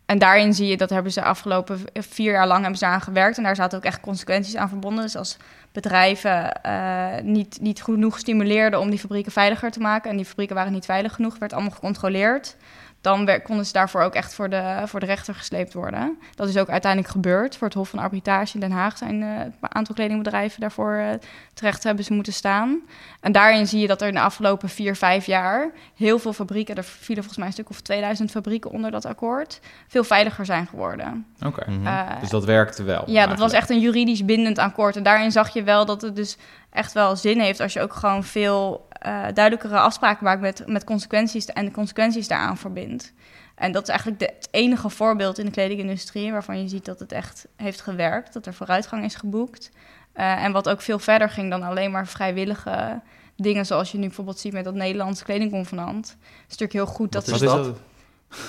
en 0.07 0.17
daarin 0.19 0.53
zie 0.53 0.67
je 0.67 0.77
dat 0.77 0.89
hebben 0.89 1.11
ze 1.11 1.21
afgelopen 1.23 1.79
vier 1.93 2.31
jaar 2.31 2.47
lang 2.47 2.61
hebben 2.61 2.79
ze 2.79 2.85
aan 2.85 3.01
gewerkt. 3.01 3.37
En 3.37 3.43
daar 3.43 3.55
zaten 3.55 3.77
ook 3.77 3.83
echt 3.83 3.99
consequenties 3.99 4.55
aan 4.55 4.69
verbonden. 4.69 5.03
Dus 5.03 5.15
als 5.15 5.37
bedrijven 5.71 6.61
eh, 6.61 7.21
niet, 7.21 7.57
niet 7.61 7.83
genoeg 7.83 8.19
stimuleerden 8.19 8.79
om 8.79 8.89
die 8.89 8.99
fabrieken 8.99 9.31
veiliger 9.31 9.71
te 9.71 9.79
maken. 9.79 10.09
En 10.09 10.17
die 10.17 10.25
fabrieken 10.25 10.55
waren 10.55 10.71
niet 10.71 10.85
veilig 10.85 11.13
genoeg, 11.13 11.37
werd 11.37 11.53
allemaal 11.53 11.71
gecontroleerd. 11.71 12.57
Dan 13.01 13.41
konden 13.43 13.65
ze 13.65 13.73
daarvoor 13.73 14.01
ook 14.01 14.13
echt 14.13 14.33
voor 14.33 14.49
de, 14.49 14.81
voor 14.85 14.99
de 14.99 15.05
rechter 15.05 15.35
gesleept 15.35 15.73
worden. 15.73 16.17
Dat 16.35 16.49
is 16.49 16.57
ook 16.57 16.69
uiteindelijk 16.69 17.11
gebeurd. 17.11 17.57
Voor 17.57 17.67
het 17.67 17.75
Hof 17.75 17.89
van 17.89 17.99
Arbitrage 17.99 18.53
in 18.53 18.59
Den 18.59 18.71
Haag 18.71 18.97
zijn 18.97 19.23
eh, 19.23 19.29
een 19.39 19.53
aantal 19.75 19.95
kledingbedrijven 19.95 20.59
daarvoor 20.61 20.93
eh, 20.93 21.09
terecht 21.53 21.83
hebben 21.83 22.03
ze 22.05 22.13
moeten 22.13 22.33
staan. 22.33 22.79
En 23.21 23.31
daarin 23.31 23.67
zie 23.67 23.79
je 23.79 23.87
dat 23.87 24.01
er 24.01 24.07
in 24.07 24.13
de 24.13 24.19
afgelopen 24.19 24.69
vier, 24.69 24.95
vijf 24.95 25.25
jaar 25.25 25.69
heel 25.95 26.19
veel 26.19 26.33
fabrieken, 26.33 26.75
er 26.75 26.83
vielen 26.83 27.23
volgens 27.23 27.37
mij 27.37 27.47
een 27.47 27.53
stuk 27.53 27.69
of 27.69 27.81
2000 27.81 28.31
fabrieken 28.31 28.71
onder 28.71 28.91
dat 28.91 29.05
akkoord, 29.05 29.59
veel 29.87 30.03
veiliger 30.03 30.45
zijn 30.45 30.67
geworden. 30.67 31.25
Oké, 31.45 31.69
Mhm. 31.71 31.87
Eh, 31.87 32.19
dus 32.19 32.29
dat 32.29 32.45
werkte 32.45 32.83
wel. 32.83 33.03
ja, 33.05 33.27
dat 33.27 33.39
was 33.39 33.51
echt 33.51 33.69
een 33.69 33.79
juridisch 33.79 34.25
bindend 34.25 34.57
akkoord. 34.57 34.95
En 34.95 35.03
daarin 35.03 35.31
zag 35.31 35.53
je 35.53 35.63
wel 35.63 35.85
dat 35.85 36.01
het 36.01 36.15
dus 36.15 36.37
echt 36.69 36.93
wel 36.93 37.15
zin 37.15 37.39
heeft 37.39 37.59
als 37.59 37.73
je 37.73 37.81
ook 37.81 37.93
gewoon 37.93 38.23
veel 38.23 38.87
duidelijkere 39.33 39.79
afspraken 39.79 40.23
maakt 40.23 40.41
met, 40.41 40.63
met 40.65 40.83
consequenties 40.83 41.45
en 41.45 41.65
de 41.65 41.71
consequenties 41.71 42.27
daaraan 42.27 42.57
verbindt. 42.57 43.13
En 43.55 43.71
dat 43.71 43.83
is 43.83 43.89
eigenlijk 43.89 44.19
de, 44.19 44.25
het 44.35 44.47
enige 44.51 44.89
voorbeeld 44.89 45.37
in 45.37 45.45
de 45.45 45.51
kledingindustrie 45.51 46.31
waarvan 46.31 46.61
je 46.61 46.67
ziet 46.67 46.85
dat 46.85 46.99
het 46.99 47.11
echt 47.11 47.47
heeft 47.55 47.81
gewerkt, 47.81 48.33
dat 48.33 48.45
er 48.45 48.53
vooruitgang 48.53 49.03
is 49.03 49.15
geboekt. 49.15 49.71
Eh, 50.13 50.43
en 50.43 50.51
wat 50.51 50.69
ook 50.69 50.81
veel 50.81 50.99
verder 50.99 51.29
ging 51.29 51.49
dan 51.49 51.63
alleen 51.63 51.91
maar 51.91 52.07
vrijwillige 52.07 53.01
dingen 53.35 53.65
zoals 53.65 53.91
je 53.91 53.97
nu 53.97 54.05
bijvoorbeeld 54.05 54.39
ziet 54.39 54.53
met 54.53 54.63
dat 54.63 54.73
Nederlandse 54.73 55.23
kledingconvenant. 55.23 56.07
Het 56.07 56.51
is 56.51 56.57
natuurlijk 56.57 56.73
heel 56.73 56.95
goed 56.95 57.11
dat 57.11 57.27
Wat 57.27 57.39
ze 57.39 57.45
is 57.45 57.51
dat? 57.51 57.79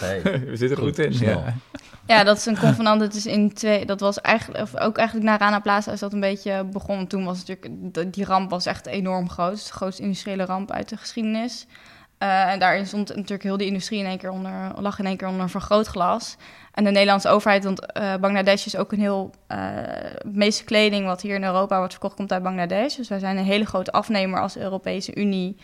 Nee. 0.00 0.22
We 0.50 0.56
zitten 0.56 0.76
er 0.76 0.82
goed 0.82 0.98
in. 0.98 1.14
Snel. 1.14 1.38
Ja. 1.38 1.54
Ja, 2.06 2.24
dat 2.24 2.36
is 2.36 2.46
een 2.46 2.58
convenant. 2.58 3.00
Het 3.00 3.14
is 3.14 3.26
in 3.26 3.52
twee. 3.52 3.84
Dat 3.84 4.00
was 4.00 4.20
eigenlijk, 4.20 4.62
of 4.62 4.76
ook 4.76 4.96
eigenlijk 4.96 5.28
na 5.28 5.38
Rana 5.38 5.60
Plaza 5.60 5.92
is 5.92 6.00
dat 6.00 6.12
een 6.12 6.20
beetje 6.20 6.64
begonnen. 6.64 7.06
Toen 7.06 7.24
was 7.24 7.44
natuurlijk 7.44 8.12
die 8.14 8.24
ramp 8.24 8.50
was 8.50 8.66
echt 8.66 8.86
enorm 8.86 9.30
groot. 9.30 9.50
Het 9.50 9.58
is 9.58 9.66
de 9.66 9.72
grootste 9.72 10.02
industriële 10.02 10.44
ramp 10.44 10.70
uit 10.70 10.88
de 10.88 10.96
geschiedenis. 10.96 11.66
Eh, 12.18 12.52
en 12.52 12.58
daarin 12.58 12.86
stond 12.86 13.08
natuurlijk 13.08 13.42
heel 13.42 13.56
de 13.56 13.66
industrie 13.66 13.98
in 13.98 14.06
één 14.06 14.18
keer 14.18 14.30
onder, 14.30 14.72
lag 14.80 14.98
in 14.98 15.06
één 15.06 15.16
keer 15.16 15.28
onder 15.28 15.42
een 15.42 15.48
vergrootglas. 15.48 16.36
En 16.72 16.84
de 16.84 16.90
Nederlandse 16.90 17.28
overheid, 17.28 17.64
want 17.64 17.92
eh, 17.92 18.14
Bangladesh 18.16 18.66
is 18.66 18.76
ook 18.76 18.92
een 18.92 19.00
heel. 19.00 19.30
eh, 19.46 19.58
de 20.18 20.30
meeste 20.32 20.64
kleding 20.64 21.06
wat 21.06 21.22
hier 21.22 21.34
in 21.34 21.44
Europa 21.44 21.76
wordt 21.76 21.92
verkocht, 21.92 22.14
komt 22.14 22.32
uit 22.32 22.42
Bangladesh. 22.42 22.96
Dus 22.96 23.08
wij 23.08 23.18
zijn 23.18 23.36
een 23.36 23.44
hele 23.44 23.64
grote 23.66 23.92
afnemer 23.92 24.40
als 24.40 24.56
Europese 24.56 25.14
Unie. 25.14 25.56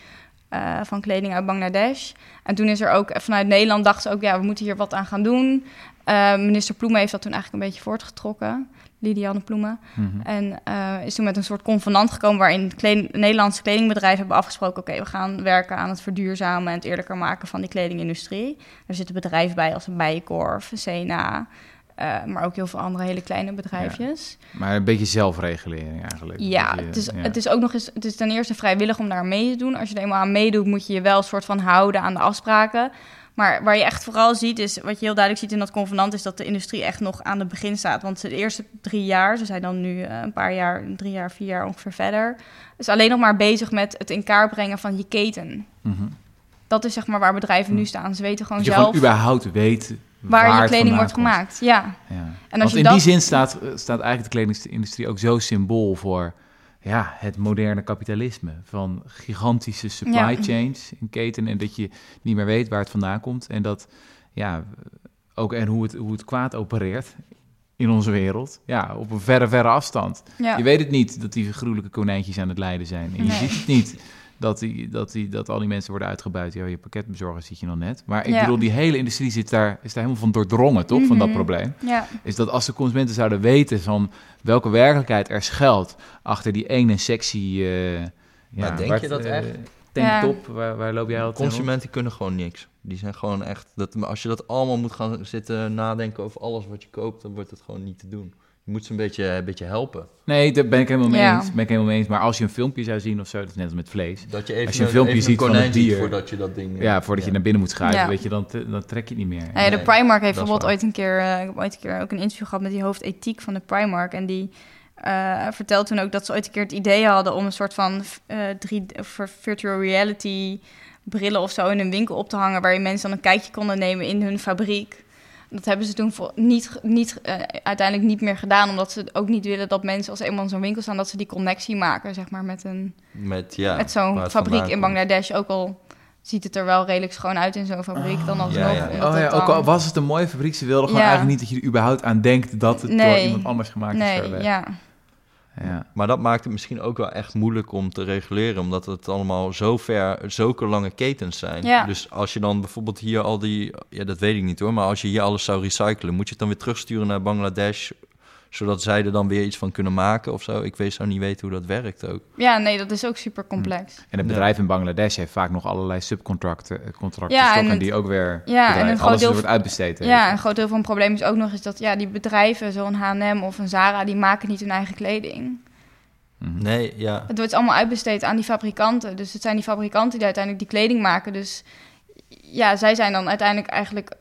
Eh, 0.55 0.81
van 0.83 1.01
kleding 1.01 1.35
uit 1.35 1.47
Bangladesh. 1.47 2.13
En 2.43 2.55
toen 2.55 2.69
is 2.69 2.81
er 2.81 2.91
ook 2.91 3.11
vanuit 3.13 3.47
Nederland 3.47 3.85
dachten 3.85 4.03
ze 4.03 4.17
ook, 4.17 4.23
ja, 4.23 4.39
we 4.39 4.45
moeten 4.47 4.65
hier 4.65 4.77
wat 4.77 4.95
aan 4.95 5.07
gaan 5.07 5.23
doen. 5.23 5.65
Eh, 6.05 6.37
minister 6.37 6.75
Ploemen 6.75 7.01
heeft 7.01 7.13
dat 7.13 7.23
toen 7.23 7.33
eigenlijk 7.33 7.63
een 7.63 7.69
beetje 7.69 7.85
voortgetrokken. 7.85 8.69
Lidiane 8.99 9.41
Ploemen. 9.41 9.79
Mhm. 9.95 10.21
En 10.21 10.61
eh, 10.65 10.97
is 11.05 11.15
toen 11.15 11.25
met 11.25 11.37
een 11.37 11.45
soort 11.45 11.63
convenant 11.63 12.11
gekomen 12.11 12.39
waarin 12.39 12.75
kleding- 12.77 13.13
Nederlandse 13.13 13.63
kledingbedrijven 13.63 14.19
hebben 14.19 14.37
afgesproken: 14.37 14.81
oké, 14.81 14.99
we 14.99 15.05
gaan 15.05 15.43
werken 15.43 15.77
aan 15.77 15.89
het 15.89 16.01
verduurzamen 16.01 16.69
en 16.69 16.75
het 16.75 16.85
eerlijker 16.85 17.17
maken 17.17 17.49
van 17.49 17.61
die 17.61 17.69
kledingindustrie. 17.69 18.57
Er 18.87 18.95
zitten 18.95 19.15
bedrijven 19.15 19.55
bij 19.55 19.75
als 19.75 19.87
een 19.87 19.97
Bijenkorf, 19.97 20.71
Sena, 20.75 21.47
eh, 21.95 22.25
maar 22.25 22.45
ook 22.45 22.55
heel 22.57 22.67
veel 22.67 22.79
andere 22.81 23.05
hele 23.05 23.23
kleine 23.23 23.53
bedrijfjes. 23.53 24.37
Maar 24.51 24.77
een 24.77 24.85
beetje 24.85 25.05
zelfregulering 25.05 26.01
eigenlijk. 26.01 26.41
Ja, 26.41 26.75
je- 26.77 26.83
het 26.83 26.97
is, 26.97 27.05
ja. 27.05 27.13
het 27.17 27.37
is 27.37 27.49
ook 27.49 27.61
nog 27.61 27.75
eens, 27.75 27.91
het 27.95 28.05
is 28.05 28.17
ten 28.17 28.31
eerste 28.31 28.55
vrijwillig 28.55 28.99
om 28.99 29.09
daar 29.09 29.25
mee 29.25 29.51
te 29.51 29.57
doen. 29.57 29.75
Als 29.77 29.89
je 29.89 29.95
er 29.95 30.03
eenmaal 30.03 30.21
aan 30.21 30.33
meedoet, 30.33 30.67
moet 30.67 30.87
je 30.87 30.93
je 30.93 31.01
wel 31.01 31.17
een 31.17 31.23
soort 31.25 31.45
van 31.45 31.59
houden 31.59 32.01
aan 32.01 32.15
de 32.15 32.21
afspraken. 32.21 32.91
Maar 33.35 33.63
waar 33.65 33.77
je 33.77 33.85
echt 33.85 34.05
vooral 34.05 34.35
ziet, 34.35 34.59
is 34.59 34.79
wat 34.79 34.99
je 34.99 35.05
heel 35.05 35.15
duidelijk 35.15 35.39
ziet 35.45 35.53
in 35.53 35.59
dat 35.59 35.71
convenant, 35.71 36.15
is 36.15 36.23
dat 36.23 36.37
de 36.37 36.45
industrie 36.45 36.85
echt 36.85 37.01
nog 37.01 37.23
aan 37.23 37.39
het 37.39 37.49
begin 37.49 37.77
staat. 37.79 38.03
Want 38.03 38.21
de 38.21 38.37
eerste 38.37 38.65
drie 38.81 39.05
jaar, 39.05 39.37
ze 39.37 39.45
zijn 39.45 39.63
dan 39.63 39.81
nu 39.81 40.03
eh, 40.03 40.21
een 40.23 40.33
paar 40.33 40.55
jaar, 40.55 40.85
drie 40.97 41.13
jaar, 41.13 41.31
vier 41.31 41.47
jaar 41.47 41.67
ongeveer 41.67 41.93
verder, 41.93 42.37
is 42.77 42.89
alleen 42.89 43.11
nog 43.11 43.19
maar 43.19 43.37
bezig 43.37 43.71
met 43.71 43.95
het 43.99 44.11
in 44.11 44.23
kaart 44.23 44.51
brengen 44.51 44.79
van 44.79 44.97
je 44.97 45.05
keten. 45.09 45.67
Mhm. 45.81 46.03
Dat 46.67 46.85
is 46.85 46.93
zeg 46.93 47.07
maar 47.07 47.21
waar 47.21 47.35
bedrijven 47.35 47.73
Hm. 47.73 47.79
nu 47.79 47.85
staan. 47.85 48.15
Ze 48.15 48.23
weten 48.23 48.47
gewoon 48.47 48.63
Dat 48.63 48.67
je 48.73 48.79
zelf 48.81 48.85
gewoon 48.95 49.05
überhaupt 49.11 49.53
weet 49.53 49.95
waar, 50.31 50.63
je 50.63 50.69
kleding 50.69 50.97
wordt 50.97 51.13
komt. 51.13 51.27
gemaakt. 51.27 51.59
Ja. 51.61 51.95
Ja. 52.09 52.15
En 52.17 52.35
Want 52.51 52.63
als 52.63 52.71
je 52.73 52.79
in 52.79 52.85
dat, 52.85 52.93
die 52.93 53.03
zin 53.03 53.21
staat, 53.21 53.59
eh, 53.63 53.69
staat 53.75 54.01
eigenlijk 54.01 54.33
de 54.33 54.39
kledingindustrie 54.39 55.09
ook 55.09 55.19
zo 55.19 55.39
symbool 55.39 55.95
voor 55.95 56.35
ja, 56.81 57.13
het 57.19 57.37
moderne 57.37 57.83
kapitalisme. 57.83 58.53
Van 58.63 59.03
gigantische 59.07 59.89
supply 59.89 60.15
Ja. 60.15 60.37
chains 60.43 60.93
in 61.01 61.09
keten 61.11 61.47
en 61.49 61.59
dat 61.59 61.77
je 61.77 61.91
niet 62.23 62.37
meer 62.37 62.45
weet 62.47 62.69
waar 62.69 62.79
het 62.81 62.91
vandaan 62.91 63.21
komt. 63.21 63.47
En 63.47 63.63
dat, 63.63 63.89
ja, 64.33 64.65
ook 65.35 65.53
en 65.53 65.67
hoe 65.67 65.83
het, 65.83 65.95
hoe 65.95 66.13
het 66.13 66.25
kwaad 66.25 66.55
opereert 66.55 67.15
in 67.77 67.91
onze 67.91 68.11
wereld. 68.11 68.61
Ja, 68.67 68.95
op 68.97 69.11
een 69.11 69.21
verre, 69.21 69.49
verre 69.49 69.69
afstand. 69.69 70.23
ja. 70.39 70.57
Je 70.57 70.63
weet 70.63 70.79
het 70.79 70.91
niet 70.91 71.21
dat 71.21 71.33
die 71.33 71.53
gruwelijke 71.53 71.91
konijntjes 71.91 72.39
aan 72.39 72.49
het 72.49 72.59
lijden 72.59 72.87
zijn. 72.87 73.13
En 73.17 73.25
je 73.25 73.31
Nee. 73.31 73.39
ziet 73.39 73.51
het 73.59 73.67
niet 73.67 74.01
dat, 74.37 74.59
die, 74.59 74.89
dat, 74.89 75.13
die, 75.13 75.29
dat 75.29 75.49
al 75.49 75.59
die 75.59 75.69
mensen 75.69 75.91
worden 75.91 76.09
uitgebuit. 76.09 76.53
Ja, 76.53 76.65
je 76.67 76.79
pakketbezorger 76.79 77.43
ziet 77.43 77.59
je 77.61 77.67
nog 77.67 77.77
net. 77.77 78.03
Maar 78.07 78.27
ik 78.27 78.33
Ja. 78.33 78.41
bedoel, 78.41 78.59
die 78.59 78.71
hele 78.71 78.97
industrie 78.97 79.31
zit 79.31 79.51
daar, 79.51 79.71
is 79.83 79.93
daar 79.93 80.03
helemaal 80.05 80.17
van 80.17 80.33
doordrongen, 80.33 80.87
toch? 80.87 81.07
Van 81.07 81.19
dat 81.19 81.27
Mhm. 81.27 81.37
probleem 81.37 81.75
ja. 81.87 82.07
is 82.23 82.37
dat 82.37 82.49
als 82.49 82.67
de 82.67 82.73
consumenten 82.73 83.15
zouden 83.15 83.41
weten 83.41 83.81
van 83.81 84.11
welke 84.43 84.69
werkelijkheid 84.69 85.29
er 85.31 85.43
schuilt 85.43 85.97
achter 86.23 86.53
die 86.53 86.67
ene 86.67 86.97
sexy... 86.97 87.59
eh 87.63 88.01
ja, 88.51 88.71
denk 88.71 88.89
Bart, 88.89 89.01
je 89.01 89.09
dat 89.09 89.25
eh, 89.25 89.37
echt? 89.37 89.47
Tanktop, 89.93 90.47
waar, 90.47 90.77
waar 90.77 90.93
loop 90.93 91.09
jij 91.09 91.23
altijd 91.23 91.49
Consumenten 91.49 91.91
kunnen 91.91 92.13
gewoon 92.13 92.35
niks. 92.35 92.69
Die 92.81 92.99
zijn 92.99 93.15
gewoon 93.15 93.43
echt... 93.43 93.73
Dat, 93.75 94.03
als 94.03 94.23
je 94.23 94.29
dat 94.29 94.49
allemaal 94.49 94.77
moet 94.79 94.93
gaan 94.93 95.27
zitten 95.27 95.75
nadenken 95.75 96.25
over 96.25 96.41
alles 96.41 96.67
wat 96.67 96.83
je 96.83 96.89
koopt... 96.91 97.23
dan 97.23 97.35
wordt 97.35 97.51
het 97.51 97.61
gewoon 97.61 97.85
niet 97.85 97.99
te 97.99 98.09
doen. 98.09 98.35
Je 98.65 98.73
moet 98.73 98.85
ze 98.85 98.91
een 98.91 98.97
beetje, 98.97 99.25
een 99.25 99.45
beetje 99.45 99.65
helpen. 99.65 100.07
Nee, 100.25 100.53
daar 100.53 100.67
ben 100.69 100.81
ik 100.81 100.89
helemaal 100.89 101.11
mee 101.11 101.21
Ja. 101.21 101.37
eens. 101.37 101.53
Ben 101.53 101.63
ik 101.63 101.69
helemaal 101.69 101.89
mee 101.91 101.99
eens. 101.99 102.09
Maar 102.09 102.21
als 102.21 102.39
je 102.39 102.45
een 102.45 102.51
filmpje 102.51 102.83
zou 102.85 103.01
zien 103.01 103.21
of 103.21 103.29
zo, 103.29 103.39
dat 103.41 103.49
is 103.49 103.55
net 103.55 103.65
als 103.65 103.75
met 103.75 103.89
vlees. 103.89 104.27
Dat 104.29 104.47
je 104.47 104.53
even, 104.55 104.67
Als 104.67 104.77
je 104.77 104.83
een 104.83 104.89
filmpje 104.89 105.13
even 105.13 105.25
ziet 105.25 105.39
van 105.41 105.55
het 105.55 105.65
ziet 105.65 105.73
dier. 105.73 105.97
voordat 105.99 106.31
je 106.31 106.37
dat 106.37 106.55
ding... 106.55 106.83
Ja, 106.83 107.03
voordat 107.03 107.25
je 107.25 107.31
naar 107.31 107.43
binnen 107.43 107.61
moet 107.61 107.71
schuiven, 107.71 108.01
Ja. 108.01 108.09
weet 108.09 108.23
je, 108.23 108.29
dan, 108.29 108.47
dan 108.67 108.85
trek 108.85 109.09
je 109.09 109.15
het 109.15 109.19
niet 109.19 109.27
meer. 109.27 109.51
Ja, 109.55 109.71
de 109.71 109.77
Nee, 109.77 109.85
Primark 109.85 110.23
heeft 110.23 110.35
bijvoorbeeld 110.39 110.71
ooit 110.71 110.83
een 110.83 110.93
keer, 110.93 111.19
eh, 111.19 111.41
ik 111.41 111.47
heb 111.47 111.57
ooit 111.59 111.75
een 111.75 111.81
keer 111.81 112.01
ook 112.01 112.13
een 112.13 112.19
interview 112.19 112.47
gehad 112.47 112.63
met 112.63 112.71
die 112.73 112.83
hoofdethiek 112.83 113.41
van 113.41 113.55
de 113.55 113.61
Primark. 113.61 114.13
En 114.13 114.27
die 114.27 114.51
eh 114.95 115.47
vertelde 115.51 115.89
toen 115.89 115.99
ook 115.99 116.13
dat 116.13 116.27
ze 116.27 116.33
ooit 116.33 116.47
een 116.47 116.53
keer 116.53 116.63
het 116.63 116.73
idee 116.73 117.07
hadden 117.07 117.35
om 117.35 117.45
een 117.45 117.53
soort 117.53 117.75
van 117.75 118.03
eh 118.27 118.39
drie, 118.59 118.87
virtual 119.41 119.81
reality 119.81 120.61
brillen 121.03 121.41
of 121.41 121.51
zo 121.51 121.69
in 121.69 121.79
een 121.79 121.91
winkel 121.91 122.17
op 122.17 122.29
te 122.29 122.37
hangen, 122.37 122.63
waar 122.63 122.73
je 122.73 122.81
mensen 122.81 123.09
dan 123.09 123.17
een 123.19 123.25
kijkje 123.25 123.53
konden 123.53 123.79
nemen 123.79 124.07
in 124.07 124.23
hun 124.23 124.39
fabriek. 124.39 125.04
Dat 125.51 125.65
hebben 125.65 125.87
ze 125.87 125.93
toen 125.93 126.13
voor 126.13 126.33
niet, 126.35 126.71
niet, 126.83 127.21
eh, 127.23 127.35
uiteindelijk 127.63 128.09
niet 128.09 128.21
meer 128.21 128.37
gedaan, 128.37 128.69
omdat 128.71 128.93
ze 128.93 129.05
ook 129.13 129.29
niet 129.29 129.45
willen 129.45 129.69
dat 129.69 129.83
mensen 129.85 130.11
als 130.11 130.21
eenmaal 130.21 130.43
in 130.43 130.49
zo'n 130.49 130.61
winkel 130.61 130.83
staan, 130.83 130.97
dat 130.97 131.09
ze 131.09 131.17
die 131.17 131.27
connectie 131.27 131.77
maken, 131.77 132.15
zeg 132.15 132.31
maar, 132.31 132.45
met, 132.45 132.65
een, 132.65 132.95
Met, 133.11 133.57
ja, 133.57 133.77
met 133.77 133.91
zo'n 133.91 134.31
fabriek 134.31 134.63
in 134.63 134.69
komt. 134.69 134.81
Bangladesh. 134.81 135.31
Ook 135.31 135.49
al 135.49 135.81
ziet 136.23 136.45
het 136.45 136.57
er 136.57 136.65
wel 136.65 136.87
redelijk 136.87 137.13
schoon 137.13 137.39
uit 137.39 137.57
in 137.57 137.67
zo'n 137.67 137.85
fabriek, 137.85 138.27
dan 138.27 138.41
alsnog. 138.41 138.73
ja, 138.73 138.85
Oh 138.87 138.99
ja, 138.99 139.15
het 139.17 139.33
ook 139.33 139.49
al 139.49 139.65
was 139.65 139.85
het 139.85 139.97
een 139.97 140.05
mooie 140.05 140.29
fabriek, 140.29 140.55
ze 140.55 140.67
wilden 140.67 140.89
gewoon 140.89 141.03
Ja. 141.03 141.09
eigenlijk 141.09 141.39
niet 141.41 141.49
dat 141.49 141.57
je 141.57 141.63
er 141.63 141.69
überhaupt 141.69 142.03
aan 142.03 142.21
denkt 142.21 142.61
dat 142.61 142.83
het 142.83 142.99
door 142.99 143.19
iemand 143.19 143.45
anders 143.45 143.69
gemaakt 143.69 143.95
is. 143.95 144.01
Nee, 144.01 144.13
verder 144.13 144.31
weg. 144.31 144.43
ja. 144.43 144.65
Ja. 145.63 145.87
Maar 145.95 146.07
dat 146.07 146.19
maakt 146.19 146.45
het 146.45 146.53
misschien 146.53 146.81
ook 146.81 146.97
wel 146.97 147.11
echt 147.11 147.35
moeilijk 147.35 147.73
om 147.73 147.91
te 147.91 148.03
reguleren, 148.03 148.63
omdat 148.63 148.87
het 148.87 149.09
allemaal 149.09 149.53
zo 149.53 149.77
ver, 149.77 150.19
zulke 150.27 150.67
lange 150.67 150.91
ketens 150.91 151.39
zijn. 151.39 151.63
Ja. 151.63 151.87
Dus 151.87 152.11
als 152.11 152.33
je 152.33 152.41
dan 152.41 152.61
bijvoorbeeld 152.61 152.99
hier 152.99 153.21
al 153.21 153.39
die, 153.39 153.75
ja 153.89 154.05
dat 154.05 154.19
weet 154.19 154.37
ik 154.37 154.43
niet 154.43 154.59
hoor, 154.59 154.75
maar 154.75 154.87
als 154.87 155.03
je 155.03 155.09
hier 155.09 155.21
alles 155.21 155.45
zou 155.45 155.63
recyclen, 155.63 156.15
moet 156.15 156.25
je 156.25 156.31
het 156.31 156.39
dan 156.39 156.49
weer 156.49 156.57
terugsturen 156.57 157.07
naar 157.07 157.23
Bangladesh, 157.23 157.91
zodat 158.55 158.83
zij 158.83 159.05
er 159.05 159.13
dan 159.13 159.29
weer 159.29 159.43
iets 159.43 159.59
van 159.59 159.73
kunnen 159.73 159.95
maken 159.95 160.33
of 160.33 160.43
zo. 160.43 160.63
Ik 160.63 160.77
weet, 160.77 160.93
zou 160.93 161.09
niet 161.09 161.19
weten 161.19 161.49
hoe 161.49 161.59
dat 161.59 161.67
werkt 161.67 162.07
ook. 162.07 162.21
Ja, 162.37 162.59
nee, 162.59 162.79
dat 162.79 162.91
is 162.91 163.07
ook 163.07 163.17
super 163.17 163.47
complex. 163.47 163.97
En 164.11 164.19
het 164.19 164.27
bedrijf 164.27 164.59
in 164.59 164.67
Bangladesh 164.67 165.17
heeft 165.17 165.33
vaak 165.33 165.51
nog 165.51 165.67
allerlei 165.67 166.01
subcontracten 166.01 166.85
eh, 166.85 166.91
contracten 166.93 167.37
Ja, 167.37 167.43
en 167.45 167.51
stokken 167.51 167.71
het- 167.71 167.81
die 167.81 167.95
ook 167.95 168.07
weer 168.07 168.43
Ja, 168.45 168.67
bedrijf- 168.67 168.85
en 168.87 168.89
een 168.91 168.97
groot 168.97 169.09
alles 169.09 169.21
deel 169.21 169.33
wordt 169.33 169.47
uitbesteed. 169.47 169.99
Ja, 169.99 170.33
een 170.33 170.39
groot 170.39 170.57
deel 170.57 170.69
van 170.69 170.77
het 170.77 170.87
probleem 170.87 171.15
is 171.15 171.23
ook 171.23 171.37
nog 171.37 171.53
eens 171.53 171.63
dat 171.63 171.79
ja, 171.79 171.97
die 171.97 172.09
bedrijven, 172.09 172.73
zo'n 172.73 172.95
H&M 172.95 173.43
of 173.43 173.59
een 173.59 173.69
Zara, 173.69 174.05
die 174.05 174.17
maken 174.17 174.49
niet 174.49 174.61
hun 174.61 174.71
eigen 174.71 174.95
kleding. 174.95 175.59
Mhm. 176.39 176.63
Nee, 176.63 176.95
ja. 176.97 177.25
Het 177.27 177.39
wordt 177.39 177.53
allemaal 177.53 177.75
uitbesteed 177.75 178.25
aan 178.25 178.37
die 178.37 178.45
fabrikanten. 178.45 179.17
Dus 179.17 179.33
het 179.33 179.43
zijn 179.43 179.55
die 179.55 179.65
fabrikanten 179.65 180.19
die 180.19 180.25
uiteindelijk 180.25 180.71
die 180.71 180.79
kleding 180.79 181.03
maken. 181.03 181.33
Dus 181.33 181.63
ja, 182.29 182.77
zij 182.77 182.95
zijn 182.95 183.13
dan 183.13 183.29
uiteindelijk 183.29 183.69
eigenlijk... 183.69 184.15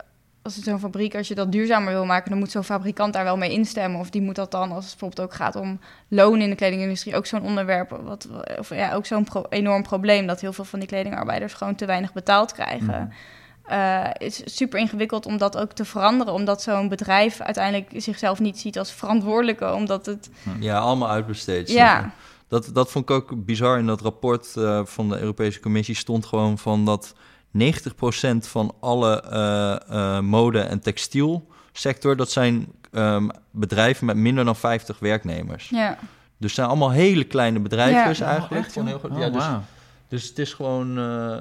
Als 0.44 0.56
het 0.56 0.64
zo'n 0.64 0.80
fabriek, 0.80 1.16
als 1.16 1.28
je 1.28 1.36
dat 1.36 1.52
duurzamer 1.52 1.94
wil 1.94 2.06
maken... 2.06 2.30
dan 2.30 2.39
moet 2.39 2.52
zo'n 2.52 2.64
fabrikant 2.64 3.14
daar 3.14 3.24
wel 3.24 3.38
mee 3.38 3.52
instemmen. 3.52 4.00
Of 4.00 4.10
die 4.10 4.22
moet 4.22 4.36
dat 4.36 4.52
dan, 4.52 4.72
als 4.72 4.86
het 4.86 4.98
bijvoorbeeld 5.00 5.28
ook 5.28 5.36
gaat 5.36 5.56
om 5.56 5.80
loon 6.08 6.41
in 6.41 6.50
de 6.50 6.56
kledingindustrie... 6.56 7.16
ook 7.16 7.26
zo'n 7.26 7.41
onderwerp, 7.41 8.00
wat, 8.04 8.28
of 8.60 8.76
ja, 8.76 8.94
ook 8.94 9.06
zo'n 9.06 9.24
pro- 9.24 9.46
enorm 9.50 9.84
probleem... 9.84 10.28
dat 10.28 10.41
heel 10.41 10.54
veel 10.54 10.66
van 10.66 10.80
die 10.80 10.88
kledingarbeiders 10.88 11.54
gewoon 11.54 11.76
te 11.76 11.86
weinig 11.86 12.14
betaald 12.14 12.52
krijgen... 12.52 13.14
Eh, 13.64 14.10
is 14.18 14.41
super 14.46 14.80
ingewikkeld 14.80 15.26
om 15.26 15.38
dat 15.38 15.58
ook 15.58 15.72
te 15.72 15.86
veranderen. 15.86 16.34
Omdat 16.34 16.62
zo'n 16.62 16.89
bedrijf 16.89 17.41
uiteindelijk 17.41 17.89
zichzelf 17.96 18.39
niet 18.39 18.60
ziet 18.60 18.80
als 18.80 18.91
verantwoordelijke. 18.91 19.74
Omdat 19.74 20.06
het... 20.06 20.30
Ja, 20.60 20.78
allemaal 20.78 21.10
uitbesteed. 21.10 21.72
Ja, 21.72 22.12
Dat, 22.48 22.70
dat 22.74 22.91
vond 22.91 23.10
ik 23.10 23.16
ook 23.16 23.46
bizar. 23.46 23.80
In 23.80 23.86
dat 23.86 24.02
rapport 24.02 24.58
eh, 24.58 24.82
van 24.86 25.10
de 25.10 25.20
Europese 25.20 25.60
Commissie 25.60 25.96
stond 25.96 26.26
gewoon 26.26 26.58
van 26.58 26.86
dat 26.86 27.16
90% 27.58 28.47
van 28.47 28.76
alle 28.80 29.22
eh, 29.22 29.76
eh, 30.18 30.20
mode- 30.24 30.60
en 30.60 30.80
textielsector... 30.80 32.16
dat 32.16 32.32
zijn 32.32 32.68
ehm, 32.91 33.28
bedrijven 33.51 34.06
met 34.06 34.16
minder 34.16 34.45
dan 34.45 34.56
50 34.56 34.99
werknemers. 34.99 35.70
ja, 35.70 35.89
Dus 35.99 36.01
het 36.38 36.51
zijn 36.54 36.68
allemaal 36.68 36.91
hele 36.91 37.24
kleine 37.24 37.60
bedrijfjes 37.60 38.22
Oh, 38.22 38.28
eigenlijk. 38.28 38.72
Van 38.72 38.88
heel, 38.88 39.01
Oh, 39.12 39.20
ja, 39.20 39.30
dus, 39.30 39.43
dus 40.08 40.28
het 40.30 40.39
is 40.39 40.54
gewoon... 40.54 40.97
eh, 40.97 41.38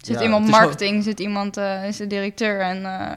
zit 0.00 0.16
ja, 0.16 0.22
iemand 0.22 0.44
gewoon- 0.44 0.60
marketing, 0.60 1.02
zit 1.04 1.20
iemand, 1.20 1.56
eh, 1.56 1.86
is 1.88 1.96
de 1.96 2.06
directeur 2.06 2.60
en... 2.60 2.84
eh, 2.84 3.10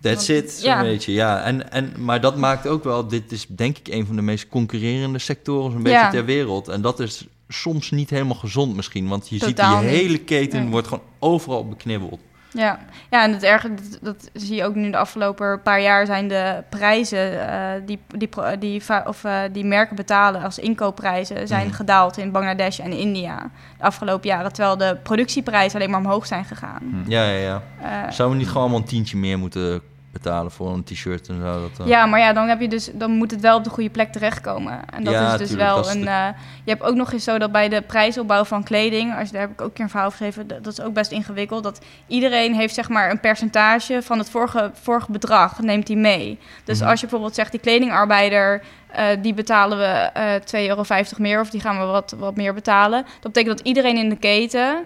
That's 0.00 0.28
Want- 0.28 0.42
it, 0.44 0.50
zo'n 0.50 0.70
ja. 0.70 0.82
beetje, 0.82 1.12
ja. 1.12 1.42
En, 1.42 1.70
en, 1.72 1.92
maar 1.98 2.20
dat 2.20 2.36
maakt 2.36 2.66
ook 2.66 2.84
wel, 2.84 3.08
dit 3.08 3.32
is 3.32 3.46
denk 3.46 3.78
ik 3.78 3.88
een 3.88 4.06
van 4.06 4.16
de 4.16 4.22
meest 4.22 4.48
concurrerende 4.48 5.18
sectoren 5.18 5.72
zo'n 5.72 5.82
beetje 5.82 5.98
Ja. 5.98 6.10
ter 6.10 6.24
wereld. 6.24 6.68
En 6.68 6.80
dat 6.80 7.00
is 7.00 7.26
soms 7.48 7.90
niet 7.90 8.10
helemaal 8.10 8.34
gezond 8.34 8.76
misschien, 8.76 9.08
want 9.08 9.28
je 9.28 9.38
Totaal 9.38 9.78
ziet 9.80 9.88
die 9.90 9.98
hele 9.98 10.18
keten 10.18 10.60
Nee. 10.62 10.70
wordt 10.70 10.88
gewoon 10.88 11.04
overal 11.18 11.68
beknibbeld. 11.68 12.20
Ja, 12.56 12.78
ja 13.10 13.24
en 13.24 13.32
het 13.32 13.42
erge, 13.42 13.74
dat, 13.74 13.98
dat 14.02 14.30
zie 14.32 14.56
je 14.56 14.64
ook 14.64 14.74
nu 14.74 14.90
de 14.90 14.96
afgelopen 14.96 15.62
paar 15.62 15.80
jaar 15.80 16.06
zijn 16.06 16.28
de 16.28 16.62
prijzen 16.70 17.48
eh, 17.48 17.70
die, 17.86 17.98
die, 18.16 18.28
die, 18.58 18.82
of, 19.06 19.24
eh, 19.24 19.40
die 19.52 19.64
merken 19.64 19.96
betalen 19.96 20.42
als 20.42 20.58
inkoopprijzen 20.58 21.48
zijn 21.48 21.66
Mhm. 21.66 21.74
gedaald 21.74 22.16
in 22.16 22.30
Bangladesh 22.30 22.78
en 22.78 22.92
India 22.92 23.50
de 23.78 23.84
afgelopen 23.84 24.28
jaren, 24.28 24.52
terwijl 24.52 24.76
de 24.76 24.96
productieprijzen 25.02 25.78
alleen 25.78 25.90
maar 25.90 26.00
omhoog 26.00 26.26
zijn 26.26 26.44
gegaan. 26.44 26.82
Hm. 27.04 27.10
Ja, 27.10 27.28
ja, 27.28 27.38
ja. 27.38 27.62
Eh, 27.82 28.10
Zouden 28.12 28.30
we 28.38 28.42
niet 28.42 28.46
gewoon 28.52 28.62
allemaal 28.62 28.80
een 28.80 28.86
tientje 28.88 29.16
meer 29.16 29.38
moeten 29.38 29.80
betalen 30.14 30.50
voor 30.52 30.72
een 30.72 30.84
t-shirt 30.84 31.28
en 31.28 31.40
zo? 31.40 31.60
Dat, 31.60 31.78
eh, 31.80 31.86
Ja, 31.86 32.06
maar 32.06 32.20
ja, 32.20 32.32
dan, 32.32 32.48
heb 32.48 32.60
je 32.60 32.68
dus, 32.68 32.90
dan 32.92 33.10
moet 33.10 33.30
het 33.30 33.40
wel 33.40 33.56
op 33.56 33.64
de 33.64 33.70
goede 33.70 33.90
plek 33.90 34.12
terechtkomen. 34.12 34.80
En 34.90 35.04
dat 35.04 35.12
Ja, 35.12 35.32
is 35.32 35.38
dus 35.38 35.48
tuurlijk, 35.48 35.68
wel 35.68 35.80
is 35.80 35.94
een. 35.94 36.06
eh, 36.08 36.26
je 36.64 36.70
hebt 36.70 36.82
ook 36.82 36.94
nog 36.94 37.12
eens 37.12 37.24
zo 37.24 37.38
dat 37.38 37.52
bij 37.52 37.68
de 37.68 37.82
prijsopbouw 37.82 38.44
van 38.44 38.62
kleding, 38.64 39.18
als, 39.18 39.30
daar 39.30 39.40
heb 39.40 39.50
ik 39.50 39.60
ook 39.60 39.66
een 39.66 39.72
keer 39.72 39.84
een 39.84 39.90
verhaal 39.90 40.06
over 40.06 40.18
geschreven, 40.18 40.48
dat, 40.48 40.64
dat 40.64 40.72
is 40.72 40.80
ook 40.84 40.92
best 40.94 41.10
ingewikkeld. 41.10 41.62
Dat 41.62 41.80
iedereen 42.06 42.54
heeft 42.54 42.74
zeg 42.74 42.88
maar 42.88 43.10
een 43.10 43.20
percentage 43.20 44.02
van 44.02 44.18
het 44.18 44.30
vorige, 44.30 44.70
vorige 44.82 45.12
bedrag, 45.12 45.58
neemt 45.60 45.88
hij 45.88 45.96
mee. 45.96 46.38
Dus 46.64 46.78
Mhm. 46.80 46.88
als 46.88 47.00
je 47.00 47.06
bijvoorbeeld 47.06 47.34
zegt, 47.34 47.50
die 47.50 47.60
kledingarbeider, 47.60 48.62
eh, 48.90 49.06
die 49.22 49.34
betalen 49.34 49.78
we 49.78 49.84
eh 49.84 50.34
2,50 50.34 51.18
euro 51.18 51.28
meer 51.28 51.40
of 51.40 51.50
die 51.50 51.60
gaan 51.60 51.78
we 51.78 51.84
wat, 51.84 52.14
wat 52.18 52.36
meer 52.36 52.54
betalen. 52.54 53.02
Dat 53.20 53.32
betekent 53.32 53.56
dat 53.58 53.66
iedereen 53.66 53.96
in 53.96 54.08
de 54.08 54.16
keten 54.16 54.84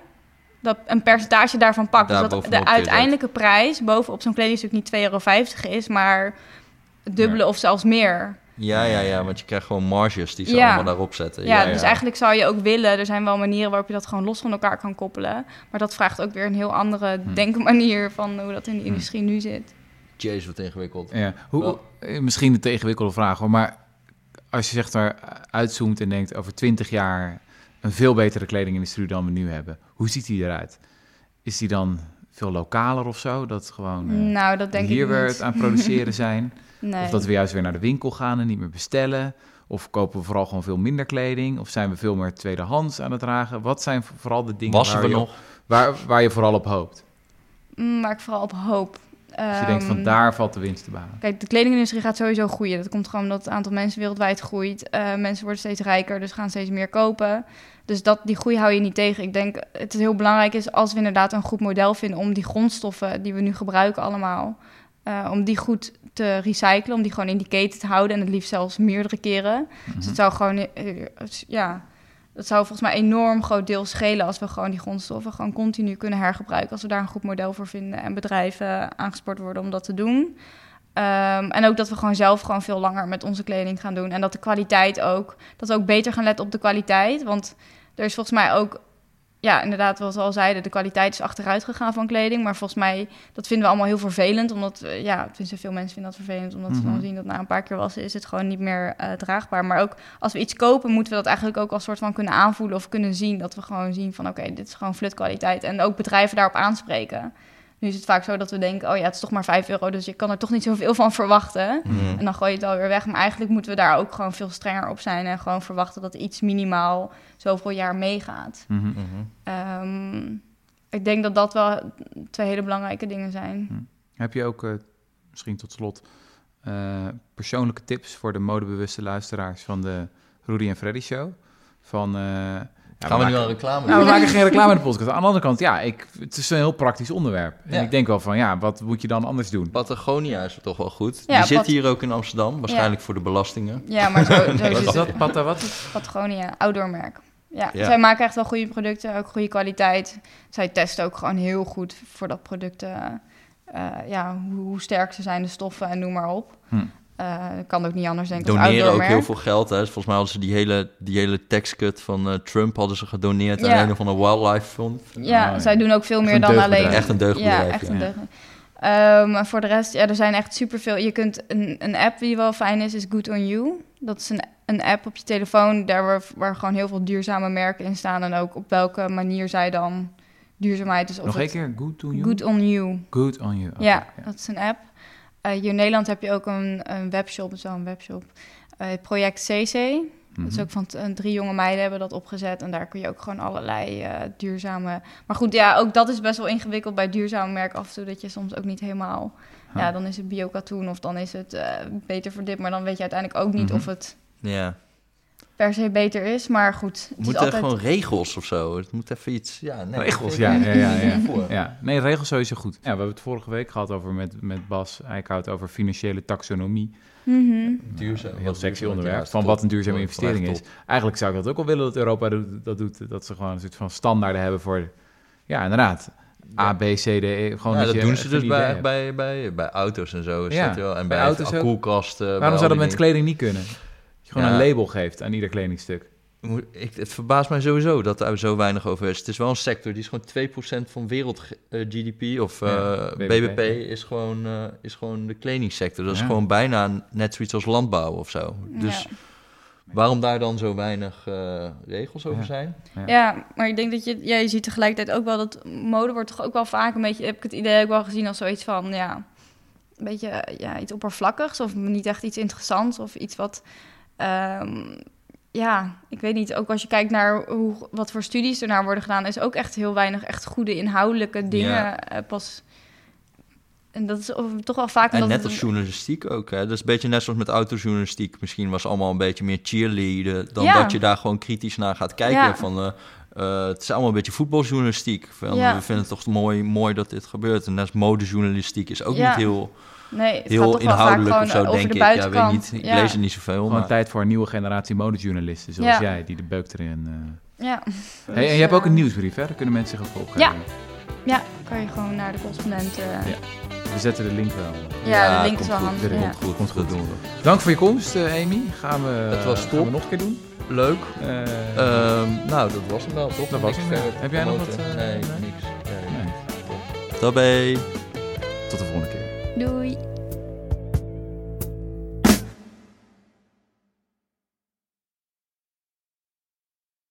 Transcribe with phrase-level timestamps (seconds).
[0.61, 2.09] dat een percentage daarvan pakt.
[2.09, 5.18] Daar dus dat de uiteindelijke prijs bovenop zo'n kledingstuk niet 2,50 euro
[5.68, 6.34] is, maar
[7.11, 8.36] dubbele of zelfs meer.
[8.54, 10.66] ja, ja, ja, want je krijgt gewoon marges die ze Ja.
[10.66, 11.44] allemaal daarop zetten.
[11.44, 14.24] Ja, dus eigenlijk zou je ook willen, er zijn wel manieren waarop je dat gewoon
[14.24, 15.44] los van elkaar kan koppelen.
[15.70, 17.34] Maar dat vraagt ook weer een heel andere Hm.
[17.34, 19.74] denkmanier van hoe dat in de industrie nu zit.
[20.16, 21.11] Jezus, wat ingewikkeld.
[21.14, 21.34] Ja.
[21.48, 23.76] Hoe, Wel- eh, misschien een tegenwikkelde vraag hoor, maar
[24.50, 25.16] als je zegt daar
[25.50, 27.40] uitzoomt en denkt over 20 jaar
[27.81, 30.79] een veel betere kledingindustrie dan we nu hebben, hoe ziet die eruit?
[31.43, 31.99] Is die dan
[32.31, 33.47] veel lokaler of zo?
[33.47, 35.33] Dat gewoon eh, nou, dat denk hier ik weer niet.
[35.33, 36.53] het aan produceren zijn?
[36.79, 37.05] Nee.
[37.05, 39.35] Of dat we juist weer naar de winkel gaan en niet meer bestellen?
[39.66, 41.59] Of kopen we vooral gewoon veel minder kleding?
[41.59, 43.61] Of zijn we veel meer tweedehands aan het dragen?
[43.61, 45.35] Wat zijn vooral de dingen Wassen waar, we je, nog?
[45.66, 47.05] Waar, waar je vooral op hoopt?
[47.74, 48.99] Mm, waar ik vooral op hoop.
[49.39, 51.18] Als je denkt van Ehm, daar valt de winst te behalen.
[51.20, 52.78] Kijk, de kledingindustrie gaat sowieso groeien.
[52.78, 54.89] Dat komt gewoon omdat het aantal mensen wereldwijd groeit.
[54.91, 57.45] Eh, mensen worden steeds rijker, dus gaan steeds meer kopen.
[57.84, 59.22] Dus dat, die groei hou je niet tegen.
[59.22, 62.45] Ik denk het heel belangrijk is als we inderdaad een goed model vinden om die
[62.45, 64.59] grondstoffen die we nu gebruiken allemaal,
[65.03, 68.22] eh, om die goed te recyclen, om die gewoon in die keten te houden en
[68.22, 69.66] het liefst zelfs meerdere keren.
[69.84, 70.07] Dus Mhm.
[70.07, 71.07] het zou gewoon, eh,
[71.49, 71.84] ja,
[72.39, 75.95] dat zou volgens mij enorm groot deel schelen als we gewoon die grondstoffen gewoon continu
[75.95, 76.70] kunnen hergebruiken.
[76.70, 79.95] Als we daar een goed model voor vinden en bedrijven aangespoord worden om dat te
[79.95, 80.39] doen.
[80.93, 84.11] Ehm, en ook dat we gewoon zelf gewoon veel langer met onze kleding gaan doen.
[84.11, 87.22] En dat de kwaliteit ook, dat we ook beter gaan letten op de kwaliteit.
[87.22, 87.55] Want
[87.95, 88.80] er is volgens mij ook,
[89.41, 92.43] ja, inderdaad, wat we al zeiden, de kwaliteit is achteruit gegaan van kleding.
[92.43, 94.51] Maar volgens mij, dat vinden we allemaal heel vervelend.
[94.53, 96.55] Omdat, we- ja, tenminste, veel mensen vinden dat vervelend.
[96.55, 96.91] Omdat ze Mhm.
[96.91, 99.64] dan zien dat na een paar keer wassen is het gewoon niet meer eh, draagbaar.
[99.64, 102.32] Maar ook als we iets kopen, moeten we dat eigenlijk ook als soort van kunnen
[102.32, 103.39] aanvoelen of kunnen zien.
[103.39, 105.64] Dat we gewoon zien van, oké, dit is gewoon flutkwaliteit.
[105.64, 107.32] En ook bedrijven daarop aanspreken.
[107.79, 109.68] Nu is het vaak zo dat we denken, oh ja, het is toch maar 5
[109.68, 111.83] euro, dus je kan er toch niet zoveel van verwachten.
[111.85, 112.18] Mhm.
[112.18, 113.07] En dan gooi je het alweer weg.
[113.07, 116.14] Maar eigenlijk moeten we daar ook gewoon veel strenger op zijn en gewoon verwachten dat
[116.14, 118.64] iets minimaal zoveel jaar meegaat.
[118.68, 118.87] Mhm.
[118.87, 119.03] Mhm.
[119.43, 120.33] Ehm,
[120.89, 121.93] ik denk dat dat wel
[122.31, 123.89] twee hele belangrijke dingen zijn.
[124.14, 124.72] Heb je ook, eh,
[125.31, 126.03] misschien tot slot,
[126.61, 130.09] eh, persoonlijke tips voor de modebewuste luisteraars van de
[130.45, 131.33] Rudy en Freddy Show?
[131.81, 132.61] Van, eh,
[132.99, 134.14] Gaan we nu maken- al reclame Nou, we doen?
[134.14, 135.11] maken geen reclame in de podcast.
[135.11, 137.55] Aan de andere kant, ja, ik, het is een heel praktisch onderwerp.
[137.66, 137.80] En Ja.
[137.80, 139.70] ik denk wel van, ja, wat moet je dan anders doen?
[139.70, 141.22] Patagonia is toch wel goed.
[141.26, 143.82] Ja, Die zit Pat- hier ook in Amsterdam, waarschijnlijk voor de belastingen.
[143.86, 144.92] Ja, maar zo, is het.
[144.94, 145.16] dat?
[145.16, 145.62] Pata, wat?
[145.62, 147.18] is- Patagonia, outdoormerk.
[147.51, 147.84] Ja, Ja.
[147.84, 150.18] zij maken echt wel goede producten, ook goede kwaliteit.
[150.51, 153.22] Zij testen ook gewoon heel goed voordat producten,
[153.64, 156.57] eh, ja, hoe, hoe sterk ze zijn, de stoffen en noem maar op.
[156.68, 156.84] Hm.
[157.18, 159.68] Eh, kan ook niet anders denk ik Doneren ook heel veel geld.
[159.70, 159.82] Hè.
[159.84, 163.60] Volgens mij hadden ze die hele, die hele taxcut van eh, Trump hadden ze gedoneerd
[163.60, 163.72] Ja.
[163.76, 165.02] aan een of andere wildlife fund.
[165.20, 165.78] Ja, Oh, zij ja.
[165.78, 166.86] doen ook veel Echt meer een dan alleen...
[166.86, 167.92] Echt een deugdbedrijf, Ja, echt ja.
[167.92, 168.14] een.
[168.80, 170.96] Ehm, maar voor de rest, ja, er zijn echt superveel.
[170.96, 173.72] Je kunt een, een app die wel fijn is, is Good On You.
[174.00, 177.48] Dat is een, een app op je telefoon daar waar, waar gewoon heel veel duurzame
[177.48, 178.22] merken in staan.
[178.22, 180.10] En ook op welke manier zij dan
[180.56, 181.08] duurzaamheid...
[181.08, 182.22] Dus of Nog het- keer, good to you?
[182.22, 182.98] Good On You.
[183.10, 183.72] Good on you.
[183.78, 184.78] Ja, dat is een app.
[185.41, 188.24] Eh, hier in Nederland heb je ook een, een webshop, zo'n webshop.
[188.78, 189.72] Eh, project CC.
[190.34, 190.61] Dat is Mhm.
[190.61, 192.62] ook van een- drie jonge meiden hebben dat opgezet.
[192.62, 195.01] En daar kun je ook gewoon allerlei eh, duurzame...
[195.26, 197.78] Maar goed, ja, ook dat is best wel ingewikkeld bij duurzame merken.
[197.78, 199.32] Af en toe dat je soms ook niet helemaal...
[199.74, 199.80] Ja.
[199.80, 202.59] Ja, dan is het bio-katoen of dan is het eh, beter voor dit.
[202.59, 203.74] Maar dan weet je uiteindelijk ook niet Mhm.
[203.74, 204.74] of het Ja.
[205.59, 206.48] Per se beter is.
[206.48, 207.62] Maar goed, het Moet is er altijd...
[207.62, 208.76] gewoon regels of zo?
[208.76, 209.61] Het moet even iets...
[209.61, 211.18] Ja, nee, Regels, ja, ja, ja, ja.
[211.48, 211.78] Ja.
[211.80, 212.74] Nee, regels sowieso goed.
[212.74, 216.90] Ja, we hebben het vorige week gehad over met, met Bas Eickhout over financiële taxonomie.
[217.22, 217.70] Mhm.
[217.94, 218.32] Duurzaam.
[218.32, 219.18] Een heel sexy onderwerp.
[219.24, 219.48] ja, van top.
[219.48, 220.61] wat een duurzame Top, investering is.
[220.86, 223.09] Eigenlijk zou ik dat ook wel willen dat Europa doet- dat doet.
[223.09, 224.90] Dat ze gewoon een soort van standaarden hebben voor...
[225.44, 226.11] Ja, inderdaad.
[226.61, 227.56] A, B, C, D, E.
[227.59, 230.46] Gewoon Ja, dat, doen ze dus bij, bij, bij, bij auto's en zo.
[230.46, 230.96] Is Ja, dat wel.
[230.96, 232.40] En bij bij, auto's koelkasten.
[232.40, 233.62] Waarom zou dat met kleding niet kunnen?
[234.29, 234.61] Je gewoon Ja.
[234.61, 236.09] een label geeft aan ieder kledingstuk.
[236.41, 239.18] Moet- Ik, het verbaast mij sowieso dat daar zo weinig over is.
[239.18, 240.24] Het is wel een sector die is gewoon
[240.85, 243.29] 2% van wereld eh, GDP of eh, Ja, BBP.
[243.29, 243.59] BBP
[243.91, 246.05] is gewoon, eh, is gewoon de kledingssector.
[246.05, 248.57] Dat is gewoon bijna net zoiets als landbouw of zo.
[248.66, 249.09] Dus Ja.
[249.85, 252.45] waarom daar dan zo weinig eh, regels over Ja.
[252.47, 252.74] zijn?
[253.07, 256.29] Ja, maar ik denk dat je, ja, je ziet tegelijkertijd ook wel dat mode wordt
[256.37, 258.64] toch ook wel vaak een beetje, heb ik het idee ook wel gezien als zoiets
[258.64, 259.26] van, ja,
[259.97, 263.62] een beetje eh, ja, iets oppervlakkigs of niet echt iets interessants of iets wat,
[264.18, 264.84] ehm,
[265.50, 266.54] ja, ik weet niet.
[266.54, 269.54] Ook als je kijkt naar hoe, wat voor studies er naar worden gedaan, is ook
[269.54, 271.98] echt heel weinig echt goede inhoudelijke dingen Ja.
[272.00, 272.62] eh, pas.
[273.90, 274.30] En dat is
[274.64, 276.50] toch wel vaak En net het- als journalistiek ook.
[276.50, 276.58] Hè?
[276.62, 278.40] Dat is een beetje net zoals met autojournalistiek.
[278.40, 280.48] Misschien was allemaal een beetje meer cheerleaden...
[280.52, 280.82] dan Ja.
[280.82, 282.42] dat je daar gewoon kritisch naar gaat kijken.
[282.42, 282.56] Ja.
[282.56, 282.86] Van, eh,
[283.32, 285.28] eh, het is allemaal een beetje voetbaljournalistiek.
[285.30, 285.74] Van, Ja.
[285.74, 287.66] We vinden het toch mooi, mooi dat dit gebeurt.
[287.66, 289.74] En net modejournalistiek is ook niet heel,
[290.09, 291.94] nee, het gaat heel toch wel vaak inhoudelijk gewoon of zo, over denk de ik.
[292.00, 292.52] Ja, buitenkant.
[292.52, 292.94] weet niet, ik Ja.
[293.00, 293.54] lees het niet zoveel.
[293.54, 293.86] Gewoon Maar...
[293.86, 296.00] tijd voor een nieuwe generatie modejournalisten zoals Ja.
[296.02, 297.06] jij, die de beuk erin...
[297.06, 297.66] eh.
[297.66, 297.82] Ja.
[298.32, 299.46] Hey, en je hebt ook een nieuwsbrief, hè?
[299.46, 300.40] Daar kunnen mensen zich ook opgeven.
[300.40, 300.52] Ja.
[301.24, 302.98] Ja, kan je gewoon naar de correspondent.
[302.98, 303.36] eh, Ja.
[303.92, 304.72] We zetten de link wel.
[305.12, 305.86] Ja, de link is wel goed.
[305.86, 306.28] handig, Dat ja.
[306.30, 306.88] komt goed, Komt goed.
[306.88, 307.42] doen we.
[307.42, 308.61] Dank voor je komst, eh, Amy.
[308.80, 309.84] Gaan we, Het was gaan top.
[309.84, 310.40] we nog een keer doen.
[310.68, 310.98] Leuk.
[311.20, 311.40] Eh,
[311.76, 313.48] Ehm, nou, dat was hem wel, toch?
[313.48, 313.98] Dat was hem, ja.
[314.14, 315.62] Heb jij nog wat, eh, nee, niks.
[315.84, 317.20] Nee, nee.
[317.20, 317.72] Tabé.
[319.59, 320.17] Doei!